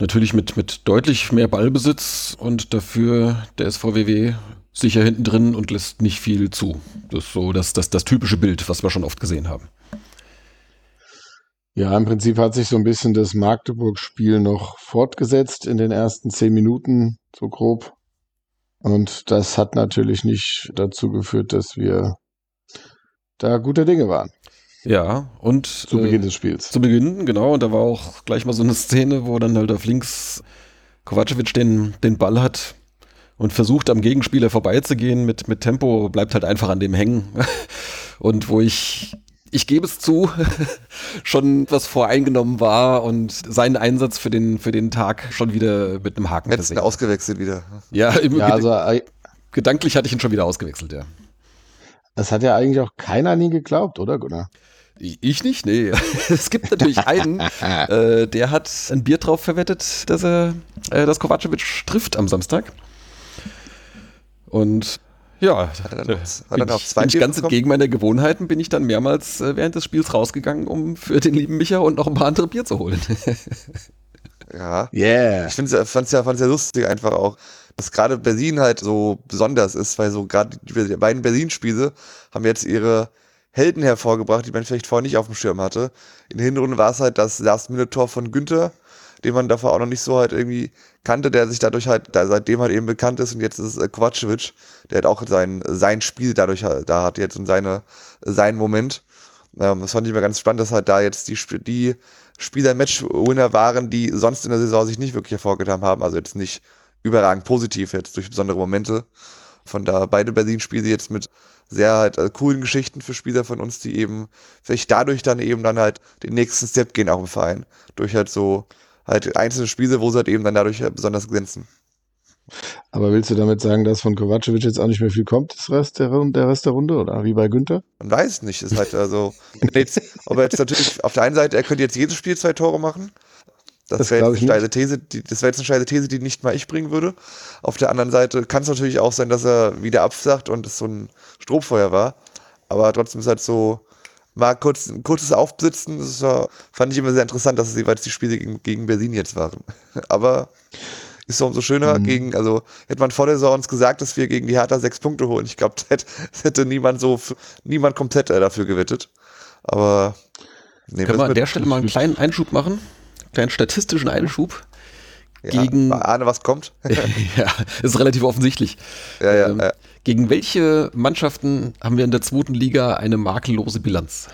natürlich 0.00 0.34
mit, 0.34 0.56
mit 0.56 0.88
deutlich 0.88 1.30
mehr 1.30 1.46
Ballbesitz 1.46 2.36
und 2.36 2.74
dafür 2.74 3.46
der 3.58 3.70
SVWW 3.70 4.34
sicher 4.72 5.02
hinten 5.02 5.24
drin 5.24 5.54
und 5.54 5.70
lässt 5.70 6.02
nicht 6.02 6.20
viel 6.20 6.50
zu. 6.50 6.80
Das 7.10 7.24
ist 7.24 7.32
so 7.32 7.52
das, 7.52 7.72
das, 7.72 7.90
das 7.90 8.04
typische 8.04 8.36
Bild, 8.36 8.68
was 8.68 8.82
wir 8.82 8.90
schon 8.90 9.04
oft 9.04 9.20
gesehen 9.20 9.48
haben. 9.48 9.68
Ja, 11.74 11.96
im 11.96 12.04
Prinzip 12.04 12.36
hat 12.38 12.54
sich 12.54 12.68
so 12.68 12.76
ein 12.76 12.84
bisschen 12.84 13.14
das 13.14 13.34
Magdeburg-Spiel 13.34 14.40
noch 14.40 14.78
fortgesetzt 14.78 15.66
in 15.66 15.76
den 15.76 15.92
ersten 15.92 16.30
zehn 16.30 16.52
Minuten, 16.52 17.18
so 17.34 17.48
grob. 17.48 17.94
Und 18.78 19.30
das 19.30 19.56
hat 19.56 19.74
natürlich 19.74 20.24
nicht 20.24 20.70
dazu 20.74 21.10
geführt, 21.10 21.52
dass 21.52 21.76
wir 21.76 22.16
da 23.38 23.58
gute 23.58 23.84
Dinge 23.84 24.08
waren. 24.08 24.30
Ja, 24.84 25.30
und. 25.38 25.66
Zu 25.66 25.98
Beginn 25.98 26.22
äh, 26.22 26.24
des 26.24 26.34
Spiels. 26.34 26.70
Zu 26.70 26.80
Beginn, 26.80 27.26
genau. 27.26 27.54
Und 27.54 27.62
da 27.62 27.70
war 27.70 27.80
auch 27.80 28.24
gleich 28.24 28.46
mal 28.46 28.52
so 28.52 28.62
eine 28.62 28.74
Szene, 28.74 29.26
wo 29.26 29.38
dann 29.38 29.56
halt 29.56 29.70
auf 29.70 29.84
links 29.84 30.42
Kovacevic 31.04 31.52
den, 31.54 31.94
den 32.02 32.18
Ball 32.18 32.40
hat 32.40 32.74
und 33.40 33.54
versucht 33.54 33.88
am 33.88 34.02
Gegenspieler 34.02 34.50
vorbeizugehen 34.50 35.24
mit, 35.24 35.48
mit 35.48 35.62
Tempo, 35.62 36.10
bleibt 36.10 36.34
halt 36.34 36.44
einfach 36.44 36.68
an 36.68 36.78
dem 36.78 36.92
hängen. 36.92 37.26
Und 38.18 38.50
wo 38.50 38.60
ich, 38.60 39.16
ich 39.50 39.66
gebe 39.66 39.86
es 39.86 39.98
zu, 39.98 40.30
schon 41.24 41.66
was 41.70 41.86
voreingenommen 41.86 42.60
war 42.60 43.02
und 43.02 43.32
seinen 43.32 43.78
Einsatz 43.78 44.18
für 44.18 44.28
den, 44.28 44.58
für 44.58 44.72
den 44.72 44.90
Tag 44.90 45.28
schon 45.30 45.54
wieder 45.54 46.00
mit 46.00 46.18
einem 46.18 46.28
Haken 46.28 46.50
Hättest 46.50 46.76
du 46.76 46.82
ausgewechselt 46.82 47.38
wieder. 47.38 47.62
Ja, 47.90 48.10
im 48.10 48.36
ja 48.36 48.48
also, 48.48 49.00
gedanklich 49.52 49.96
hatte 49.96 50.06
ich 50.06 50.12
ihn 50.12 50.20
schon 50.20 50.32
wieder 50.32 50.44
ausgewechselt, 50.44 50.92
ja. 50.92 51.04
Das 52.14 52.32
hat 52.32 52.42
ja 52.42 52.54
eigentlich 52.56 52.80
auch 52.80 52.90
keiner 52.98 53.36
nie 53.36 53.48
geglaubt, 53.48 53.98
oder 53.98 54.18
Gunnar? 54.18 54.50
Ich 54.98 55.42
nicht, 55.44 55.64
nee. 55.64 55.92
Es 56.28 56.50
gibt 56.50 56.70
natürlich 56.70 56.98
einen, 56.98 57.40
äh, 57.62 58.28
der 58.28 58.50
hat 58.50 58.70
ein 58.90 59.02
Bier 59.02 59.16
drauf 59.16 59.40
verwettet, 59.40 60.10
dass 60.10 60.24
er, 60.24 60.52
äh, 60.90 61.06
dass 61.06 61.18
Kovacevic 61.18 61.86
trifft 61.86 62.18
am 62.18 62.28
Samstag. 62.28 62.70
Und 64.50 65.00
ja, 65.40 65.68
hat 65.68 65.92
er 65.92 66.04
dann, 66.04 66.18
hat 66.18 66.58
er 66.58 66.66
noch 66.66 66.84
zwei 66.84 67.02
bin 67.02 67.08
ich 67.08 67.18
ganz 67.18 67.38
entgegen 67.38 67.68
meiner 67.68 67.88
Gewohnheiten, 67.88 68.46
bin 68.46 68.60
ich 68.60 68.68
dann 68.68 68.84
mehrmals 68.84 69.40
äh, 69.40 69.56
während 69.56 69.74
des 69.74 69.84
Spiels 69.84 70.12
rausgegangen, 70.12 70.66
um 70.66 70.96
für 70.96 71.18
den 71.18 71.34
lieben 71.34 71.56
Micha 71.56 71.78
und 71.78 71.96
noch 71.96 72.06
ein 72.06 72.14
paar 72.14 72.26
andere 72.26 72.46
Bier 72.46 72.64
zu 72.66 72.78
holen. 72.78 73.00
ja. 74.52 74.90
Yeah. 74.92 75.46
Ich 75.46 75.54
fand 75.54 75.72
es 75.72 76.12
ja, 76.12 76.22
ja 76.22 76.46
lustig 76.46 76.86
einfach 76.86 77.12
auch, 77.12 77.38
dass 77.76 77.90
gerade 77.90 78.18
Berlin 78.18 78.60
halt 78.60 78.80
so 78.80 79.18
besonders 79.28 79.74
ist, 79.74 79.98
weil 79.98 80.10
so 80.10 80.26
gerade 80.26 80.58
die 80.62 80.96
beiden 80.96 81.22
Berlin-Spiele 81.22 81.92
haben 82.34 82.44
jetzt 82.44 82.64
ihre 82.64 83.08
Helden 83.52 83.82
hervorgebracht, 83.82 84.46
die 84.46 84.52
man 84.52 84.64
vielleicht 84.64 84.86
vorher 84.86 85.02
nicht 85.02 85.16
auf 85.16 85.26
dem 85.26 85.34
Schirm 85.34 85.60
hatte. 85.60 85.90
In 86.30 86.36
der 86.36 86.44
Hinrunde 86.44 86.76
war 86.76 86.90
es 86.90 87.00
halt 87.00 87.16
das 87.16 87.38
Last-Minute-Tor 87.38 88.08
von 88.08 88.30
Günther, 88.30 88.72
den 89.24 89.34
man 89.34 89.48
davor 89.48 89.72
auch 89.72 89.78
noch 89.78 89.86
nicht 89.86 90.00
so 90.00 90.18
halt 90.18 90.32
irgendwie 90.32 90.70
kannte, 91.04 91.30
der 91.30 91.48
sich 91.48 91.58
dadurch 91.58 91.88
halt, 91.88 92.14
der 92.14 92.26
seitdem 92.26 92.60
halt 92.60 92.72
eben 92.72 92.86
bekannt 92.86 93.20
ist 93.20 93.34
und 93.34 93.40
jetzt 93.40 93.58
ist 93.58 93.76
es 93.76 93.78
äh, 93.78 93.88
Kovacevic, 93.88 94.52
der 94.90 94.98
hat 94.98 95.06
auch 95.06 95.26
sein, 95.26 95.62
sein 95.66 96.00
Spiel 96.00 96.34
dadurch 96.34 96.64
halt, 96.64 96.88
da 96.88 97.02
hat 97.02 97.18
jetzt 97.18 97.36
und 97.36 97.46
seine, 97.46 97.82
seinen 98.22 98.58
Moment. 98.58 99.02
Ähm, 99.58 99.80
das 99.80 99.92
fand 99.92 100.06
ich 100.06 100.12
mir 100.12 100.20
ganz 100.20 100.38
spannend, 100.38 100.60
dass 100.60 100.72
halt 100.72 100.88
da 100.88 101.00
jetzt 101.00 101.28
die, 101.28 101.38
die 101.60 101.96
Spieler 102.38 102.74
Match-Winner 102.74 103.52
waren, 103.52 103.90
die 103.90 104.10
sonst 104.14 104.44
in 104.44 104.50
der 104.50 104.60
Saison 104.60 104.86
sich 104.86 104.98
nicht 104.98 105.14
wirklich 105.14 105.32
hervorgetan 105.32 105.82
haben, 105.82 106.02
also 106.02 106.16
jetzt 106.16 106.36
nicht 106.36 106.62
überragend 107.02 107.44
positiv 107.44 107.92
jetzt 107.92 108.16
durch 108.16 108.28
besondere 108.30 108.58
Momente. 108.58 109.04
Von 109.66 109.84
da 109.84 110.06
beide 110.06 110.32
Berlin-Spiele 110.32 110.88
jetzt 110.88 111.10
mit 111.10 111.28
sehr 111.68 111.94
halt 111.94 112.18
äh, 112.18 112.30
coolen 112.30 112.60
Geschichten 112.60 113.00
für 113.00 113.14
Spieler 113.14 113.44
von 113.44 113.60
uns, 113.60 113.78
die 113.78 113.96
eben 113.98 114.28
vielleicht 114.62 114.90
dadurch 114.90 115.22
dann 115.22 115.38
eben 115.38 115.62
dann 115.62 115.78
halt 115.78 116.00
den 116.22 116.34
nächsten 116.34 116.66
Step 116.66 116.94
gehen 116.94 117.08
auch 117.08 117.20
im 117.20 117.26
Verein. 117.26 117.66
Durch 117.94 118.14
halt 118.14 118.28
so 118.28 118.66
halt 119.06 119.36
einzelne 119.36 119.66
Spiele, 119.66 120.00
wo 120.00 120.10
sie 120.10 120.18
halt 120.18 120.28
eben 120.28 120.44
dann 120.44 120.54
dadurch 120.54 120.82
halt 120.82 120.96
besonders 120.96 121.28
glänzen. 121.28 121.66
Aber 122.90 123.12
willst 123.12 123.30
du 123.30 123.34
damit 123.34 123.60
sagen, 123.60 123.84
dass 123.84 124.00
von 124.00 124.16
Kovacevic 124.16 124.64
jetzt 124.64 124.80
auch 124.80 124.86
nicht 124.86 125.00
mehr 125.00 125.10
viel 125.10 125.24
kommt, 125.24 125.54
das 125.56 125.70
Rest 125.70 125.98
der, 125.98 126.10
der 126.10 126.48
Rest 126.48 126.66
der 126.66 126.72
Runde, 126.72 126.96
oder 126.96 127.22
wie 127.24 127.34
bei 127.34 127.48
Günther? 127.48 127.82
Man 128.00 128.10
weiß 128.10 128.26
es 128.30 128.42
nicht. 128.42 128.62
Ist 128.62 128.76
halt 128.76 128.94
also, 128.94 129.32
jetzt, 129.72 130.00
ob 130.26 130.38
er 130.38 130.44
jetzt 130.44 130.58
natürlich 130.58 131.02
auf 131.04 131.12
der 131.12 131.22
einen 131.22 131.36
Seite, 131.36 131.56
er 131.56 131.62
könnte 131.62 131.82
jetzt 131.82 131.96
jedes 131.96 132.16
Spiel 132.16 132.36
zwei 132.36 132.52
Tore 132.52 132.80
machen. 132.80 133.12
Das, 133.88 133.98
das 133.98 134.10
wäre 134.12 134.32
jetzt 134.32 134.50
eine 134.50 134.70
These, 134.70 134.98
die, 134.98 135.22
das 135.22 135.42
wäre 135.42 135.48
jetzt 135.48 135.58
eine 135.58 135.64
steile 135.64 135.84
These, 135.84 136.08
die 136.08 136.20
nicht 136.20 136.44
mal 136.44 136.54
ich 136.54 136.68
bringen 136.68 136.90
würde. 136.90 137.14
Auf 137.62 137.76
der 137.76 137.90
anderen 137.90 138.10
Seite 138.10 138.44
kann 138.44 138.62
es 138.62 138.68
natürlich 138.68 139.00
auch 139.00 139.12
sein, 139.12 139.28
dass 139.28 139.44
er 139.44 139.82
wieder 139.82 140.02
absagt 140.02 140.48
und 140.48 140.64
es 140.66 140.78
so 140.78 140.86
ein 140.86 141.08
Strohfeuer 141.40 141.90
war. 141.90 142.14
Aber 142.68 142.92
trotzdem 142.92 143.20
ist 143.20 143.26
halt 143.26 143.40
so, 143.40 143.80
mal 144.40 144.54
kurz, 144.56 144.88
ein 144.88 145.02
kurzes 145.02 145.32
Aufblitzen, 145.32 145.98
das 145.98 146.20
war, 146.22 146.48
fand 146.72 146.92
ich 146.92 146.98
immer 146.98 147.12
sehr 147.12 147.22
interessant, 147.22 147.58
dass 147.58 147.68
es 147.68 147.76
jeweils 147.76 148.02
die 148.02 148.10
Spiele 148.10 148.38
gegen, 148.38 148.62
gegen 148.62 148.86
Berlin 148.86 149.12
jetzt 149.12 149.36
waren. 149.36 149.60
Aber 150.08 150.48
ist 151.28 151.40
doch 151.40 151.46
umso 151.46 151.60
schöner 151.60 151.98
mhm. 151.98 152.04
gegen, 152.04 152.34
also 152.34 152.62
hätte 152.88 153.00
man 153.00 153.12
vor 153.12 153.26
der 153.26 153.36
Saison 153.36 153.54
uns 153.54 153.68
gesagt, 153.68 154.02
dass 154.02 154.16
wir 154.16 154.26
gegen 154.26 154.48
die 154.48 154.54
Hertha 154.54 154.80
sechs 154.80 154.98
Punkte 154.98 155.28
holen. 155.28 155.46
Ich 155.46 155.56
glaube, 155.56 155.76
das 155.76 155.86
hätte, 155.90 156.06
das 156.32 156.44
hätte 156.44 156.66
niemand 156.66 157.00
so, 157.00 157.20
niemand 157.62 157.94
komplett 157.94 158.30
äh, 158.30 158.40
dafür 158.40 158.64
gewettet. 158.64 159.08
Aber 159.62 160.14
Nehmen 160.90 161.06
Können 161.06 161.18
wir 161.18 161.26
an 161.26 161.34
der 161.34 161.46
Stelle 161.46 161.66
mal 161.66 161.76
einen 161.76 161.86
kleinen 161.86 162.18
Einschub 162.18 162.52
machen? 162.52 162.80
Kleinen 163.32 163.50
statistischen 163.50 164.08
Einschub. 164.08 164.60
Ja, 165.42 165.50
gegen- 165.62 165.92
Ahne, 165.92 166.26
was 166.26 166.40
kommt? 166.42 166.72
ja, 167.36 167.46
ist 167.82 167.98
relativ 167.98 168.22
offensichtlich. 168.24 168.76
ja, 169.20 169.34
ja, 169.34 169.48
Ähm, 169.48 169.58
ja. 169.60 169.72
Gegen 170.04 170.30
welche 170.30 170.90
Mannschaften 170.94 171.74
haben 171.82 171.96
wir 171.98 172.04
in 172.04 172.10
der 172.10 172.22
zweiten 172.22 172.54
Liga 172.54 172.94
eine 172.94 173.16
makellose 173.18 173.80
Bilanz? 173.80 174.28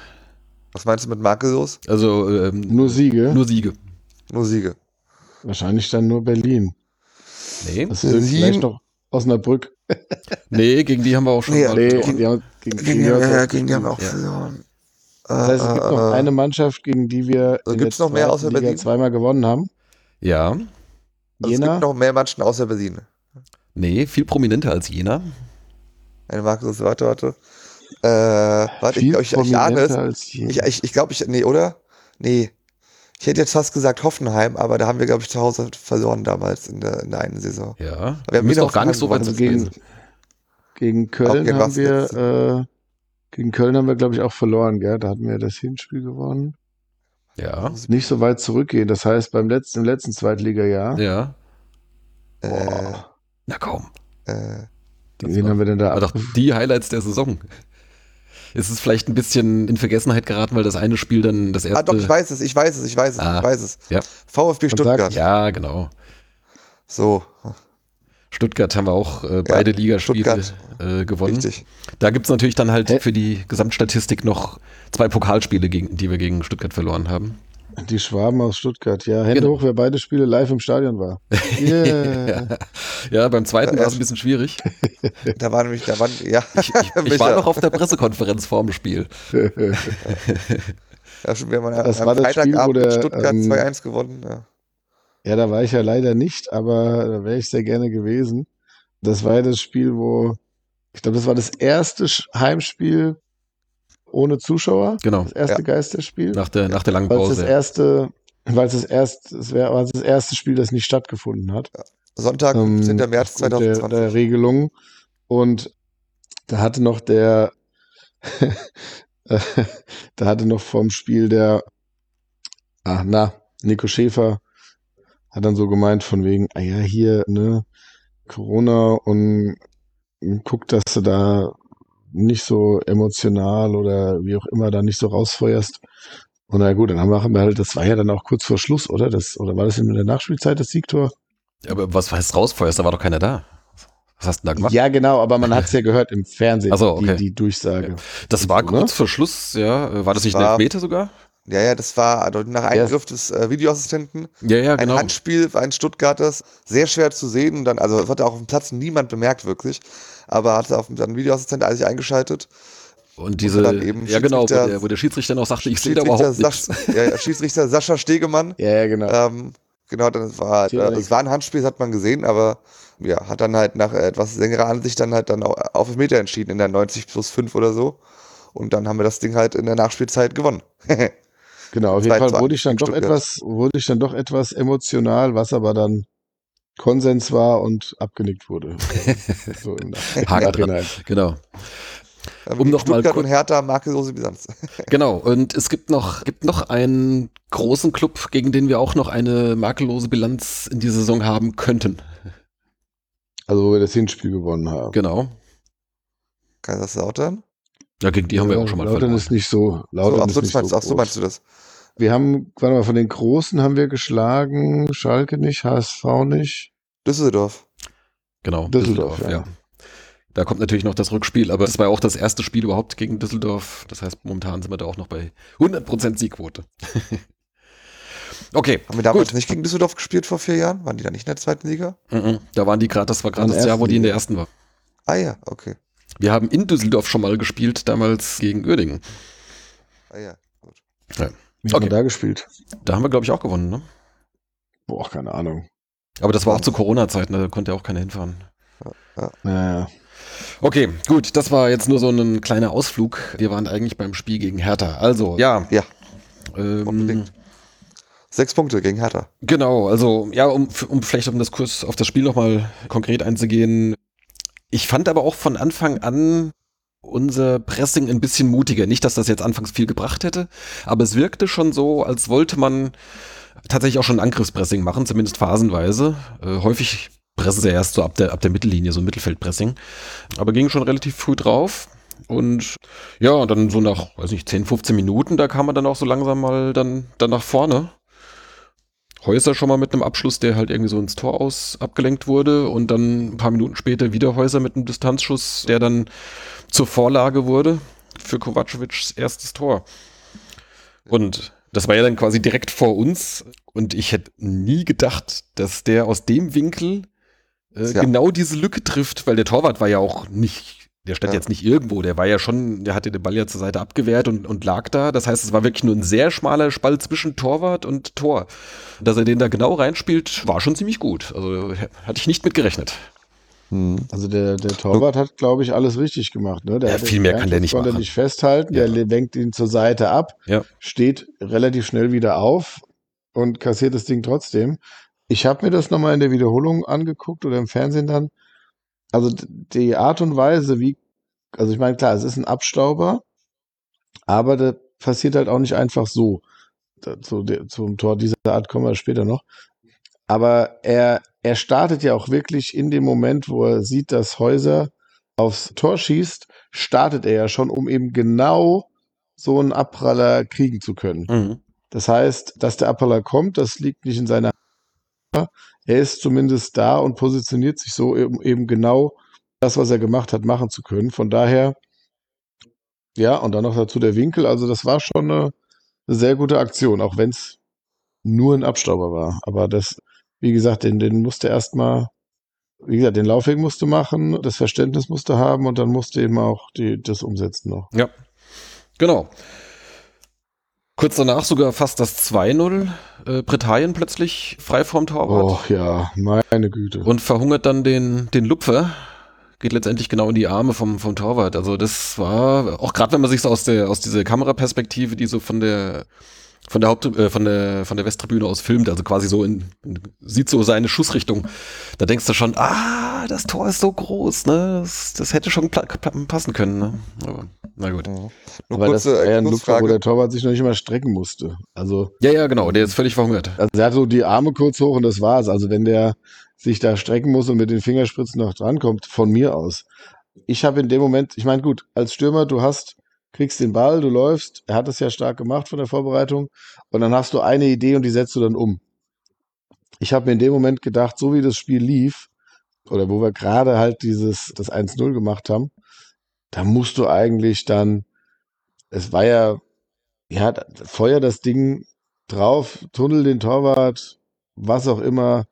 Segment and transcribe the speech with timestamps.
[0.73, 1.81] Was meinst du mit makellos?
[1.89, 3.33] Also ähm, Nur Siege?
[3.35, 3.73] nur Siege.
[4.33, 4.77] Nur Siege.
[5.43, 6.73] Wahrscheinlich dann nur Berlin.
[7.67, 9.73] Nee, Das ist Sieben- vielleicht noch Osnabrück.
[10.51, 12.17] nee, gegen die haben wir auch schon Nee, mal Nee, gesprochen.
[12.17, 14.07] die haben, gegen, Gegen, gegen die ja, gegen die haben wir auch Ja.
[14.09, 14.65] verloren.
[15.29, 18.07] Das heißt, es gibt noch Äh, eine Mannschaft, gegen die wir Also in gibt's der
[18.07, 18.79] noch mehr außer Liga Berlin?
[18.79, 19.69] zweimal gewonnen haben.
[20.21, 20.57] Ja,
[21.43, 23.01] Also es Jena, gibt noch mehr Mannschaften außer Berlin.
[23.75, 25.23] nee, viel prominenter als Jena.
[26.29, 27.35] Eine makellos, warte, warte.
[28.03, 28.09] Äh,
[28.81, 30.33] warte, ich, viel ich, ich ahne es.
[30.33, 30.51] Jena.
[30.51, 31.77] Ich, ich, ich glaube, ich, nee, oder?
[32.19, 32.51] Nee.
[33.19, 36.23] Ich hätte jetzt fast gesagt Hoffenheim, aber da haben wir, glaube ich, zu Hause verloren
[36.23, 37.75] damals in der, in der einen Saison.
[37.79, 39.71] Ja, wir haben wir müssen wieder auch gar nicht so weit gewonnen.
[39.71, 39.83] also zurück
[40.75, 42.65] gegen, gegen Köln gegen haben wir, äh,
[43.31, 44.99] gegen Köln haben wir, glaube ich, auch verloren, gell?
[44.99, 46.57] Da hatten wir das Hinspiel gewonnen.
[47.39, 48.89] Ja, Nicht so weit zurückgehen.
[48.89, 51.35] Das heißt, beim letzten, im letzten Zweitliga-Jahr, ja.
[52.41, 52.93] Äh,
[53.47, 53.87] Na kaum.
[54.27, 54.63] äh,
[55.23, 55.91] wen haben wir denn da?
[55.93, 57.39] war doch die Highlights der Saison.
[58.55, 61.79] Es ist vielleicht ein bisschen in Vergessenheit geraten, weil das eine Spiel dann das erste.
[61.79, 63.79] ah, doch, ich weiß es, ich weiß es, ich weiß es, Ah, ich weiß es.
[63.91, 64.01] ja.
[64.27, 64.99] VfB Stuttgart.
[65.01, 65.91] sagt- Ja, genau.
[66.87, 67.23] So,
[68.37, 70.55] Stuttgart haben wir auch äh, beide Ligaspiele Stuttgart.
[70.79, 71.35] äh, gewonnen.
[71.37, 71.65] richtig.
[71.99, 73.01] Da gibt es natürlich dann halt Hä?
[73.01, 74.61] für die Gesamtstatistik noch
[74.93, 77.39] zwei Pokalspiele, gegen, die wir gegen Stuttgart verloren haben.
[77.91, 79.07] Die Schwaben aus Stuttgart.
[79.07, 79.53] Ja, Hände Genau.
[79.55, 81.21] hoch, wer beide Spiele live im Stadion war.
[81.61, 82.29] Yeah.
[82.29, 82.47] Ja.
[83.11, 84.59] ja, beim zweiten Ja, war es ein bisschen schwierig.
[85.39, 88.71] Da war nämlich, da waren, ja, Ich, ich, ich war noch auf der Pressekonferenz vorm
[88.73, 89.07] Spiel.
[91.27, 93.53] Ja, schon, wir haben am Das war das Spiel, wo Freitagabend der, mit Stuttgart ähm,
[93.53, 94.21] 2-1 gewonnen.
[94.29, 94.47] Ja.
[95.27, 98.47] Ja, da war ich ja leider nicht, aber da wäre ich sehr gerne gewesen.
[99.03, 100.37] Das war ja das Spiel, wo,
[100.93, 103.17] ich glaube, das war das erste Heimspiel
[104.07, 104.99] ohne Zuschauer.
[105.03, 105.25] Genau.
[105.25, 105.75] Das erste Ja.
[105.75, 106.31] Geisterspiel.
[106.31, 107.49] Nach der, nach der langen Weil es das Pause.
[107.51, 108.09] erste,
[108.45, 111.71] weil es das erste, es wäre das erste Spiel, das nicht stattgefunden hat.
[112.15, 113.11] Sonntag, Ähm, 15.
[113.11, 113.99] März aufgrund Der, 2020.
[113.99, 114.71] der Regelung.
[115.27, 115.75] Und
[116.47, 117.53] da hatte noch der,
[119.25, 121.65] da hatte noch vom Spiel der,
[122.85, 124.41] ah, na, Nico Schäfer
[125.37, 127.65] hat dann so gemeint von wegen, ah ja, hier, ne,
[128.27, 129.57] Corona und
[130.45, 131.53] guck, dass du da
[132.13, 135.81] nicht so emotional oder wie auch immer da nicht so rausfeuerst.
[136.49, 138.89] Und na gut, dann haben wir, halt, das war ja dann auch kurz vor Schluss,
[138.89, 139.11] oder?
[139.11, 141.11] Das, oder war das in der Nachspielzeit das Siegtor?
[141.69, 142.79] Aber was heißt rausfeuerst?
[142.79, 143.45] Da war doch keiner da.
[144.19, 144.73] Was hast du da gemacht?
[144.73, 147.17] Ja, genau, aber man hat es ja gehört im Fernsehen, so, okay.
[147.17, 147.97] die, die Durchsage.
[148.31, 148.79] das war oder?
[148.79, 150.07] kurz vor Schluss, ja.
[150.07, 151.11] War das Das nicht ein war- Elfmeter sogar?
[151.49, 154.27] Ja, ja, das war also nach Eingriff des äh, Videoassistenten.
[154.41, 154.99] Ja, ja, Ein genau.
[154.99, 157.57] Handspiel für einen Stuttgarters, sehr schwer zu sehen.
[157.59, 159.81] Und dann, also das hat auch auf dem Platz niemand bemerkt, wirklich.
[160.27, 162.49] Aber hat auf dann Videoassistent alles eingeschaltet.
[163.15, 165.95] Und diese, dann eben ja genau, wo der, wo der Schiedsrichter noch sagte, ich sehe
[165.95, 166.67] da überhaupt nichts.
[166.67, 168.55] Sasch, ja, Schiedsrichter Sascha Stegemann.
[168.59, 169.09] Ja, ja, genau.
[169.09, 169.53] Ähm,
[169.89, 170.99] genau, dann war, äh, Direkt.
[170.99, 172.59] es war ein Handspiel, das hat man gesehen, aber
[172.99, 176.19] ja, hat dann halt nach äh, etwas längerer Ansicht dann halt dann au- auf Meter
[176.19, 178.01] entschieden in der 90 plus 5 oder so.
[178.53, 180.63] Und dann haben wir das Ding halt in der Nachspielzeit gewonnen.
[181.73, 183.05] Genau, auf jeden 2 Fall wurde ich dann 1 doch Stuttgart.
[183.05, 186.07] etwas, wurde ich dann doch etwas emotional, was aber dann
[186.79, 188.77] Konsens war und abgenickt wurde.
[189.63, 189.91] so im.
[189.91, 190.85] Nachhinein.
[191.07, 191.35] Genau.
[192.49, 194.47] Ähm, Um noch mal Stuttgart und Hertha makellose Bilanz.
[194.89, 199.09] Genau, und es gibt noch, gibt noch einen großen Club, gegen den wir auch noch
[199.09, 201.99] eine makellose Bilanz in dieser Saison haben könnten.
[203.47, 204.93] Also wo wir das Hinspiel gewonnen haben.
[204.93, 205.29] Genau.
[206.63, 207.43] Kaiserslautern?
[208.03, 209.19] Ja, gegen die haben wir auch schon mal Lautern verloren.
[209.19, 209.71] ist nicht so.
[209.71, 211.43] So, Lautern ach, ist so, nicht meinst, so ach so meinst du das?
[211.97, 216.73] Wir haben, warte mal, von den Großen haben wir geschlagen, Schalke nicht, HSV nicht.
[217.07, 217.67] Düsseldorf.
[218.43, 219.45] Genau, Düsseldorf, ja.
[220.35, 222.99] Da kommt natürlich noch das Rückspiel, aber das war ja auch das erste Spiel überhaupt
[222.99, 223.87] gegen Düsseldorf.
[223.89, 226.65] Das heißt, momentan sind wir da auch noch bei 100% Siegquote.
[228.53, 229.35] okay, Haben wir damals gut.
[229.35, 230.85] nicht gegen Düsseldorf gespielt vor vier Jahren?
[230.85, 231.97] Waren die da nicht in der zweiten Liga?
[232.11, 232.41] Mhm.
[232.55, 234.49] Da waren die gerade, das war gerade das Jahr, wo die in der ersten war.
[235.07, 235.77] Ah ja, okay.
[236.19, 239.01] Wir haben in Düsseldorf schon mal gespielt, damals gegen Uerdingen.
[240.11, 240.75] Ah ja, gut.
[241.09, 241.35] Wie haben
[241.73, 241.83] Okay.
[241.85, 242.47] wir da gespielt?
[242.85, 243.83] Da haben wir, glaube ich, auch gewonnen, ne?
[244.87, 245.67] Boah, keine Ahnung.
[246.21, 248.37] Aber das war auch zu Corona-Zeiten, da konnte ja auch keiner hinfahren.
[249.43, 249.89] Naja.
[250.61, 253.35] Okay, gut, das war jetzt nur so ein kleiner Ausflug.
[253.39, 254.97] Wir waren eigentlich beim Spiel gegen Hertha.
[254.99, 255.67] Also, ja.
[255.71, 255.83] Ja,
[256.57, 257.33] Ähm, unbedingt.
[258.31, 259.29] Sechs Punkte gegen Hertha.
[259.41, 263.95] genau, also, ja, um, um vielleicht um das Kurs auf das Spiel nochmal konkret einzugehen.
[264.71, 266.53] Ich fand aber auch von Anfang an
[267.01, 268.87] unser Pressing ein bisschen mutiger.
[268.87, 270.49] Nicht, dass das jetzt anfangs viel gebracht hätte,
[270.85, 272.93] aber es wirkte schon so, als wollte man
[273.69, 276.17] tatsächlich auch schon Angriffspressing machen, zumindest phasenweise.
[276.43, 279.75] Äh, häufig pressen sie erst so ab der, ab der Mittellinie, so Mittelfeldpressing.
[280.39, 281.89] Aber ging schon relativ früh drauf.
[282.29, 282.77] Und
[283.21, 286.07] ja, dann so nach, weiß nicht, 10, 15 Minuten, da kam er dann auch so
[286.07, 287.91] langsam mal dann, dann nach vorne.
[289.27, 292.69] Häuser schon mal mit einem Abschluss, der halt irgendwie so ins Tor aus abgelenkt wurde
[292.69, 296.07] und dann ein paar Minuten später wieder Häuser mit einem Distanzschuss, der dann
[296.71, 297.79] zur Vorlage wurde
[298.23, 299.85] für Kovacevics erstes Tor.
[301.09, 305.85] Und das war ja dann quasi direkt vor uns und ich hätte nie gedacht, dass
[305.85, 307.03] der aus dem Winkel
[307.75, 308.01] äh, ja.
[308.01, 311.39] genau diese Lücke trifft, weil der Torwart war ja auch nicht der stand ja.
[311.39, 314.29] jetzt nicht irgendwo, der war ja schon, der hatte den Ball ja zur Seite abgewehrt
[314.29, 315.13] und, und lag da.
[315.13, 318.47] Das heißt, es war wirklich nur ein sehr schmaler Spalt zwischen Torwart und Tor.
[319.01, 321.33] Dass er den da genau reinspielt, war schon ziemlich gut.
[321.35, 322.95] Also hatte ich nicht mit gerechnet.
[323.71, 323.97] Hm.
[324.11, 326.65] Also der, der Torwart hat, glaube ich, alles richtig gemacht.
[326.65, 326.79] Ne?
[326.79, 327.99] Der ja, viel mehr kann der nicht konnte machen.
[327.99, 328.87] nicht festhalten, ja.
[328.87, 330.65] der lenkt ihn zur Seite ab, ja.
[330.79, 332.81] steht relativ schnell wieder auf
[333.33, 334.79] und kassiert das Ding trotzdem.
[335.29, 338.31] Ich habe mir das nochmal in der Wiederholung angeguckt oder im Fernsehen dann
[339.13, 340.97] also die Art und Weise, wie,
[341.53, 343.23] also ich meine, klar, es ist ein Abstauber,
[344.27, 346.41] aber das passiert halt auch nicht einfach so.
[347.23, 349.43] Zu, zum Tor dieser Art kommen wir später noch.
[350.27, 354.89] Aber er, er startet ja auch wirklich in dem Moment, wo er sieht, dass Häuser
[355.37, 358.91] aufs Tor schießt, startet er ja schon, um eben genau
[359.37, 361.27] so einen Abpraller kriegen zu können.
[361.29, 361.63] Mhm.
[361.91, 364.51] Das heißt, dass der Abpraller kommt, das liegt nicht in seiner
[365.87, 369.17] er ist zumindest da und positioniert sich so eben, eben genau
[369.61, 371.11] das, was er gemacht hat, machen zu können.
[371.11, 371.75] Von daher,
[373.17, 374.47] ja, und dann noch dazu der Winkel.
[374.47, 375.51] Also das war schon eine,
[376.09, 377.59] sehr gute Aktion, auch wenn es
[378.23, 379.41] nur ein Abstauber war.
[379.43, 380.01] Aber das,
[380.41, 382.09] wie gesagt, den, den musste erstmal,
[382.79, 386.71] wie gesagt, den Laufweg musste machen, das Verständnis musste haben und dann musste eben auch
[386.77, 387.89] die, das umsetzen noch.
[387.93, 388.09] Ja,
[388.99, 389.29] genau.
[390.97, 392.89] Kurz danach sogar fast das 2-0.
[393.27, 395.45] Äh, Britannien plötzlich frei vorm Torwart.
[395.45, 397.01] Oh ja, meine Güte.
[397.01, 398.95] Und verhungert dann den, den Lupfer.
[399.59, 401.55] Geht letztendlich genau in die Arme vom, vom Torwart.
[401.55, 405.27] Also das war, auch gerade wenn man sich so aus der, aus dieser Kameraperspektive, die
[405.27, 406.07] so von der
[406.69, 409.65] von der Haupt äh, von der von der Westtribüne aus filmt, also quasi so in,
[409.85, 411.47] in, sieht so seine Schussrichtung.
[411.99, 414.81] Da denkst du schon, ah, das Tor ist so groß, ne?
[414.83, 416.95] Das, das hätte schon passen können, ne?
[417.27, 417.47] Aber
[417.77, 418.07] na gut.
[418.07, 418.13] Ja.
[418.13, 418.31] Nur
[418.71, 421.13] Aber kurze, das war ja ein Luftfrage, wo der Torwart sich noch nicht mal strecken
[421.13, 421.57] musste.
[421.75, 422.71] Also ja, ja, genau.
[422.71, 423.51] Der ist völlig verhungert.
[423.59, 425.49] Also er hat so die Arme kurz hoch und das war's.
[425.49, 426.15] Also wenn der
[426.57, 429.85] sich da strecken muss und mit den Fingerspitzen noch drankommt, von mir aus.
[430.47, 432.97] Ich habe in dem Moment, ich meine, gut, als Stürmer, du hast
[433.37, 436.49] kriegst den Ball, du läufst, er hat es ja stark gemacht von der Vorbereitung.
[436.91, 438.81] Und dann hast du eine Idee und die setzt du dann um.
[439.99, 442.29] Ich habe mir in dem Moment gedacht, so wie das Spiel lief,
[442.89, 445.71] oder wo wir gerade halt dieses, das 1-0 gemacht haben,
[446.51, 448.05] da musst du eigentlich dann,
[448.91, 449.57] es war ja,
[450.31, 451.85] ja, feuer das Ding
[452.29, 454.19] drauf, tunnel den Torwart,
[454.55, 455.45] was auch immer,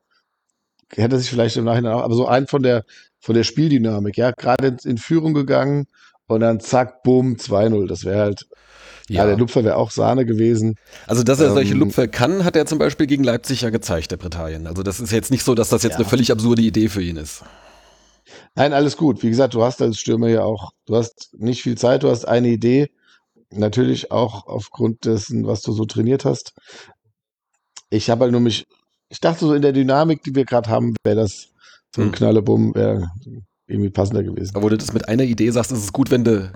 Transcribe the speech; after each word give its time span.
hätte 0.91 1.19
sich 1.19 1.29
vielleicht 1.29 1.57
im 1.57 1.65
Nachhinein 1.65 1.93
auch, 1.93 2.03
aber 2.03 2.15
so 2.15 2.27
ein 2.27 2.47
von 2.47 2.63
der, 2.63 2.85
von 3.19 3.35
der 3.35 3.45
Spieldynamik, 3.45 4.17
ja, 4.17 4.31
gerade 4.31 4.69
in, 4.69 4.79
in 4.85 4.99
Führung 4.99 5.35
gegangen, 5.35 5.87
und 6.27 6.41
dann 6.41 6.61
zack, 6.61 7.03
bumm, 7.03 7.35
2-0. 7.35 7.87
Das 7.87 8.05
wäre 8.05 8.21
halt, 8.21 8.47
ja. 9.09 9.23
ja. 9.23 9.27
der 9.27 9.37
Lupfer 9.37 9.65
wäre 9.65 9.77
auch 9.77 9.91
Sahne 9.91 10.25
gewesen. 10.25 10.77
Also, 11.07 11.23
dass 11.23 11.41
er 11.41 11.49
ähm, 11.49 11.55
solche 11.55 11.75
Lupfer 11.75 12.09
kann, 12.09 12.45
hat 12.45 12.57
er 12.57 12.67
zum 12.67 12.79
Beispiel 12.79 13.07
gegen 13.07 13.25
Leipzig 13.25 13.63
ja 13.63 13.71
gezeigt, 13.71 14.11
der 14.11 14.17
Britannien. 14.17 14.67
Also, 14.67 14.83
das 14.83 15.01
ist 15.01 15.13
jetzt 15.13 15.31
nicht 15.31 15.45
so, 15.45 15.55
dass 15.55 15.69
das 15.69 15.83
jetzt 15.83 15.93
ja. 15.93 15.99
eine 15.99 16.09
völlig 16.09 16.33
absurde 16.33 16.63
Idee 16.63 16.89
für 16.89 17.03
ihn 17.03 17.17
ist. 17.17 17.45
Nein, 18.55 18.73
alles 18.73 18.97
gut. 18.97 19.23
Wie 19.23 19.31
gesagt, 19.31 19.55
du 19.55 19.63
hast 19.63 19.83
als 19.83 19.99
Stürmer 19.99 20.29
ja 20.29 20.45
auch, 20.45 20.73
du 20.87 20.97
hast 20.97 21.35
nicht 21.35 21.63
viel 21.63 21.77
Zeit, 21.77 22.03
du 22.03 22.11
hast 22.11 22.25
eine 22.25 22.49
Idee. 22.49 22.91
Natürlich 23.51 24.11
auch 24.11 24.47
aufgrund 24.47 25.05
dessen, 25.05 25.47
was 25.47 25.63
du 25.63 25.73
so 25.73 25.85
trainiert 25.85 26.25
hast. 26.25 26.55
Ich 27.91 28.11
habe 28.11 28.23
halt 28.23 28.33
nur 28.33 28.41
mich, 28.41 28.65
ich 29.09 29.21
dachte 29.21 29.45
so 29.45 29.55
in 29.55 29.63
der 29.63 29.73
Dynamik, 29.73 30.23
die 30.23 30.35
wir 30.35 30.45
gerade 30.45 30.71
haben, 30.71 30.95
wäre 31.05 31.17
das 31.17 31.49
so 31.95 32.03
ein 32.03 32.07
hm. 32.07 32.13
Knallebumm, 32.13 32.75
wäre 32.75 33.11
irgendwie 33.67 33.91
passender 33.91 34.23
gewesen. 34.23 34.55
Aber 34.55 34.65
wo 34.65 34.69
du 34.69 34.77
das 34.77 34.93
mit 34.93 35.09
einer 35.09 35.25
Idee 35.25 35.51
sagst, 35.51 35.73
ist 35.73 35.83
es 35.83 35.93
gut, 35.93 36.11
wenn 36.11 36.25
du 36.25 36.53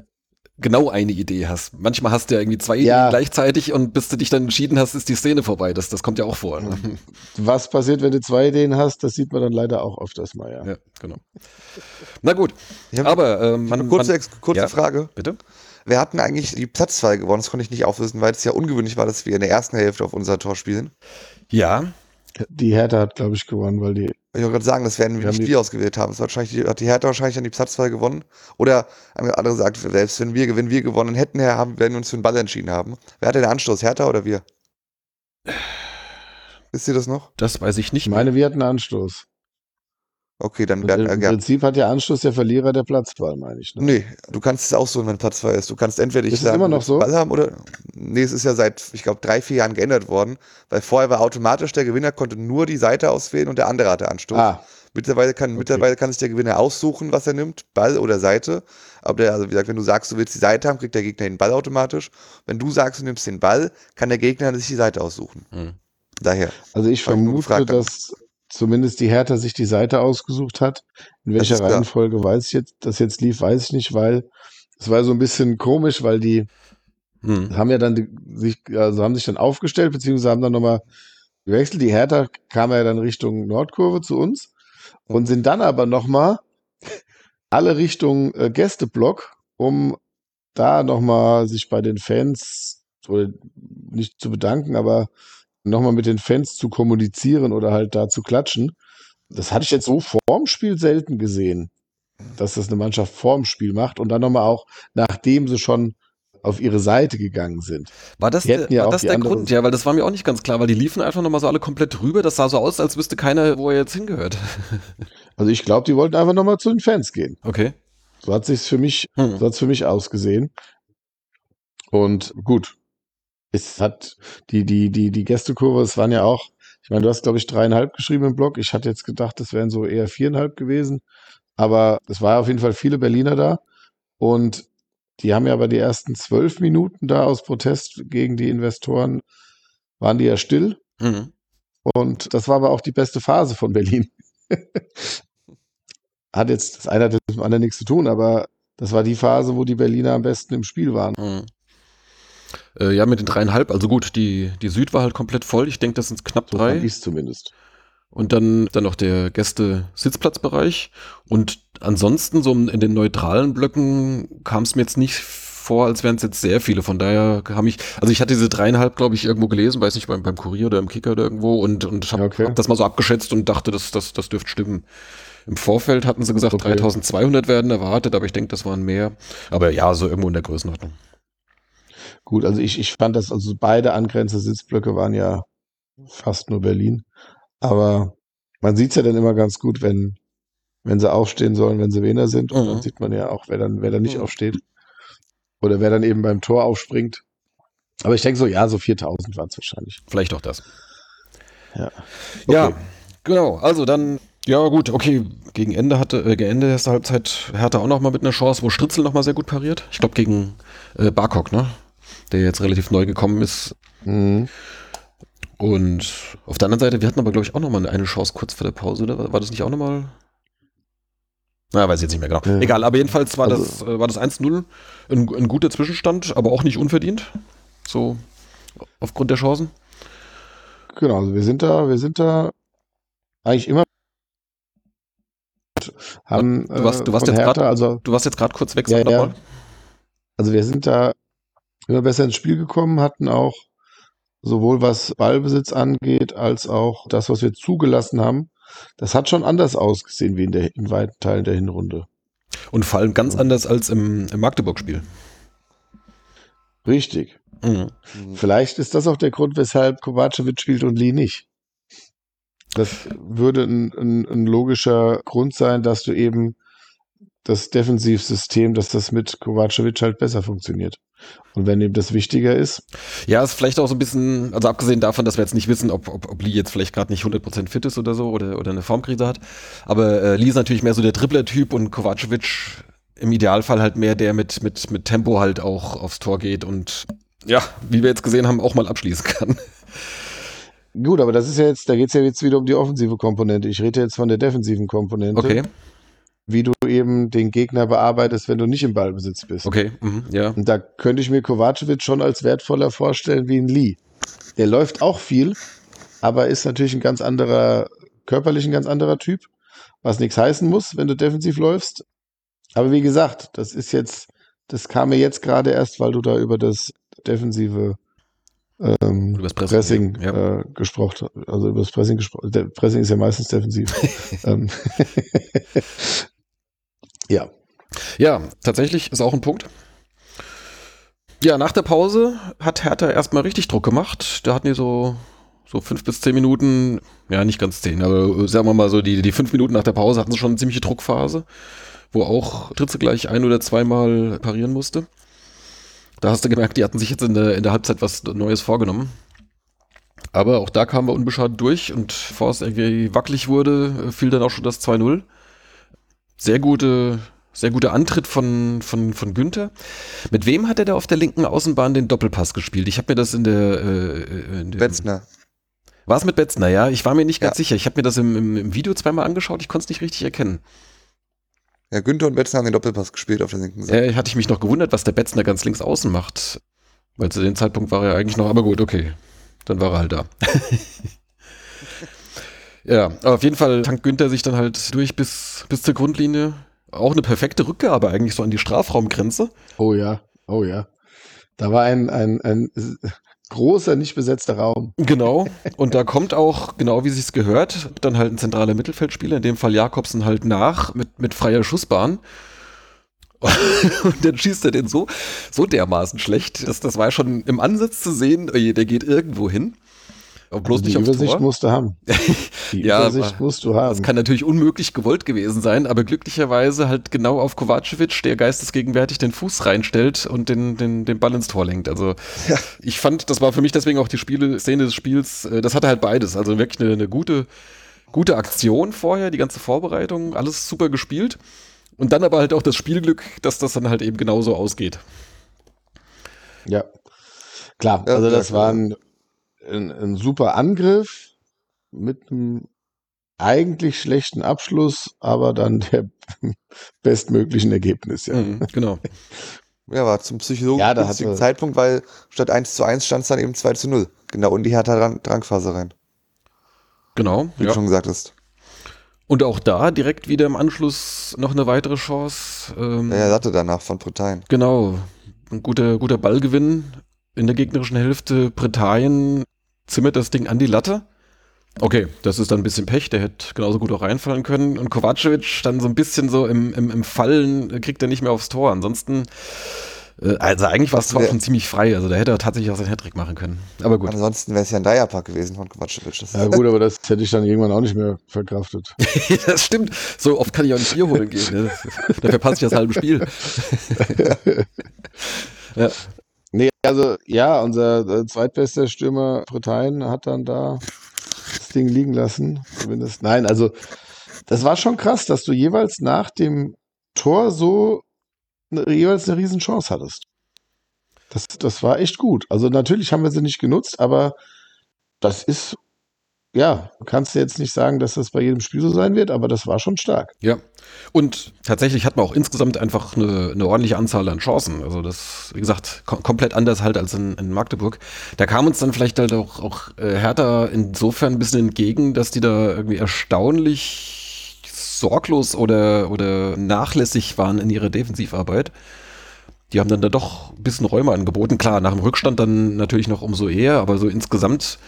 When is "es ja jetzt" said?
292.08-292.42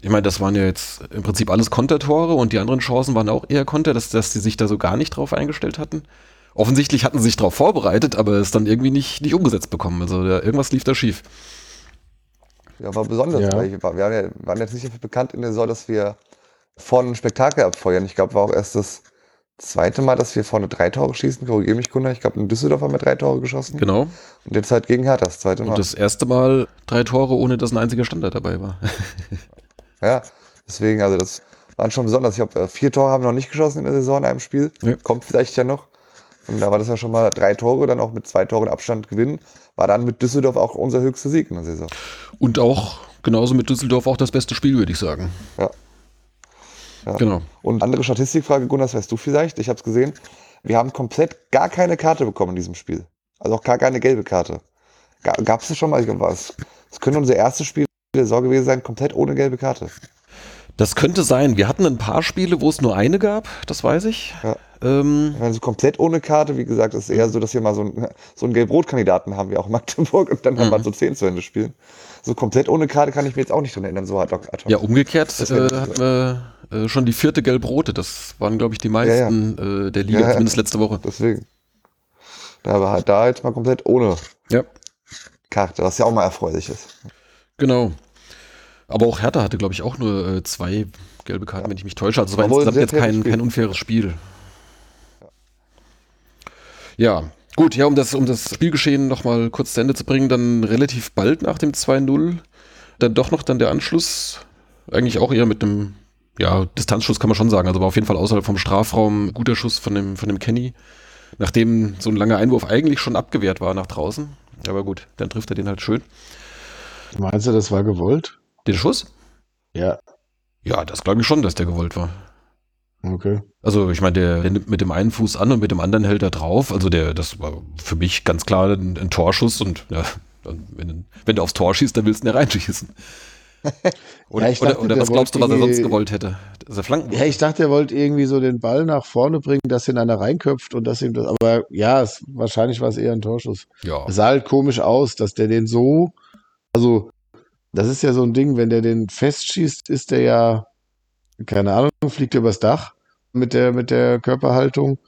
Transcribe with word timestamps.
ich 0.00 0.10
meine, 0.10 0.22
das 0.22 0.40
waren 0.40 0.54
ja 0.54 0.64
jetzt 0.64 1.02
im 1.12 1.22
Prinzip 1.22 1.50
alles 1.50 1.70
Kontertore 1.70 2.34
und 2.34 2.52
die 2.52 2.58
anderen 2.58 2.80
Chancen 2.80 3.14
waren 3.14 3.28
auch 3.28 3.44
eher 3.48 3.64
Konter, 3.64 3.94
dass, 3.94 4.10
dass 4.10 4.32
die 4.32 4.40
sich 4.40 4.56
da 4.56 4.66
so 4.66 4.78
gar 4.78 4.96
nicht 4.96 5.10
drauf 5.10 5.32
eingestellt 5.32 5.78
hatten. 5.78 6.02
Offensichtlich 6.54 7.04
hatten 7.04 7.18
sie 7.18 7.24
sich 7.24 7.36
darauf 7.36 7.54
vorbereitet, 7.54 8.16
aber 8.16 8.32
es 8.34 8.50
dann 8.50 8.66
irgendwie 8.66 8.90
nicht, 8.90 9.20
nicht 9.20 9.34
umgesetzt 9.34 9.70
bekommen. 9.70 10.02
Also 10.02 10.26
da, 10.26 10.40
irgendwas 10.40 10.72
lief 10.72 10.84
da 10.84 10.94
schief. 10.94 11.22
Ja, 12.78 12.94
war 12.94 13.04
besonders, 13.04 13.40
ja. 13.40 13.52
weil 13.52 13.70
wir 13.70 13.82
waren, 13.82 13.98
ja, 13.98 14.28
waren 14.44 14.58
jetzt 14.58 14.74
nicht 14.74 14.84
dafür 14.84 15.00
bekannt 15.00 15.32
in 15.32 15.42
der 15.42 15.50
Saison, 15.50 15.68
dass 15.68 15.88
wir 15.88 16.16
vorne 16.76 17.10
ein 17.10 17.14
Spektakel 17.14 17.64
abfeuern. 17.64 18.04
Ich 18.04 18.14
glaube, 18.14 18.34
war 18.34 18.42
auch 18.42 18.52
erst 18.52 18.74
das 18.74 19.02
zweite 19.58 20.02
Mal, 20.02 20.16
dass 20.16 20.34
wir 20.34 20.44
vorne 20.44 20.68
drei 20.68 20.90
Tore 20.90 21.14
schießen. 21.14 21.46
Korrigiere 21.46 21.76
mich, 21.76 21.90
Gunnar. 21.90 22.12
Ich 22.12 22.20
glaube, 22.20 22.40
in 22.40 22.48
Düsseldorf 22.48 22.80
haben 22.82 22.92
wir 22.92 22.98
drei 22.98 23.14
Tore 23.14 23.40
geschossen. 23.40 23.78
Genau. 23.78 24.02
Und 24.44 24.56
jetzt 24.56 24.72
halt 24.72 24.88
gegen 24.88 25.04
Hertha 25.04 25.24
das 25.24 25.38
zweite 25.38 25.62
Mal. 25.62 25.70
Und 25.70 25.78
das 25.78 25.94
erste 25.94 26.26
Mal 26.26 26.66
drei 26.86 27.04
Tore, 27.04 27.34
ohne 27.34 27.56
dass 27.56 27.72
ein 27.72 27.78
einziger 27.78 28.04
Standard 28.04 28.34
dabei 28.34 28.60
war. 28.60 28.80
Ja, 30.00 30.22
deswegen, 30.66 31.02
also 31.02 31.16
das 31.16 31.42
waren 31.76 31.90
schon 31.90 32.04
besonders. 32.04 32.34
Ich 32.34 32.36
glaube, 32.36 32.60
äh, 32.60 32.68
vier 32.68 32.92
Tore 32.92 33.10
haben 33.10 33.22
wir 33.22 33.28
noch 33.28 33.34
nicht 33.34 33.50
geschossen 33.50 33.78
in 33.78 33.84
der 33.84 33.94
Saison 33.94 34.18
in 34.18 34.24
einem 34.24 34.40
Spiel. 34.40 34.72
Ja. 34.82 34.96
Kommt 35.02 35.24
vielleicht 35.24 35.56
ja 35.56 35.64
noch. 35.64 35.88
Und 36.46 36.60
da 36.60 36.70
war 36.70 36.78
das 36.78 36.88
ja 36.88 36.96
schon 36.96 37.10
mal 37.10 37.30
drei 37.30 37.54
Tore, 37.54 37.86
dann 37.86 38.00
auch 38.00 38.12
mit 38.12 38.26
zwei 38.26 38.44
Toren 38.44 38.68
Abstand 38.68 39.08
gewinnen. 39.08 39.40
War 39.76 39.86
dann 39.86 40.04
mit 40.04 40.20
Düsseldorf 40.20 40.56
auch 40.56 40.74
unser 40.74 41.00
höchster 41.00 41.30
Sieg 41.30 41.50
in 41.50 41.56
der 41.56 41.64
Saison. 41.64 41.88
Und 42.38 42.58
auch 42.58 42.98
genauso 43.22 43.54
mit 43.54 43.70
Düsseldorf 43.70 44.06
auch 44.06 44.16
das 44.16 44.30
beste 44.30 44.54
Spiel, 44.54 44.76
würde 44.76 44.92
ich 44.92 44.98
sagen. 44.98 45.30
Ja. 45.58 45.70
ja. 47.06 47.12
Genau. 47.14 47.40
Und 47.62 47.82
andere 47.82 48.04
Statistikfrage, 48.04 48.66
Gunnar, 48.66 48.86
das 48.86 48.94
weißt 48.94 49.10
du 49.10 49.16
vielleicht. 49.16 49.58
Ich 49.58 49.68
habe 49.68 49.78
es 49.78 49.84
gesehen. 49.84 50.12
Wir 50.62 50.76
haben 50.76 50.92
komplett 50.92 51.50
gar 51.50 51.68
keine 51.68 51.96
Karte 51.96 52.24
bekommen 52.24 52.50
in 52.50 52.56
diesem 52.56 52.74
Spiel. 52.74 53.06
Also 53.38 53.56
auch 53.56 53.62
gar 53.62 53.78
keine 53.78 54.00
gelbe 54.00 54.22
Karte. 54.22 54.60
Gab 55.22 55.62
es 55.62 55.68
das 55.68 55.78
schon 55.78 55.90
mal? 55.90 56.00
Ich 56.00 56.06
glaube, 56.06 56.26
es 56.30 56.54
könnte 57.00 57.18
unser 57.18 57.36
erstes 57.36 57.66
Spiel 57.66 57.86
der 58.14 58.24
Saison 58.24 58.44
gewesen 58.44 58.64
sein, 58.64 58.82
komplett 58.82 59.14
ohne 59.14 59.34
gelbe 59.34 59.56
Karte. 59.56 59.88
Das 60.76 60.96
könnte 60.96 61.22
sein. 61.22 61.56
Wir 61.56 61.68
hatten 61.68 61.86
ein 61.86 61.98
paar 61.98 62.22
Spiele, 62.22 62.60
wo 62.60 62.68
es 62.68 62.80
nur 62.80 62.96
eine 62.96 63.18
gab, 63.18 63.48
das 63.66 63.84
weiß 63.84 64.06
ich. 64.06 64.34
Ja. 64.42 64.56
Ähm, 64.82 65.36
also 65.40 65.60
komplett 65.60 65.98
ohne 66.00 66.20
Karte, 66.20 66.56
wie 66.56 66.64
gesagt, 66.64 66.94
ist 66.94 67.10
eher 67.10 67.28
so, 67.28 67.38
dass 67.38 67.54
wir 67.54 67.60
mal 67.60 67.74
so, 67.74 67.82
ein, 67.82 68.08
so 68.34 68.44
einen 68.44 68.54
Gelb-Rot-Kandidaten 68.54 69.36
haben, 69.36 69.50
wie 69.50 69.56
auch 69.56 69.68
Magdeburg, 69.68 70.30
und 70.30 70.44
dann 70.44 70.54
mhm. 70.54 70.58
haben 70.60 70.70
wir 70.72 70.80
so 70.82 70.90
zehn 70.90 71.14
zu 71.14 71.26
Ende 71.26 71.42
spielen. 71.42 71.74
So 72.22 72.34
komplett 72.34 72.68
ohne 72.68 72.86
Karte 72.86 73.12
kann 73.12 73.24
ich 73.24 73.36
mir 73.36 73.42
jetzt 73.42 73.52
auch 73.52 73.60
nicht 73.60 73.76
dran 73.76 73.84
erinnern, 73.84 74.04
so 74.04 74.18
ad 74.18 74.34
hoc. 74.34 74.48
Ja, 74.66 74.78
umgekehrt 74.78 75.38
äh, 75.40 75.68
hatten 75.76 75.98
wir 75.98 76.52
äh, 76.70 76.88
schon 76.88 77.06
die 77.06 77.12
vierte 77.12 77.42
Gelb-Rote. 77.42 77.94
Das 77.94 78.34
waren, 78.38 78.58
glaube 78.58 78.74
ich, 78.74 78.78
die 78.78 78.88
meisten 78.88 79.56
ja, 79.58 79.64
ja. 79.64 79.86
Äh, 79.86 79.90
der 79.92 80.02
Liga, 80.02 80.20
ja, 80.20 80.30
zumindest 80.32 80.56
letzte 80.56 80.78
Woche. 80.80 81.00
Deswegen. 81.04 81.46
Da 82.62 82.80
war 82.80 82.92
halt 82.92 83.08
da 83.08 83.26
jetzt 83.26 83.44
mal 83.44 83.52
komplett 83.52 83.86
ohne 83.86 84.16
Karte, 85.50 85.82
was 85.82 85.98
ja 85.98 86.06
auch 86.06 86.12
mal 86.12 86.24
erfreulich 86.24 86.68
ist. 86.68 86.96
Genau. 87.56 87.92
Aber 88.88 89.06
auch 89.06 89.20
Hertha 89.20 89.42
hatte, 89.42 89.58
glaube 89.58 89.74
ich, 89.74 89.82
auch 89.82 89.98
nur 89.98 90.26
äh, 90.26 90.42
zwei 90.42 90.86
gelbe 91.24 91.46
Karten, 91.46 91.66
ja. 91.66 91.70
wenn 91.70 91.78
ich 91.78 91.84
mich 91.84 91.94
täusche. 91.94 92.20
Also 92.20 92.32
es 92.32 92.38
war 92.38 92.46
insgesamt 92.46 92.76
jetzt 92.76 92.92
kein, 92.92 93.22
kein 93.22 93.40
unfaires 93.40 93.76
Spiel. 93.76 94.14
Ja. 96.96 97.20
ja. 97.20 97.30
gut, 97.56 97.76
ja, 97.76 97.86
um 97.86 97.94
das, 97.94 98.14
um 98.14 98.26
das 98.26 98.54
Spielgeschehen 98.54 99.08
nochmal 99.08 99.50
kurz 99.50 99.74
zu 99.74 99.80
Ende 99.80 99.94
zu 99.94 100.04
bringen, 100.04 100.28
dann 100.28 100.64
relativ 100.64 101.12
bald 101.12 101.42
nach 101.42 101.58
dem 101.58 101.72
2-0, 101.72 102.38
dann 102.98 103.14
doch 103.14 103.30
noch 103.30 103.42
dann 103.42 103.58
der 103.58 103.70
Anschluss, 103.70 104.40
eigentlich 104.90 105.18
auch 105.18 105.32
eher 105.32 105.46
mit 105.46 105.62
einem, 105.62 105.94
ja, 106.38 106.66
Distanzschuss 106.76 107.20
kann 107.20 107.28
man 107.28 107.36
schon 107.36 107.50
sagen, 107.50 107.68
also 107.68 107.80
war 107.80 107.86
auf 107.86 107.94
jeden 107.94 108.06
Fall 108.06 108.16
außerhalb 108.16 108.44
vom 108.44 108.58
Strafraum, 108.58 109.32
guter 109.32 109.56
Schuss 109.56 109.78
von 109.78 109.94
dem, 109.94 110.16
von 110.16 110.28
dem 110.28 110.38
Kenny, 110.38 110.74
nachdem 111.38 111.94
so 112.00 112.10
ein 112.10 112.16
langer 112.16 112.36
Einwurf 112.36 112.64
eigentlich 112.64 113.00
schon 113.00 113.16
abgewehrt 113.16 113.60
war 113.60 113.72
nach 113.74 113.86
draußen. 113.86 114.28
Aber 114.68 114.84
gut, 114.84 115.06
dann 115.16 115.30
trifft 115.30 115.50
er 115.50 115.56
den 115.56 115.68
halt 115.68 115.80
schön. 115.80 116.02
Meinst 117.18 117.46
du, 117.46 117.52
das 117.52 117.70
war 117.70 117.84
gewollt? 117.84 118.38
Den 118.66 118.74
Schuss? 118.74 119.06
Ja. 119.74 119.98
Ja, 120.62 120.84
das 120.84 121.04
glaube 121.04 121.20
ich 121.20 121.26
schon, 121.26 121.42
dass 121.42 121.54
der 121.54 121.66
gewollt 121.66 121.96
war. 121.96 122.08
Okay. 123.02 123.42
Also 123.62 123.90
ich 123.90 124.00
meine, 124.00 124.14
der, 124.14 124.40
der, 124.40 124.50
nimmt 124.50 124.70
mit 124.70 124.80
dem 124.80 124.90
einen 124.90 125.10
Fuß 125.10 125.36
an 125.36 125.52
und 125.52 125.60
mit 125.60 125.70
dem 125.70 125.80
anderen 125.80 126.04
hält 126.04 126.22
er 126.22 126.30
drauf. 126.30 126.72
Also 126.72 126.88
der, 126.88 127.12
das 127.12 127.38
war 127.38 127.62
für 127.82 127.96
mich 127.96 128.24
ganz 128.24 128.46
klar 128.46 128.70
ein, 128.70 128.96
ein 128.98 129.10
Torschuss 129.10 129.60
und 129.60 129.84
ja, 129.90 130.04
wenn, 130.42 131.04
wenn 131.24 131.36
du 131.36 131.42
aufs 131.42 131.52
Tor 131.52 131.74
schießt, 131.74 131.96
dann 131.96 132.06
willst 132.06 132.22
du 132.22 132.28
ihn 132.28 132.32
ja 132.32 132.38
reinschießen. 132.38 132.88
Oder, 134.28 134.48
ja, 134.48 134.52
dachte, 134.52 134.78
oder, 134.78 134.80
oder 134.82 135.00
was 135.00 135.10
glaubst 135.10 135.34
du, 135.34 135.40
was 135.40 135.50
er 135.50 135.58
sonst 135.58 135.82
gewollt 135.82 136.10
hätte? 136.10 136.36
Dass 136.66 136.76
er 136.76 136.82
Flanken. 136.82 137.12
Ja, 137.12 137.24
ich 137.24 137.38
dachte, 137.38 137.62
er 137.62 137.70
wollte 137.70 137.94
irgendwie 137.94 138.26
so 138.26 138.40
den 138.40 138.60
Ball 138.60 138.84
nach 138.84 139.06
vorne 139.06 139.40
bringen, 139.40 139.60
dass 139.66 139.88
ihn 139.88 139.96
einer 139.96 140.20
reinköpft 140.20 140.74
und 140.74 140.84
dass 140.84 141.00
ihm 141.00 141.14
das, 141.14 141.26
aber 141.26 141.64
ja, 141.70 142.02
es, 142.02 142.22
wahrscheinlich 142.26 142.80
war 142.80 142.88
es 142.88 142.98
eher 142.98 143.12
ein 143.12 143.22
Torschuss. 143.22 143.66
Ja. 143.82 144.04
Es 144.06 144.16
sah 144.16 144.26
halt 144.26 144.44
komisch 144.44 144.80
aus, 144.80 145.14
dass 145.14 145.32
der 145.34 145.48
den 145.48 145.66
so, 145.66 146.12
also, 146.74 147.10
das 147.72 147.88
ist 147.88 148.02
ja 148.02 148.12
so 148.12 148.22
ein 148.22 148.34
Ding, 148.34 148.56
wenn 148.56 148.70
der 148.70 148.82
den 148.82 149.08
festschießt, 149.08 149.88
ist 149.88 150.10
der 150.10 150.20
ja, 150.20 150.66
keine 151.46 151.72
Ahnung, 151.72 151.90
fliegt 152.08 152.34
übers 152.34 152.58
Dach 152.58 152.94
mit 153.32 153.52
der, 153.54 153.72
mit 153.72 153.90
der 153.90 154.20
Körperhaltung. 154.20 154.98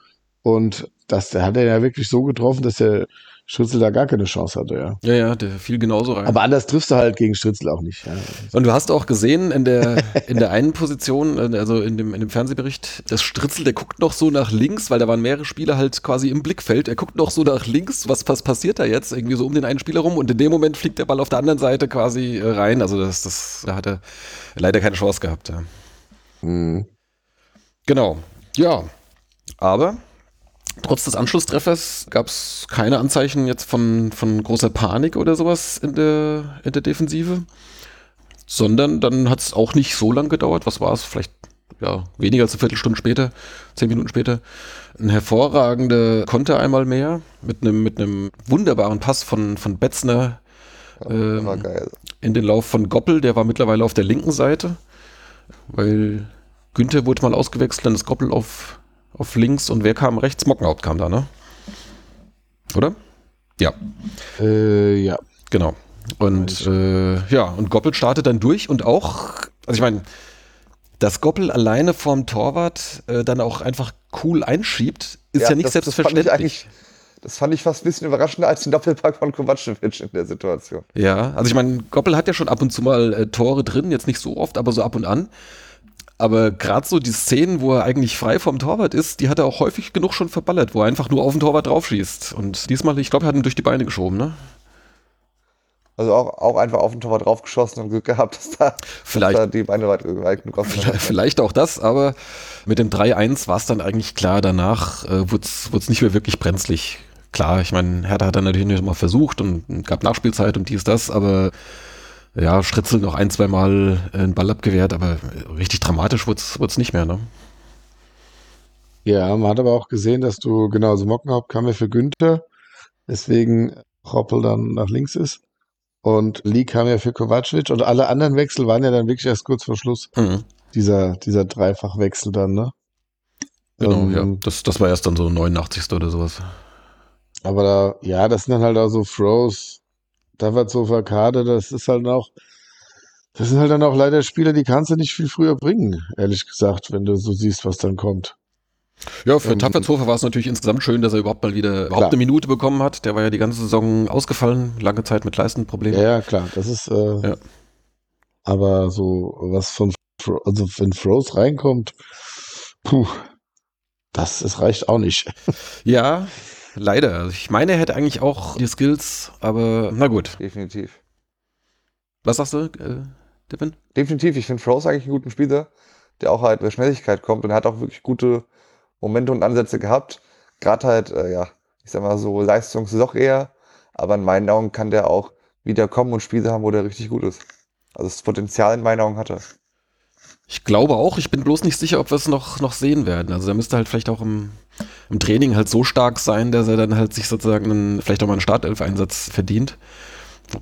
Und 0.43 0.91
das, 1.09 1.31
der 1.31 1.45
hat 1.45 1.57
er 1.57 1.65
ja 1.65 1.83
wirklich 1.83 2.09
so 2.09 2.23
getroffen, 2.23 2.63
dass 2.63 2.77
der 2.77 3.07
Stritzel 3.49 3.79
da 3.79 3.91
gar 3.91 4.07
keine 4.07 4.25
Chance 4.25 4.59
hatte, 4.59 4.75
ja. 4.75 4.99
Ja, 5.05 5.15
ja, 5.15 5.35
der 5.37 5.51
fiel 5.51 5.79
genauso 5.79 6.15
rein. 6.15 6.27
Aber 6.27 6.43
anders 6.43 6.67
triffst 6.67 6.91
du 6.91 6.97
halt 6.97 7.15
gegen 7.15 7.37
Stritzel 7.37 7.69
auch 7.69 7.81
nicht. 7.81 8.05
Ja. 8.05 8.13
Und 8.53 8.65
du 8.65 8.73
hast 8.73 8.91
auch 8.91 9.07
gesehen 9.07 9.53
in 9.53 9.65
der, 9.65 10.03
in 10.27 10.39
der 10.39 10.51
einen 10.51 10.73
Position, 10.73 11.55
also 11.55 11.81
in 11.81 11.97
dem, 11.97 12.13
in 12.13 12.19
dem 12.19 12.29
Fernsehbericht, 12.29 13.09
das 13.09 13.23
Stritzel, 13.23 13.63
der 13.63 13.73
guckt 13.73 14.01
noch 14.01 14.13
so 14.13 14.31
nach 14.31 14.51
links, 14.51 14.91
weil 14.91 14.99
da 14.99 15.07
waren 15.07 15.23
mehrere 15.23 15.45
Spieler 15.45 15.77
halt 15.77 16.03
quasi 16.03 16.29
im 16.29 16.43
Blickfeld. 16.43 16.89
Er 16.89 16.97
guckt 16.97 17.15
noch 17.15 17.31
so 17.31 17.45
nach 17.45 17.67
links, 17.67 18.09
was, 18.09 18.27
was 18.27 18.43
passiert 18.43 18.81
da 18.81 18.85
jetzt? 18.85 19.13
Irgendwie 19.13 19.37
so 19.37 19.47
um 19.47 19.55
den 19.55 19.65
einen 19.65 19.79
Spieler 19.79 20.01
rum 20.01 20.17
und 20.19 20.29
in 20.29 20.39
dem 20.39 20.51
Moment 20.51 20.77
fliegt 20.77 20.99
der 20.99 21.05
Ball 21.05 21.21
auf 21.21 21.29
der 21.29 21.39
anderen 21.39 21.61
Seite 21.61 21.87
quasi 21.87 22.39
äh, 22.39 22.51
rein. 22.51 22.83
Also 22.83 22.99
das, 22.99 23.23
das, 23.23 23.63
da 23.65 23.77
hat 23.77 23.87
er 23.87 24.01
leider 24.57 24.81
keine 24.81 24.97
Chance 24.97 25.21
gehabt. 25.21 25.51
Ja. 25.51 25.63
Mhm. 26.43 26.87
Genau. 27.87 28.19
Ja. 28.57 28.83
Aber 29.59 29.99
trotz 30.83 31.05
des 31.05 31.17
Anschlusstreffers 31.17 32.07
gab 32.11 32.27
es 32.27 32.67
keine 32.71 32.99
Anzeichen 32.99 33.47
jetzt 33.47 33.65
von, 33.65 34.13
von 34.13 34.43
großer 34.43 34.71
Panik 34.71 35.17
oder 35.17 35.35
sowas 35.37 35.79
in 35.79 35.95
der, 35.95 36.61
in 36.65 36.73
der 36.73 36.83
Defensive. 36.83 37.43
Sondern 38.47 39.01
dann 39.01 39.29
hat 39.29 39.41
es 39.41 39.53
auch 39.53 39.75
nicht 39.75 39.97
so 39.97 40.13
lang 40.13 40.29
gedauert. 40.29 40.67
Was 40.67 40.81
war 40.81 40.93
es? 40.93 41.03
Vielleicht 41.03 41.33
ja, 41.81 42.05
weniger 42.17 42.45
als 42.45 42.53
eine 42.53 42.61
Viertelstunde 42.61 42.97
später, 42.97 43.33
zehn 43.75 43.89
Minuten 43.89 44.09
später. 44.09 44.41
Ein 44.99 45.11
hervorragender 45.11 46.25
Konter 46.25 46.59
einmal 46.61 46.85
mehr 46.85 47.21
mit 47.43 47.63
einem 47.63 47.83
mit 47.83 47.99
einem 47.99 48.31
wunderbaren 48.47 49.01
Pass 49.01 49.23
von, 49.23 49.57
von 49.57 49.79
Betzner 49.79 50.41
Ähm, 51.11 51.63
in 52.21 52.33
den 52.33 52.45
Lauf 52.45 52.65
von 52.65 52.89
Goppel. 52.89 53.21
Der 53.21 53.37
war 53.37 53.45
mittlerweile 53.45 53.85
auf 53.85 53.95
der 53.95 54.05
linken 54.05 54.33
Seite, 54.33 54.77
weil 55.69 56.27
Günther 56.75 57.05
wurde 57.05 57.23
mal 57.23 57.35
ausgewechselt, 57.35 57.85
dann 57.85 57.95
ist 57.95 58.07
Goppel 58.07 58.33
auf, 58.33 58.76
auf 59.19 59.35
links 59.37 59.71
und 59.71 59.85
wer 59.85 59.95
kam 59.95 60.19
rechts? 60.19 60.47
Mockenhaupt 60.47 60.83
kam 60.83 60.99
da, 60.99 61.09
ne? 61.09 61.27
Oder? 62.75 62.95
Ja, 63.61 63.73
Äh, 64.41 64.97
ja. 64.97 65.19
genau. 65.51 65.75
Und 66.19 66.67
äh, 66.67 67.17
ja, 67.29 67.45
und 67.45 67.71
Goppel 67.71 67.95
startet 67.95 68.27
dann 68.27 68.39
durch 68.39 68.69
und 68.69 68.85
auch, 68.85 69.35
also 69.67 69.75
ich 69.77 69.81
meine, 69.81 70.03
dass 70.99 71.21
Goppel 71.21 71.51
alleine 71.51 71.95
vorm 71.95 72.27
Torwart 72.27 73.03
äh, 73.07 73.25
dann 73.25 73.41
auch 73.41 73.61
einfach 73.61 73.93
cool 74.23 74.45
einschiebt, 74.45 75.19
ist 75.33 75.49
ja, 75.49 75.55
nicht 75.55 75.67
das, 75.67 75.73
Das 75.73 75.95
fand, 75.95 76.09
selbstverständlich. 76.11 76.69
das 77.23 77.39
fand 77.39 77.55
ich 77.55 77.63
fast 77.63 77.83
ein 77.83 77.87
bisschen 77.87 78.07
überraschender 78.07 78.49
als 78.49 78.63
den 78.63 78.73
Doppelpack 78.73 79.17
von 79.17 79.33
Kovacevic 79.33 80.01
in 80.01 80.11
der 80.13 80.27
Situation. 80.27 80.85
Ja, 80.95 81.33
also 81.35 81.49
ich 81.49 81.55
meine, 81.55 81.79
Goppel 81.91 82.17
hat 82.17 82.29
ja 82.29 82.35
schon 82.35 82.49
ab 82.49 82.63
und 82.63 82.73
zu 82.73 82.83
mal 82.83 83.13
äh, 83.13 83.27
Tore 83.27 83.65
drin, 83.65 83.91
jetzt 83.91 84.07
nicht 84.07 84.21
so 84.21 84.37
oft, 84.37 84.59
aber 84.59 84.73
so 84.73 84.83
ab 84.83 84.95
und 84.95 85.05
an. 85.07 85.29
Aber 86.19 86.51
gerade 86.51 86.87
so 86.87 86.99
die 86.99 87.13
Szenen, 87.13 87.61
wo 87.61 87.75
er 87.75 87.85
eigentlich 87.85 88.17
frei 88.17 88.39
vom 88.39 88.59
Torwart 88.59 88.95
ist, 88.95 89.21
die 89.21 89.29
hat 89.29 89.39
er 89.39 89.45
auch 89.45 89.61
häufig 89.61 89.93
genug 89.93 90.15
schon 90.15 90.31
verballert, 90.31 90.75
wo 90.75 90.81
er 90.81 90.87
einfach 90.87 91.11
nur 91.11 91.23
auf 91.23 91.33
den 91.33 91.41
Torwart 91.41 91.67
draufschießt. 91.67 92.33
Und 92.33 92.71
diesmal, 92.71 92.99
ich 92.99 93.11
glaube, 93.11 93.27
er 93.27 93.29
hat 93.29 93.37
ihn 93.37 93.43
durch 93.43 93.55
die 93.55 93.63
Beine 93.63 93.85
geschoben, 93.85 94.17
ne? 94.17 94.33
Also 95.99 96.13
auch, 96.15 96.39
auch 96.39 96.57
einfach 96.57 96.79
auf 96.79 96.93
den 96.93 97.01
Torwart 97.01 97.25
draufgeschossen 97.25 97.83
und 97.83 97.91
Glück 97.91 98.05
gehabt, 98.05 98.37
dass 98.37 98.51
da, 98.51 98.77
Vielleicht. 99.05 99.35
dass 99.35 99.45
da 99.45 99.47
die 99.47 99.63
Beine 99.63 99.89
weit, 99.89 100.05
weit 100.05 100.43
genug 100.43 100.59
offen 100.59 100.85
waren. 100.87 100.95
Vielleicht 100.99 101.41
auch 101.41 101.53
das, 101.53 101.79
aber 101.79 102.15
mit 102.67 102.79
dem 102.79 102.91
3-1 102.91 103.49
war 103.49 103.57
es 103.57 103.67
dann 103.67 103.81
eigentlich 103.81 104.15
klar, 104.15 104.41
danach 104.41 105.05
äh, 105.05 105.31
wurde 105.31 105.47
es 105.47 105.89
nicht 105.89 106.03
mehr 106.03 106.13
wirklich 106.13 106.39
brenzlig. 106.39 106.99
Klar, 107.33 107.61
ich 107.61 107.73
meine, 107.73 108.07
Hertha 108.07 108.27
hat 108.27 108.37
dann 108.37 108.45
natürlich 108.45 108.67
noch 108.67 108.83
mal 108.83 108.95
versucht 108.95 109.41
und 109.41 109.87
gab 109.87 110.03
Nachspielzeit 110.03 110.57
und 110.57 110.69
dies, 110.69 110.85
das, 110.85 111.11
aber 111.11 111.51
ja, 112.39 112.63
Stritzel 112.63 113.01
noch 113.01 113.15
ein, 113.15 113.31
zwei 113.31 113.49
Mal 113.49 114.11
äh, 114.13 114.19
einen 114.19 114.35
Ball 114.35 114.51
abgewehrt, 114.51 114.93
aber 114.93 115.19
richtig 115.57 115.81
dramatisch 115.81 116.27
wurde 116.27 116.41
es 116.41 116.79
nicht 116.79 116.93
mehr, 116.93 117.05
ne? 117.05 117.19
Ja, 119.05 119.37
man 119.37 119.51
hat 119.51 119.61
aber 119.61 119.73
auch 119.73 119.89
gesehen, 119.89 120.21
dass 120.21 120.37
du, 120.39 120.69
genau, 120.69 120.91
also 120.91 121.07
Mockenhaupt 121.07 121.49
kam 121.49 121.67
ja 121.67 121.73
für 121.73 121.89
Günther, 121.89 122.45
deswegen 123.07 123.73
Hoppel 124.05 124.43
dann 124.43 124.75
nach 124.75 124.89
links 124.89 125.15
ist. 125.15 125.41
Und 126.03 126.43
Lee 126.45 126.65
kam 126.65 126.87
ja 126.87 126.99
für 126.99 127.13
Kovacic 127.13 127.71
und 127.71 127.83
alle 127.83 128.09
anderen 128.09 128.37
Wechsel 128.37 128.67
waren 128.67 128.85
ja 128.85 128.91
dann 128.91 129.07
wirklich 129.09 129.27
erst 129.27 129.45
kurz 129.45 129.65
vor 129.65 129.77
Schluss. 129.77 130.09
Mhm. 130.17 130.45
Dieser, 130.75 131.17
dieser 131.17 131.45
Dreifachwechsel 131.45 132.33
dann, 132.33 132.53
ne? 132.55 132.71
Genau, 133.79 134.03
Ähm, 134.03 134.13
ja. 134.13 134.25
Das, 134.43 134.63
das 134.63 134.81
war 134.81 134.89
erst 134.89 135.07
dann 135.07 135.17
so 135.17 135.29
89. 135.29 135.93
oder 135.93 136.11
sowas. 136.11 136.41
Aber 137.43 137.63
da, 137.63 137.95
ja, 138.03 138.29
das 138.29 138.45
sind 138.45 138.53
dann 138.55 138.63
halt 138.63 138.77
auch 138.77 138.89
so 138.89 139.05
Throws, 139.05 139.81
Davidshofer, 140.39 141.03
Kade, 141.03 141.45
das 141.45 141.73
ist 141.73 141.89
halt 141.89 142.07
auch, 142.07 142.31
das 143.35 143.49
sind 143.51 143.59
halt 143.59 143.71
dann 143.71 143.83
auch 143.83 143.95
leider 143.97 144.23
Spieler, 144.23 144.53
die 144.53 144.65
kannst 144.65 144.91
du 144.91 144.97
nicht 144.97 145.13
viel 145.13 145.29
früher 145.29 145.57
bringen, 145.57 146.03
ehrlich 146.17 146.47
gesagt, 146.47 146.93
wenn 146.93 147.05
du 147.05 147.17
so 147.17 147.33
siehst, 147.33 147.65
was 147.65 147.77
dann 147.79 147.97
kommt. 147.97 148.37
Ja, 149.27 149.39
für 149.39 149.53
Ähm, 149.53 149.59
Tapfertshofer 149.59 150.07
war 150.07 150.15
es 150.15 150.23
natürlich 150.23 150.47
insgesamt 150.47 150.83
schön, 150.83 151.03
dass 151.03 151.13
er 151.13 151.19
überhaupt 151.19 151.43
mal 151.43 151.55
wieder 151.55 151.87
überhaupt 151.87 151.97
Klar. 151.99 152.09
eine 152.11 152.17
Minute 152.17 152.49
bekommen 152.49 152.83
hat. 152.83 153.05
Der 153.05 153.15
war 153.15 153.23
ja 153.23 153.31
die 153.31 153.37
ganze 153.39 153.61
Saison 153.61 154.09
ausgefallen, 154.09 154.73
lange 154.81 155.05
Zeit 155.05 155.27
mit 155.27 155.37
Leistenproblemen. 155.37 156.01
Ja, 156.01 156.13
ja, 156.13 156.21
klar, 156.23 156.49
das 156.55 156.67
ist, 156.67 156.89
äh, 156.89 157.21
Ja. 157.29 157.37
aber 158.45 158.91
so 158.91 159.37
was 159.51 159.71
von, 159.71 159.93
also 160.47 160.67
wenn 160.79 160.95
Froze 160.95 161.37
reinkommt, 161.37 161.93
puh, 162.85 163.07
das, 164.13 164.39
das 164.39 164.61
reicht 164.61 164.89
auch 164.89 164.99
nicht. 164.99 165.31
Ja, 165.85 166.27
leider. 166.77 167.15
Also 167.15 167.31
Ich 167.31 167.51
meine, 167.51 167.73
er 167.73 167.79
hätte 167.79 167.95
eigentlich 167.95 168.23
auch 168.23 168.57
die 168.57 168.67
Skills, 168.67 169.33
aber 169.41 169.91
na 169.93 170.07
gut. 170.07 170.39
Definitiv. 170.39 171.01
Was 172.25 172.37
sagst 172.39 172.53
du, 172.53 172.59
äh, 172.59 173.03
Devin? 173.53 173.77
Definitiv, 173.97 174.37
ich 174.37 174.47
finde 174.47 174.63
Froze 174.63 174.89
eigentlich 174.89 175.05
einen 175.05 175.13
guten 175.13 175.31
Spieler, 175.31 175.69
der 176.21 176.33
auch 176.33 176.43
halt 176.43 176.63
mit 176.63 176.73
Schnelligkeit 176.73 177.23
kommt 177.23 177.45
und 177.45 177.51
er 177.51 177.57
hat 177.57 177.67
auch 177.67 177.81
wirklich 177.81 178.03
gute 178.03 178.45
Momente 179.01 179.33
und 179.33 179.43
Ansätze 179.43 179.79
gehabt. 179.79 180.21
Gerade 180.61 180.87
halt, 180.87 181.11
äh, 181.11 181.33
ja, 181.33 181.49
ich 181.85 181.91
sag 181.91 182.03
mal 182.03 182.19
so, 182.19 182.43
leistungsloch 182.43 183.15
eher, 183.15 183.53
aber 183.95 184.17
in 184.17 184.25
meinen 184.25 184.51
Augen 184.51 184.73
kann 184.73 184.91
der 184.91 185.09
auch 185.09 185.33
wieder 185.63 185.89
kommen 185.89 186.13
und 186.13 186.21
Spiele 186.21 186.51
haben, 186.51 186.63
wo 186.63 186.71
der 186.71 186.85
richtig 186.85 187.09
gut 187.09 187.25
ist. 187.25 187.43
Also 187.95 188.09
das 188.09 188.23
Potenzial 188.23 188.75
in 188.75 188.83
meinen 188.83 189.01
Augen 189.01 189.17
hat 189.17 189.31
er. 189.31 189.41
Ich 190.49 190.63
glaube 190.65 190.95
auch, 190.95 191.19
ich 191.19 191.31
bin 191.31 191.43
bloß 191.43 191.65
nicht 191.65 191.77
sicher, 191.77 191.99
ob 191.99 192.11
wir 192.11 192.17
es 192.17 192.29
noch, 192.29 192.61
noch 192.61 192.73
sehen 192.73 193.05
werden. 193.05 193.33
Also 193.33 193.49
er 193.49 193.55
müsste 193.55 193.77
halt 193.77 193.89
vielleicht 193.89 194.09
auch 194.09 194.21
im, 194.21 194.51
im 195.11 195.19
Training 195.19 195.57
halt 195.57 195.69
so 195.69 195.83
stark 195.83 196.21
sein, 196.21 196.53
dass 196.53 196.69
er 196.69 196.77
dann 196.77 196.95
halt 196.95 197.13
sich 197.15 197.27
sozusagen 197.27 197.65
einen, 197.71 198.03
vielleicht 198.03 198.23
auch 198.23 198.29
mal 198.29 198.35
einen 198.35 198.41
Startelf-Einsatz 198.41 199.29
verdient. 199.31 199.77
Wo- 200.51 200.61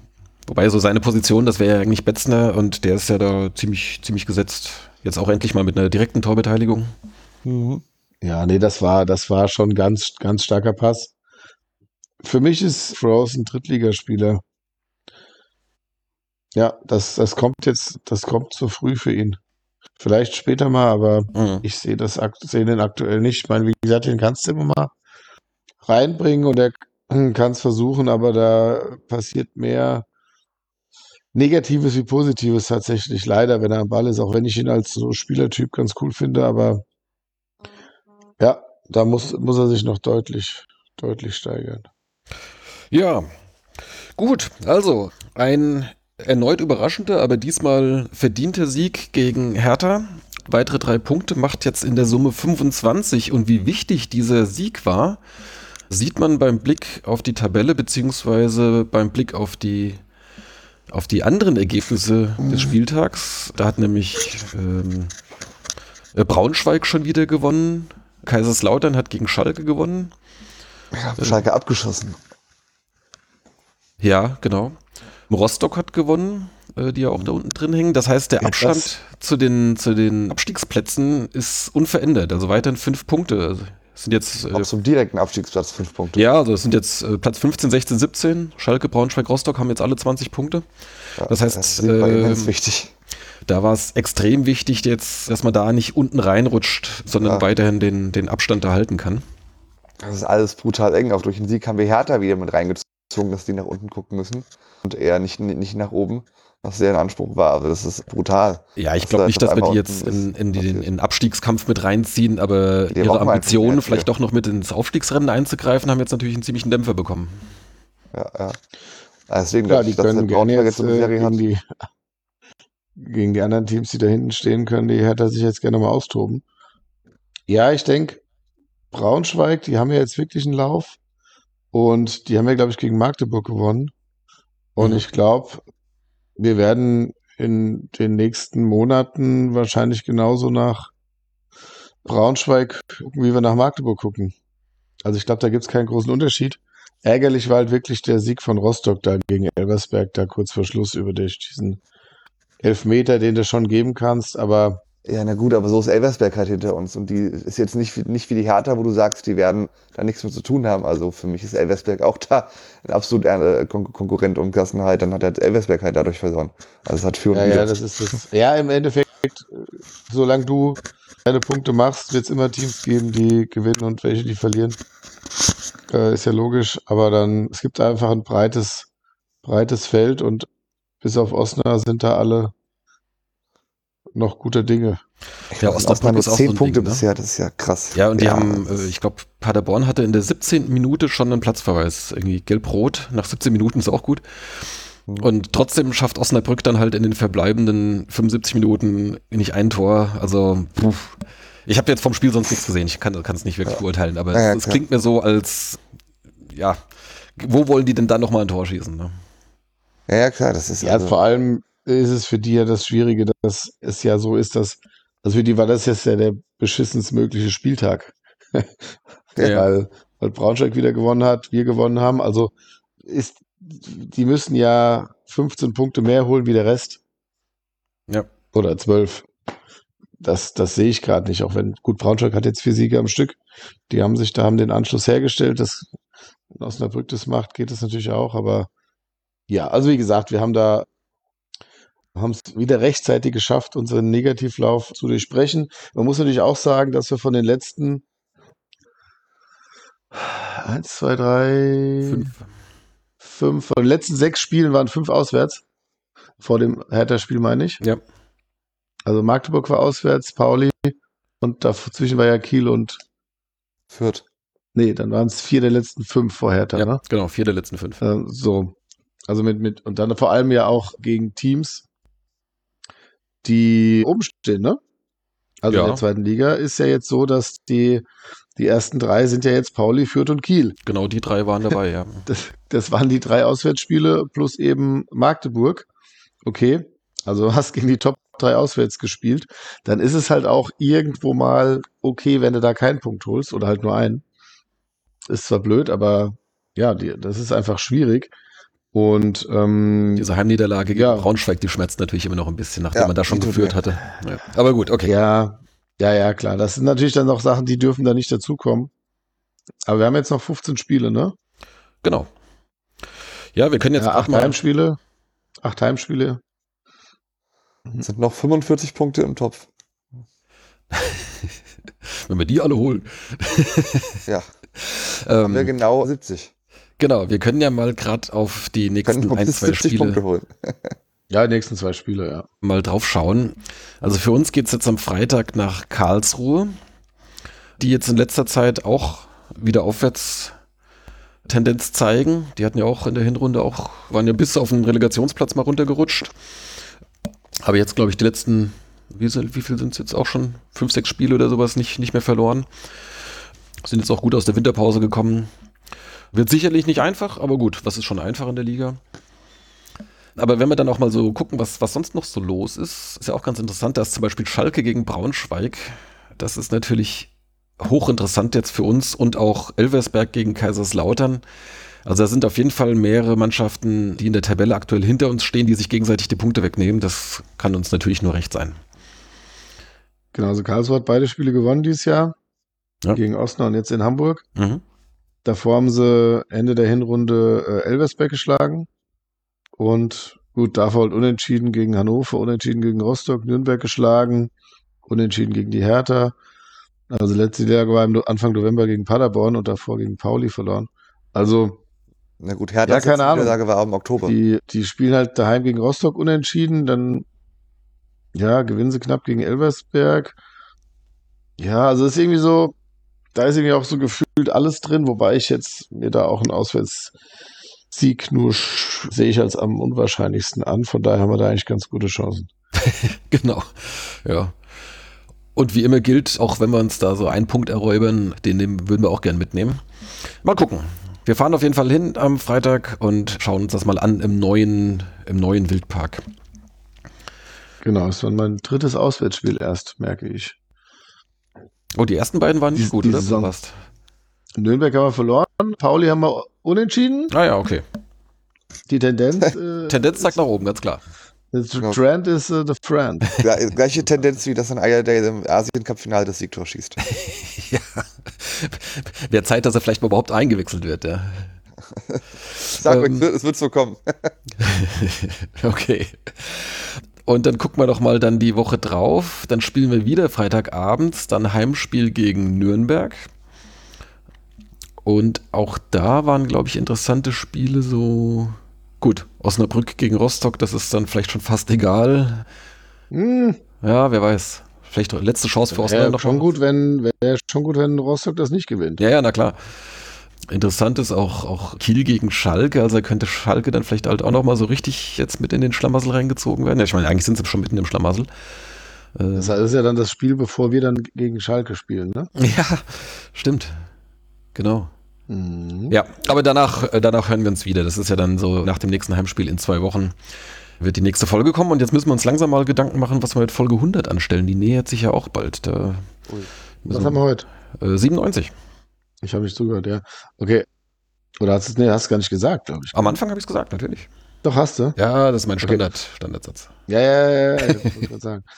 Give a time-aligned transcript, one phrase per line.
[0.49, 4.01] Wobei so seine Position, das wäre ja eigentlich Betzner und der ist ja da ziemlich,
[4.03, 4.71] ziemlich gesetzt.
[5.05, 6.87] Jetzt auch endlich mal mit einer direkten Torbeteiligung.
[8.21, 11.15] Ja, nee, das war, das war schon ganz, ganz starker Pass.
[12.25, 14.41] Für mich ist Froze ein Drittligaspieler.
[16.57, 19.37] Ja, das, das kommt jetzt, das kommt zu früh für ihn.
[19.99, 21.61] Vielleicht später mal, aber Mhm.
[21.63, 23.45] ich sehe das, akt- sehe den aktuell nicht.
[23.45, 24.89] Ich meine, wie gesagt, den kannst du immer mal
[25.81, 26.73] reinbringen und er
[27.09, 30.05] kann es versuchen, aber da passiert mehr
[31.33, 33.27] Negatives wie Positives tatsächlich.
[33.27, 36.13] Leider, wenn er am Ball ist, auch wenn ich ihn als so Spielertyp ganz cool
[36.13, 36.83] finde, aber
[38.41, 40.65] ja, da muss, muss er sich noch deutlich,
[40.97, 41.83] deutlich steigern.
[42.91, 43.25] Ja,
[44.17, 44.51] gut.
[44.67, 45.89] Also ein
[46.19, 50.05] erneut überraschender, aber diesmal verdienter Sieg gegen Hertha.
[50.47, 53.33] Weitere drei Punkte macht jetzt in der Summe 25.
[53.33, 55.19] Und wie wichtig dieser Sieg war,
[55.89, 59.95] sieht man beim Blick auf die Tabelle beziehungsweise beim Blick auf die
[60.91, 63.53] auf die anderen Ergebnisse des Spieltags.
[63.57, 65.09] Da hat nämlich ähm,
[66.15, 67.89] äh, Braunschweig schon wieder gewonnen.
[68.27, 70.13] Kaiserslautern hat gegen Schalke gewonnen.
[70.93, 72.15] Ja, Schalke abgeschossen.
[73.99, 74.73] Ja, genau.
[75.31, 76.51] Rostock hat gewonnen.
[76.77, 77.93] äh, die ja auch da unten drin hängen.
[77.93, 82.33] Das heißt, der Ja, Abstand zu den, zu den Abstiegsplätzen ist unverändert.
[82.33, 83.37] Also weiterhin fünf Punkte.
[83.41, 83.63] Also
[83.95, 86.19] es sind jetzt, äh, Auch zum direkten Abstiegsplatz fünf Punkte.
[86.21, 88.53] ja, also es sind jetzt äh, Platz 15, 16, 17.
[88.57, 90.63] Schalke, Braunschweig, Rostock haben jetzt alle 20 Punkte.
[91.19, 92.93] Ja, Das heißt, das ähm, wichtig.
[93.47, 97.41] Da war es extrem wichtig jetzt, dass man da nicht unten reinrutscht, sondern Ja.
[97.43, 99.23] weiterhin den, den Abstand erhalten kann.
[99.99, 101.13] Das ist alles brutal eng.
[101.13, 104.17] Auch durch den Sieg haben wir Hertha wieder mit reingezogen, dass die nach unten gucken
[104.19, 104.45] müssen
[104.85, 106.23] und eher nicht, nicht nach oben,
[106.63, 107.55] was sehr in Anspruch war.
[107.55, 108.61] Also das ist brutal.
[108.77, 112.39] Ja, ich glaube nicht, dass wir die jetzt in, in, den in Abstiegskampf mit reinziehen,
[112.39, 116.43] aber Die ihre Ambitionen, vielleicht doch noch mit ins Aufstiegsrennen einzugreifen, haben jetzt natürlich einen
[116.43, 117.29] ziemlichen Dämpfer bekommen.
[118.15, 118.53] Ja, ja.
[119.29, 121.33] Deswegen Klar, glaube die ich, dass können gerne jetzt eine äh, Serie hat.
[121.33, 121.59] gegen die,
[122.97, 125.89] gegen die anderen Teams, die da hinten stehen, können die Hertha sich jetzt gerne mal
[125.89, 126.43] austoben.
[127.47, 128.21] Ja, ich denke,
[128.91, 130.97] Braunschweig, die haben ja jetzt wirklich einen Lauf
[131.71, 133.91] und die haben ja, glaube ich, gegen Magdeburg gewonnen.
[134.75, 134.97] Und Mhm.
[134.97, 135.59] ich glaube,
[136.37, 140.91] wir werden in den nächsten Monaten wahrscheinlich genauso nach
[142.05, 144.35] Braunschweig gucken, wie wir nach Magdeburg gucken.
[145.03, 146.59] Also ich glaube, da gibt es keinen großen Unterschied.
[147.03, 150.95] Ärgerlich war halt wirklich der Sieg von Rostock da gegen Elversberg, da kurz vor Schluss
[150.95, 151.83] über diesen
[152.59, 156.49] Elfmeter, den du schon geben kannst, aber Ja, na gut, aber so ist Elversberg halt
[156.49, 156.97] hinter uns.
[156.97, 159.69] Und die ist jetzt nicht, wie- nicht wie die Hertha, wo du sagst, die werden
[159.95, 160.87] da nichts mehr zu tun haben.
[160.87, 162.49] Also für mich ist Elversberg auch da
[162.89, 165.03] ein absolut äh, Kon Konkurrent um Klassenheit.
[165.03, 166.51] Dann hat halt Elversberg halt dadurch verloren.
[166.87, 168.29] Also es hat für und ja, ja, das ist das.
[168.33, 169.11] Ja, im Endeffekt,
[170.11, 170.73] solange du
[171.25, 174.75] deine Punkte machst, wird es immer Teams geben, die gewinnen und welche, die verlieren.
[175.93, 178.87] Äh, ist ja logisch, aber dann, es gibt einfach ein breites,
[179.43, 180.47] breites Feld und
[181.03, 182.55] bis auf Osnabrück sind da alle
[184.15, 185.01] noch guter Dinge.
[185.61, 186.91] Ja, Osnabrück ist auch zehn so ein Punkte Ding, ne?
[186.91, 187.95] bisher, das ist ja krass.
[187.95, 190.73] Ja, und die haben, äh, ich glaube, Paderborn hatte in der 17.
[190.73, 192.13] Minute schon einen Platzverweis.
[192.13, 193.09] Irgendwie gelb-rot.
[193.13, 194.23] Nach 17 Minuten ist auch gut.
[195.07, 195.15] Mhm.
[195.23, 200.17] Und trotzdem schafft Osnabrück dann halt in den verbleibenden 75 Minuten nicht ein Tor.
[200.21, 200.93] Also, puh.
[201.67, 202.87] ich habe jetzt vom Spiel sonst nichts gesehen.
[202.87, 203.81] Ich kann es nicht wirklich Ja.
[203.81, 204.19] beurteilen.
[204.19, 205.79] Aber Ja, ja, es, es klingt mir so, als,
[206.55, 206.77] ja,
[207.43, 208.97] wo wollen die denn dann nochmal ein Tor schießen?
[208.97, 209.11] Ne?
[210.09, 212.87] ja, ja, klar, das ist Ja, also, vor allem ist es für die ja das
[212.87, 214.79] Schwierige, dass es ja so ist, dass,
[215.23, 218.13] also für die war das jetzt ja der beschissenst mögliche Spieltag.
[219.37, 219.63] Ja.
[219.63, 222.21] Weil, weil Braunschweig wieder gewonnen hat, wir gewonnen haben.
[222.21, 222.53] Also
[223.03, 227.01] ist, die müssen ja 15 Punkte mehr holen wie der Rest.
[228.07, 228.25] Ja.
[228.53, 229.25] Oder 12.
[230.21, 233.09] Das, das sehe ich gerade nicht, auch wenn, gut, Braunschweig hat jetzt vier Siege am
[233.09, 233.35] Stück.
[233.91, 235.59] Die haben sich, da haben den Anschluss hergestellt.
[235.59, 235.85] Das,
[236.49, 238.69] wenn Osnabrück das macht, geht das natürlich auch, aber
[239.49, 240.85] ja, also wie gesagt, wir haben da
[242.17, 245.69] haben es wieder rechtzeitig geschafft, unseren Negativlauf zu durchbrechen.
[245.95, 248.05] Man muss natürlich auch sagen, dass wir von den letzten
[250.65, 252.45] eins, zwei, drei, Fünf.
[253.19, 255.65] fünf, von den letzten sechs Spielen waren fünf auswärts.
[256.39, 257.79] Vor dem Hertha-Spiel meine ich.
[257.81, 257.97] Ja.
[259.05, 260.71] Also Magdeburg war auswärts, Pauli
[261.41, 262.99] und dazwischen war ja Kiel und
[263.89, 264.25] führt.
[264.73, 267.01] nee, dann waren es vier der letzten fünf vor Hertha, Ja, ne?
[267.09, 268.01] genau, vier der letzten fünf.
[268.01, 268.77] Äh, so.
[269.27, 271.84] Also mit, mit, und dann vor allem ja auch gegen Teams,
[273.47, 274.79] die oben stehen, ne?
[275.61, 275.89] Also in Ja.
[275.89, 278.03] der zweiten Liga ist ja jetzt so, dass die,
[278.59, 280.75] die ersten drei sind ja jetzt Pauli, Fürth und Kiel.
[280.85, 282.07] Genau, die drei waren dabei, ja.
[282.27, 285.87] Das, das waren die drei Auswärtsspiele plus eben Magdeburg.
[286.45, 286.85] Okay.
[287.25, 289.47] Also hast gegen die Top drei auswärts gespielt.
[289.85, 293.67] Dann ist es halt auch irgendwo mal okay, wenn du da keinen Punkt holst oder
[293.67, 294.23] halt nur einen.
[295.29, 296.37] Ist zwar blöd, aber
[296.77, 298.31] ja, die, das ist einfach schwierig.
[298.95, 301.17] Und ähm, Diese Heimniederlage gegen Ja.
[301.17, 303.77] Braunschweig, die schmerzt natürlich immer noch ein bisschen, nachdem Ja, man da schon geführt weh.
[303.77, 303.99] hatte.
[304.25, 304.39] Ja.
[304.55, 305.11] Aber gut, okay.
[305.11, 305.59] ja,
[306.01, 306.57] ja, ja, klar.
[306.57, 308.91] Das sind natürlich dann noch Sachen, die dürfen da nicht dazukommen.
[309.87, 311.33] Aber wir haben jetzt noch 15 Spiele, ne?
[312.05, 312.29] Genau.
[313.55, 314.41] Ja, wir können jetzt ja, acht mal.
[314.41, 314.97] Heimspiele.
[315.61, 316.41] Acht Heimspiele.
[317.99, 319.67] Es sind noch 45 Punkte im Topf.
[322.29, 323.05] Wenn wir die alle holen.
[324.29, 324.41] Ja,
[325.27, 326.54] haben wir ähm, genau 70.
[327.09, 330.43] genau, wir können ja mal gerade auf die nächsten ein, zwei 70 Punkte Spiele holen.
[331.31, 332.45] Ja, die nächsten zwei Spiele, ja.
[332.61, 333.55] mal drauf schauen.
[334.01, 336.69] Also für uns geht es jetzt am Freitag nach Karlsruhe,
[337.81, 339.21] die jetzt in letzter Zeit auch
[339.59, 340.53] wieder aufwärts
[341.49, 342.47] Tendenz zeigen.
[342.59, 345.63] Die hatten ja auch in der Hinrunde auch, waren ja bis auf den Relegationsplatz mal
[345.63, 346.31] runtergerutscht.
[347.63, 348.73] Aber jetzt, glaube ich, die letzten,
[349.09, 350.55] wie, sind- wie viel sind es jetzt auch schon?
[350.73, 352.67] Fünf, sechs Spiele oder sowas nicht, nicht mehr verloren.
[353.85, 355.49] Sind jetzt auch gut aus der Winterpause gekommen.
[356.35, 358.97] Wird sicherlich nicht einfach, aber gut, was ist schon einfach in der Liga?
[360.37, 363.19] Aber wenn wir dann auch mal so gucken, was, was sonst noch so los ist,
[363.21, 365.79] ist ja auch ganz interessant, dass zum Beispiel Schalke gegen Braunschweig,
[366.37, 367.33] das ist natürlich
[367.81, 371.41] hochinteressant jetzt für uns und auch Elversberg gegen Kaiserslautern.
[372.05, 375.45] Also da sind auf jeden Fall mehrere Mannschaften, die in der Tabelle aktuell hinter uns
[375.45, 377.01] stehen, die sich gegenseitig die Punkte wegnehmen.
[377.01, 378.75] Das kann uns natürlich nur recht sein.
[380.33, 382.35] Genau, also Karlsruhe hat beide Spiele gewonnen dieses Jahr.
[383.05, 383.15] Ja.
[383.15, 384.43] Gegen Osnabrück und jetzt in Hamburg.
[384.55, 384.81] Mhm.
[385.45, 388.87] Davor haben sie Ende der Hinrunde äh, Elversberg geschlagen.
[389.71, 394.51] Und gut, davor halt unentschieden gegen Hannover, unentschieden gegen Rostock, Nürnberg geschlagen,
[395.03, 396.35] unentschieden gegen die Hertha.
[397.09, 400.89] Also letzte Jahr war im Anfang November gegen Paderborn und davor gegen Pauli verloren.
[401.33, 401.85] Also
[402.39, 403.45] na gut, Hertha ja, keine Ahnung.
[403.45, 404.29] Niederlage war auch im Oktober.
[404.29, 407.25] Die, die spielen halt daheim gegen Rostock unentschieden, dann
[408.35, 410.35] ja, gewinnen sie knapp gegen Elversberg.
[411.59, 412.75] Ja, also ist irgendwie so,
[413.35, 416.53] da ist irgendwie auch so gefühlt alles drin, wobei ich jetzt mir da auch einen
[416.53, 418.55] Auswärtssieg nur
[419.11, 420.85] sehe ich als am unwahrscheinlichsten an.
[420.85, 422.49] Von daher haben wir da eigentlich ganz gute Chancen.
[423.31, 423.63] genau,
[424.27, 424.53] ja.
[425.55, 429.03] Und wie immer gilt, auch wenn wir uns da so einen Punkt erräubern, den würden
[429.03, 429.81] wir auch gern mitnehmen.
[430.43, 430.81] Mal gucken.
[431.25, 434.39] Wir fahren auf jeden Fall hin am Freitag und schauen uns das mal an im
[434.39, 436.23] neuen, im neuen Wildpark.
[437.81, 440.57] Genau, es war mein drittes Auswärtsspiel erst, merke ich.
[441.97, 443.21] Oh, die ersten beiden waren nicht die, gut, die oder?
[443.21, 443.51] Saison.
[444.57, 445.47] Nürnberg haben wir verloren,
[445.79, 447.29] Pauli haben wir unentschieden.
[447.33, 447.83] Ah ja, okay.
[448.91, 449.45] Die Tendenz.
[449.55, 451.01] Äh, Tendenz sagt nach oben, ganz klar.
[451.53, 453.25] The trend is uh, the friend.
[453.45, 456.97] Ja, gleiche Tendenz wie das ein Day im Asien-Cup-Finale das Siegtor schießt.
[457.71, 457.79] ja.
[459.31, 461.21] Wäre Zeit, dass er vielleicht mal überhaupt eingewechselt wird, ja.
[462.57, 463.97] Sag ähm, es wird so kommen.
[465.63, 466.09] okay.
[467.25, 469.45] Und dann gucken wir doch mal dann die Woche drauf.
[469.49, 473.15] Dann spielen wir wieder Freitagabends, dann Heimspiel gegen Nürnberg.
[475.05, 478.49] Und auch da waren, glaube ich, interessante Spiele so
[479.05, 482.47] Gut, Osnabrück gegen Rostock, das ist dann vielleicht schon fast egal.
[483.11, 483.55] Hm.
[483.83, 484.63] Ja, wer weiß.
[484.81, 486.13] Vielleicht letzte Chance für Osnabrück.
[486.13, 489.01] Wäre schon gut, wenn wäre schon gut, wenn Rostock das nicht gewinnt.
[489.01, 489.59] Ja, ja, na klar.
[490.51, 492.83] Interessant ist auch, auch Kiel gegen Schalke.
[492.83, 495.73] Also könnte Schalke dann vielleicht halt auch noch mal so richtig jetzt mit in den
[495.73, 496.79] Schlamassel reingezogen werden.
[496.79, 498.25] Ja, ich meine, eigentlich sind sie schon mitten im Schlamassel.
[499.19, 502.29] Äh, das ist ja dann das Spiel, bevor wir dann gegen Schalke spielen, ne?
[502.57, 502.79] Ja,
[503.33, 503.73] stimmt.
[504.53, 504.89] Genau.
[505.29, 505.91] Mhm.
[505.91, 507.85] Ja, aber danach, äh, danach hören wir uns wieder.
[507.85, 510.11] Das ist ja dann so nach dem nächsten Heimspiel in zwei Wochen
[510.81, 513.37] wird die nächste Folge kommen und jetzt müssen wir uns langsam mal Gedanken machen, was
[513.37, 514.47] wir mit Folge 100 anstellen.
[514.47, 515.67] Die nähert sich ja auch bald.
[515.67, 515.95] Da
[516.85, 517.47] was haben wir heute?
[517.81, 518.53] Äh, 97.
[519.25, 520.01] Ich habe nicht zugehört, ja.
[520.39, 520.65] Okay.
[521.41, 522.95] Oder hast du es nee, hast gar nicht gesagt, glaube ich.
[522.95, 524.09] Am Anfang habe ich es gesagt, natürlich.
[524.43, 524.93] Doch, hast du?
[524.97, 526.17] Ja, das ist mein Standard, okay.
[526.17, 526.69] Standardsatz.
[526.87, 528.45] Ja, ja, ja, ja, ich gerade sagen.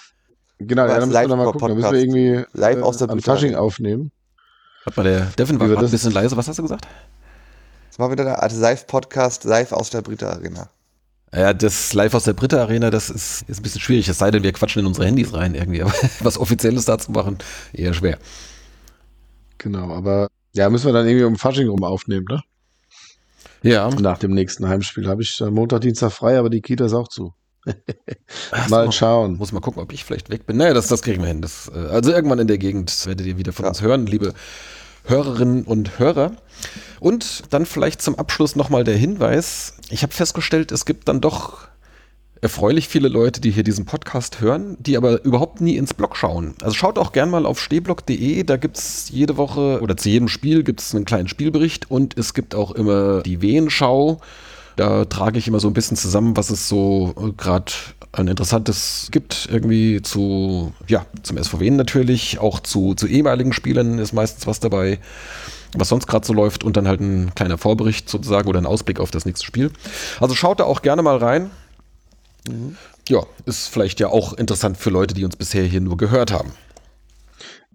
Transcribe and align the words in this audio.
Genau, 0.58 0.86
ja, 0.86 0.98
dann 0.98 1.10
müssen 1.10 1.20
wir 1.20 1.28
nochmal 1.28 1.52
gucken. 1.52 1.68
Dann 1.68 1.76
müssen 1.76 1.92
wir 1.92 2.00
irgendwie 2.00 2.44
live 2.54 2.78
äh, 2.78 2.80
aus 2.80 2.96
der 2.96 3.10
am 3.10 3.20
Fasching 3.20 3.54
aufnehmen. 3.54 4.10
Warte 4.84 5.00
mal, 5.00 5.04
der 5.04 5.26
Devin 5.36 5.60
war 5.60 5.68
ein 5.68 5.90
bisschen 5.90 6.12
leise. 6.12 6.34
Was 6.34 6.48
hast 6.48 6.58
du 6.58 6.62
gesagt? 6.62 6.88
Das 7.90 7.98
war 7.98 8.10
wieder 8.10 8.24
der 8.24 8.42
Art 8.42 8.52
Live-Podcast 8.54 9.44
live 9.44 9.72
aus 9.72 9.90
der 9.90 10.00
Britta 10.00 10.30
Arena. 10.30 10.70
Ja, 11.34 11.52
das 11.52 11.92
Live 11.92 12.14
aus 12.14 12.24
der 12.24 12.32
Britta 12.32 12.62
Arena, 12.62 12.90
das 12.90 13.10
ist, 13.10 13.42
ist 13.48 13.60
ein 13.60 13.62
bisschen 13.62 13.82
schwierig. 13.82 14.08
Es 14.08 14.16
sei 14.16 14.30
denn, 14.30 14.42
wir 14.42 14.52
quatschen 14.52 14.80
in 14.80 14.86
unsere 14.86 15.06
Handys 15.06 15.34
rein 15.34 15.54
irgendwie. 15.54 15.82
Aber 15.82 15.92
was 16.20 16.38
Offizielles 16.38 16.86
dazu 16.86 17.12
machen, 17.12 17.36
eher 17.74 17.92
schwer. 17.92 18.18
Genau, 19.58 19.94
aber 19.94 20.28
ja, 20.56 20.70
müssen 20.70 20.86
wir 20.86 20.92
dann 20.92 21.06
irgendwie 21.06 21.24
um 21.24 21.36
Fasching 21.36 21.68
rum 21.68 21.84
aufnehmen, 21.84 22.26
ne? 22.28 22.42
Ja. 23.62 23.88
Nach 23.90 24.18
dem 24.18 24.32
nächsten 24.32 24.68
Heimspiel 24.68 25.08
habe 25.08 25.22
ich 25.22 25.40
Montag, 25.40 25.80
Dienstag 25.80 26.12
frei, 26.12 26.38
aber 26.38 26.50
die 26.50 26.60
Kita 26.60 26.86
ist 26.86 26.94
auch 26.94 27.08
zu. 27.08 27.34
mal 28.68 28.92
schauen. 28.92 29.36
Muss 29.38 29.52
mal 29.52 29.60
gucken, 29.60 29.82
ob 29.82 29.92
ich 29.92 30.04
vielleicht 30.04 30.30
weg 30.30 30.46
bin. 30.46 30.56
Naja, 30.56 30.72
das, 30.72 30.86
das 30.86 31.02
kriegen 31.02 31.22
wir 31.22 31.28
hin. 31.28 31.42
Das, 31.42 31.70
äh, 31.74 31.78
also 31.78 32.12
irgendwann 32.12 32.38
in 32.38 32.46
der 32.46 32.58
Gegend 32.58 33.06
werdet 33.06 33.26
ihr 33.26 33.38
wieder 33.38 33.52
von 33.52 33.64
ja. 33.64 33.70
uns 33.70 33.82
hören, 33.82 34.06
liebe 34.06 34.34
Hörerinnen 35.04 35.64
und 35.64 35.98
Hörer. 35.98 36.32
Und 37.00 37.52
dann 37.52 37.66
vielleicht 37.66 38.02
zum 38.02 38.16
Abschluss 38.16 38.56
nochmal 38.56 38.84
der 38.84 38.96
Hinweis. 38.96 39.74
Ich 39.90 40.02
habe 40.02 40.12
festgestellt, 40.12 40.72
es 40.72 40.84
gibt 40.84 41.08
dann 41.08 41.20
doch 41.20 41.68
erfreulich 42.46 42.86
viele 42.86 43.08
Leute, 43.08 43.40
die 43.40 43.50
hier 43.50 43.64
diesen 43.64 43.86
Podcast 43.86 44.40
hören, 44.40 44.76
die 44.78 44.96
aber 44.96 45.24
überhaupt 45.24 45.60
nie 45.60 45.76
ins 45.76 45.94
Blog 45.94 46.16
schauen. 46.16 46.54
Also 46.62 46.76
schaut 46.76 46.96
auch 46.96 47.10
gern 47.10 47.28
mal 47.28 47.44
auf 47.44 47.60
stehblog.de, 47.60 48.44
da 48.44 48.56
gibt 48.56 48.78
es 48.78 49.08
jede 49.10 49.36
Woche 49.36 49.80
oder 49.82 49.96
zu 49.96 50.08
jedem 50.08 50.28
Spiel 50.28 50.62
gibt 50.62 50.80
es 50.80 50.94
einen 50.94 51.04
kleinen 51.04 51.26
Spielbericht 51.26 51.90
und 51.90 52.16
es 52.16 52.34
gibt 52.34 52.54
auch 52.54 52.70
immer 52.70 53.22
die 53.22 53.42
Wehenschau. 53.42 54.20
Da 54.76 55.06
trage 55.06 55.40
ich 55.40 55.48
immer 55.48 55.58
so 55.58 55.66
ein 55.66 55.72
bisschen 55.72 55.96
zusammen, 55.96 56.36
was 56.36 56.50
es 56.50 56.68
so 56.68 57.14
äh, 57.18 57.32
gerade 57.36 57.72
ein 58.12 58.28
interessantes 58.28 59.08
gibt, 59.10 59.48
irgendwie 59.50 60.00
zu, 60.00 60.72
ja, 60.86 61.04
zum 61.24 61.42
SVW 61.42 61.68
natürlich, 61.70 62.38
auch 62.38 62.60
zu, 62.60 62.94
zu 62.94 63.08
ehemaligen 63.08 63.54
Spielern 63.54 63.98
ist 63.98 64.12
meistens 64.12 64.46
was 64.46 64.60
dabei, 64.60 65.00
was 65.74 65.88
sonst 65.88 66.06
gerade 66.06 66.24
so 66.24 66.32
läuft 66.32 66.62
und 66.62 66.76
dann 66.76 66.86
halt 66.86 67.00
ein 67.00 67.34
kleiner 67.34 67.58
Vorbericht 67.58 68.08
sozusagen 68.08 68.48
oder 68.48 68.60
ein 68.60 68.66
Ausblick 68.66 69.00
auf 69.00 69.10
das 69.10 69.24
nächste 69.24 69.44
Spiel. 69.44 69.72
Also 70.20 70.36
schaut 70.36 70.60
da 70.60 70.64
auch 70.64 70.82
gerne 70.82 71.02
mal 71.02 71.16
rein. 71.16 71.50
Mhm. 72.48 72.76
Ja, 73.08 73.24
ist 73.44 73.68
vielleicht 73.68 74.00
ja 74.00 74.08
auch 74.08 74.32
interessant 74.32 74.78
für 74.78 74.90
Leute, 74.90 75.14
die 75.14 75.24
uns 75.24 75.36
bisher 75.36 75.64
hier 75.64 75.80
nur 75.80 75.96
gehört 75.96 76.32
haben. 76.32 76.52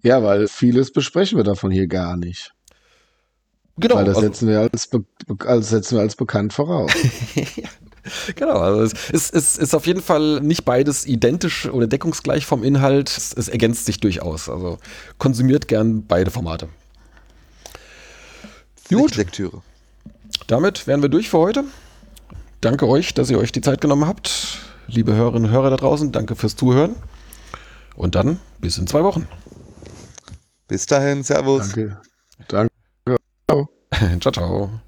Ja, 0.02 0.22
weil 0.22 0.48
vieles 0.48 0.92
besprechen 0.92 1.38
wir 1.38 1.44
davon 1.44 1.70
hier 1.70 1.86
gar 1.86 2.16
nicht. 2.16 2.52
Genau. 3.78 3.96
Weil 3.96 4.04
das 4.04 4.16
also, 4.16 4.28
setzen, 4.28 4.48
wir 4.48 4.60
als, 4.60 4.90
also 5.46 5.68
setzen 5.68 5.96
wir 5.96 6.02
als 6.02 6.16
bekannt 6.16 6.52
voraus. 6.52 6.92
Genau, 8.34 8.58
also 8.58 8.82
es 8.82 9.10
ist, 9.10 9.34
es 9.34 9.56
ist 9.56 9.74
auf 9.74 9.86
jeden 9.86 10.02
Fall 10.02 10.40
nicht 10.40 10.64
beides 10.64 11.06
identisch 11.06 11.66
oder 11.66 11.86
deckungsgleich 11.86 12.46
vom 12.46 12.64
Inhalt. 12.64 13.08
Es, 13.16 13.32
es 13.32 13.48
ergänzt 13.48 13.86
sich 13.86 14.00
durchaus. 14.00 14.48
Also 14.48 14.78
konsumiert 15.18 15.68
gern 15.68 16.04
beide 16.06 16.32
Formate. 16.32 16.68
Gut. 18.88 19.14
Lektüre. 19.16 19.62
Damit 20.48 20.86
wären 20.86 21.02
wir 21.02 21.08
durch 21.08 21.30
für 21.30 21.38
heute. 21.38 21.64
Danke 22.62 22.86
euch, 22.86 23.12
dass 23.12 23.28
ihr 23.28 23.38
euch 23.38 23.50
die 23.50 23.60
Zeit 23.60 23.80
genommen 23.80 24.06
habt. 24.06 24.60
Liebe 24.86 25.14
Hörerinnen 25.14 25.46
und 25.46 25.50
Hörer 25.50 25.70
da 25.70 25.76
draußen, 25.76 26.12
danke 26.12 26.36
fürs 26.36 26.54
Zuhören. 26.54 26.94
Und 27.96 28.14
dann 28.14 28.38
bis 28.60 28.78
in 28.78 28.86
zwei 28.86 29.02
Wochen. 29.02 29.26
Bis 30.68 30.86
dahin, 30.86 31.24
Servus. 31.24 31.72
Danke. 31.72 32.00
Danke. 32.46 32.70
Ciao. 33.48 33.68
ciao, 34.20 34.32
ciao. 34.32 34.80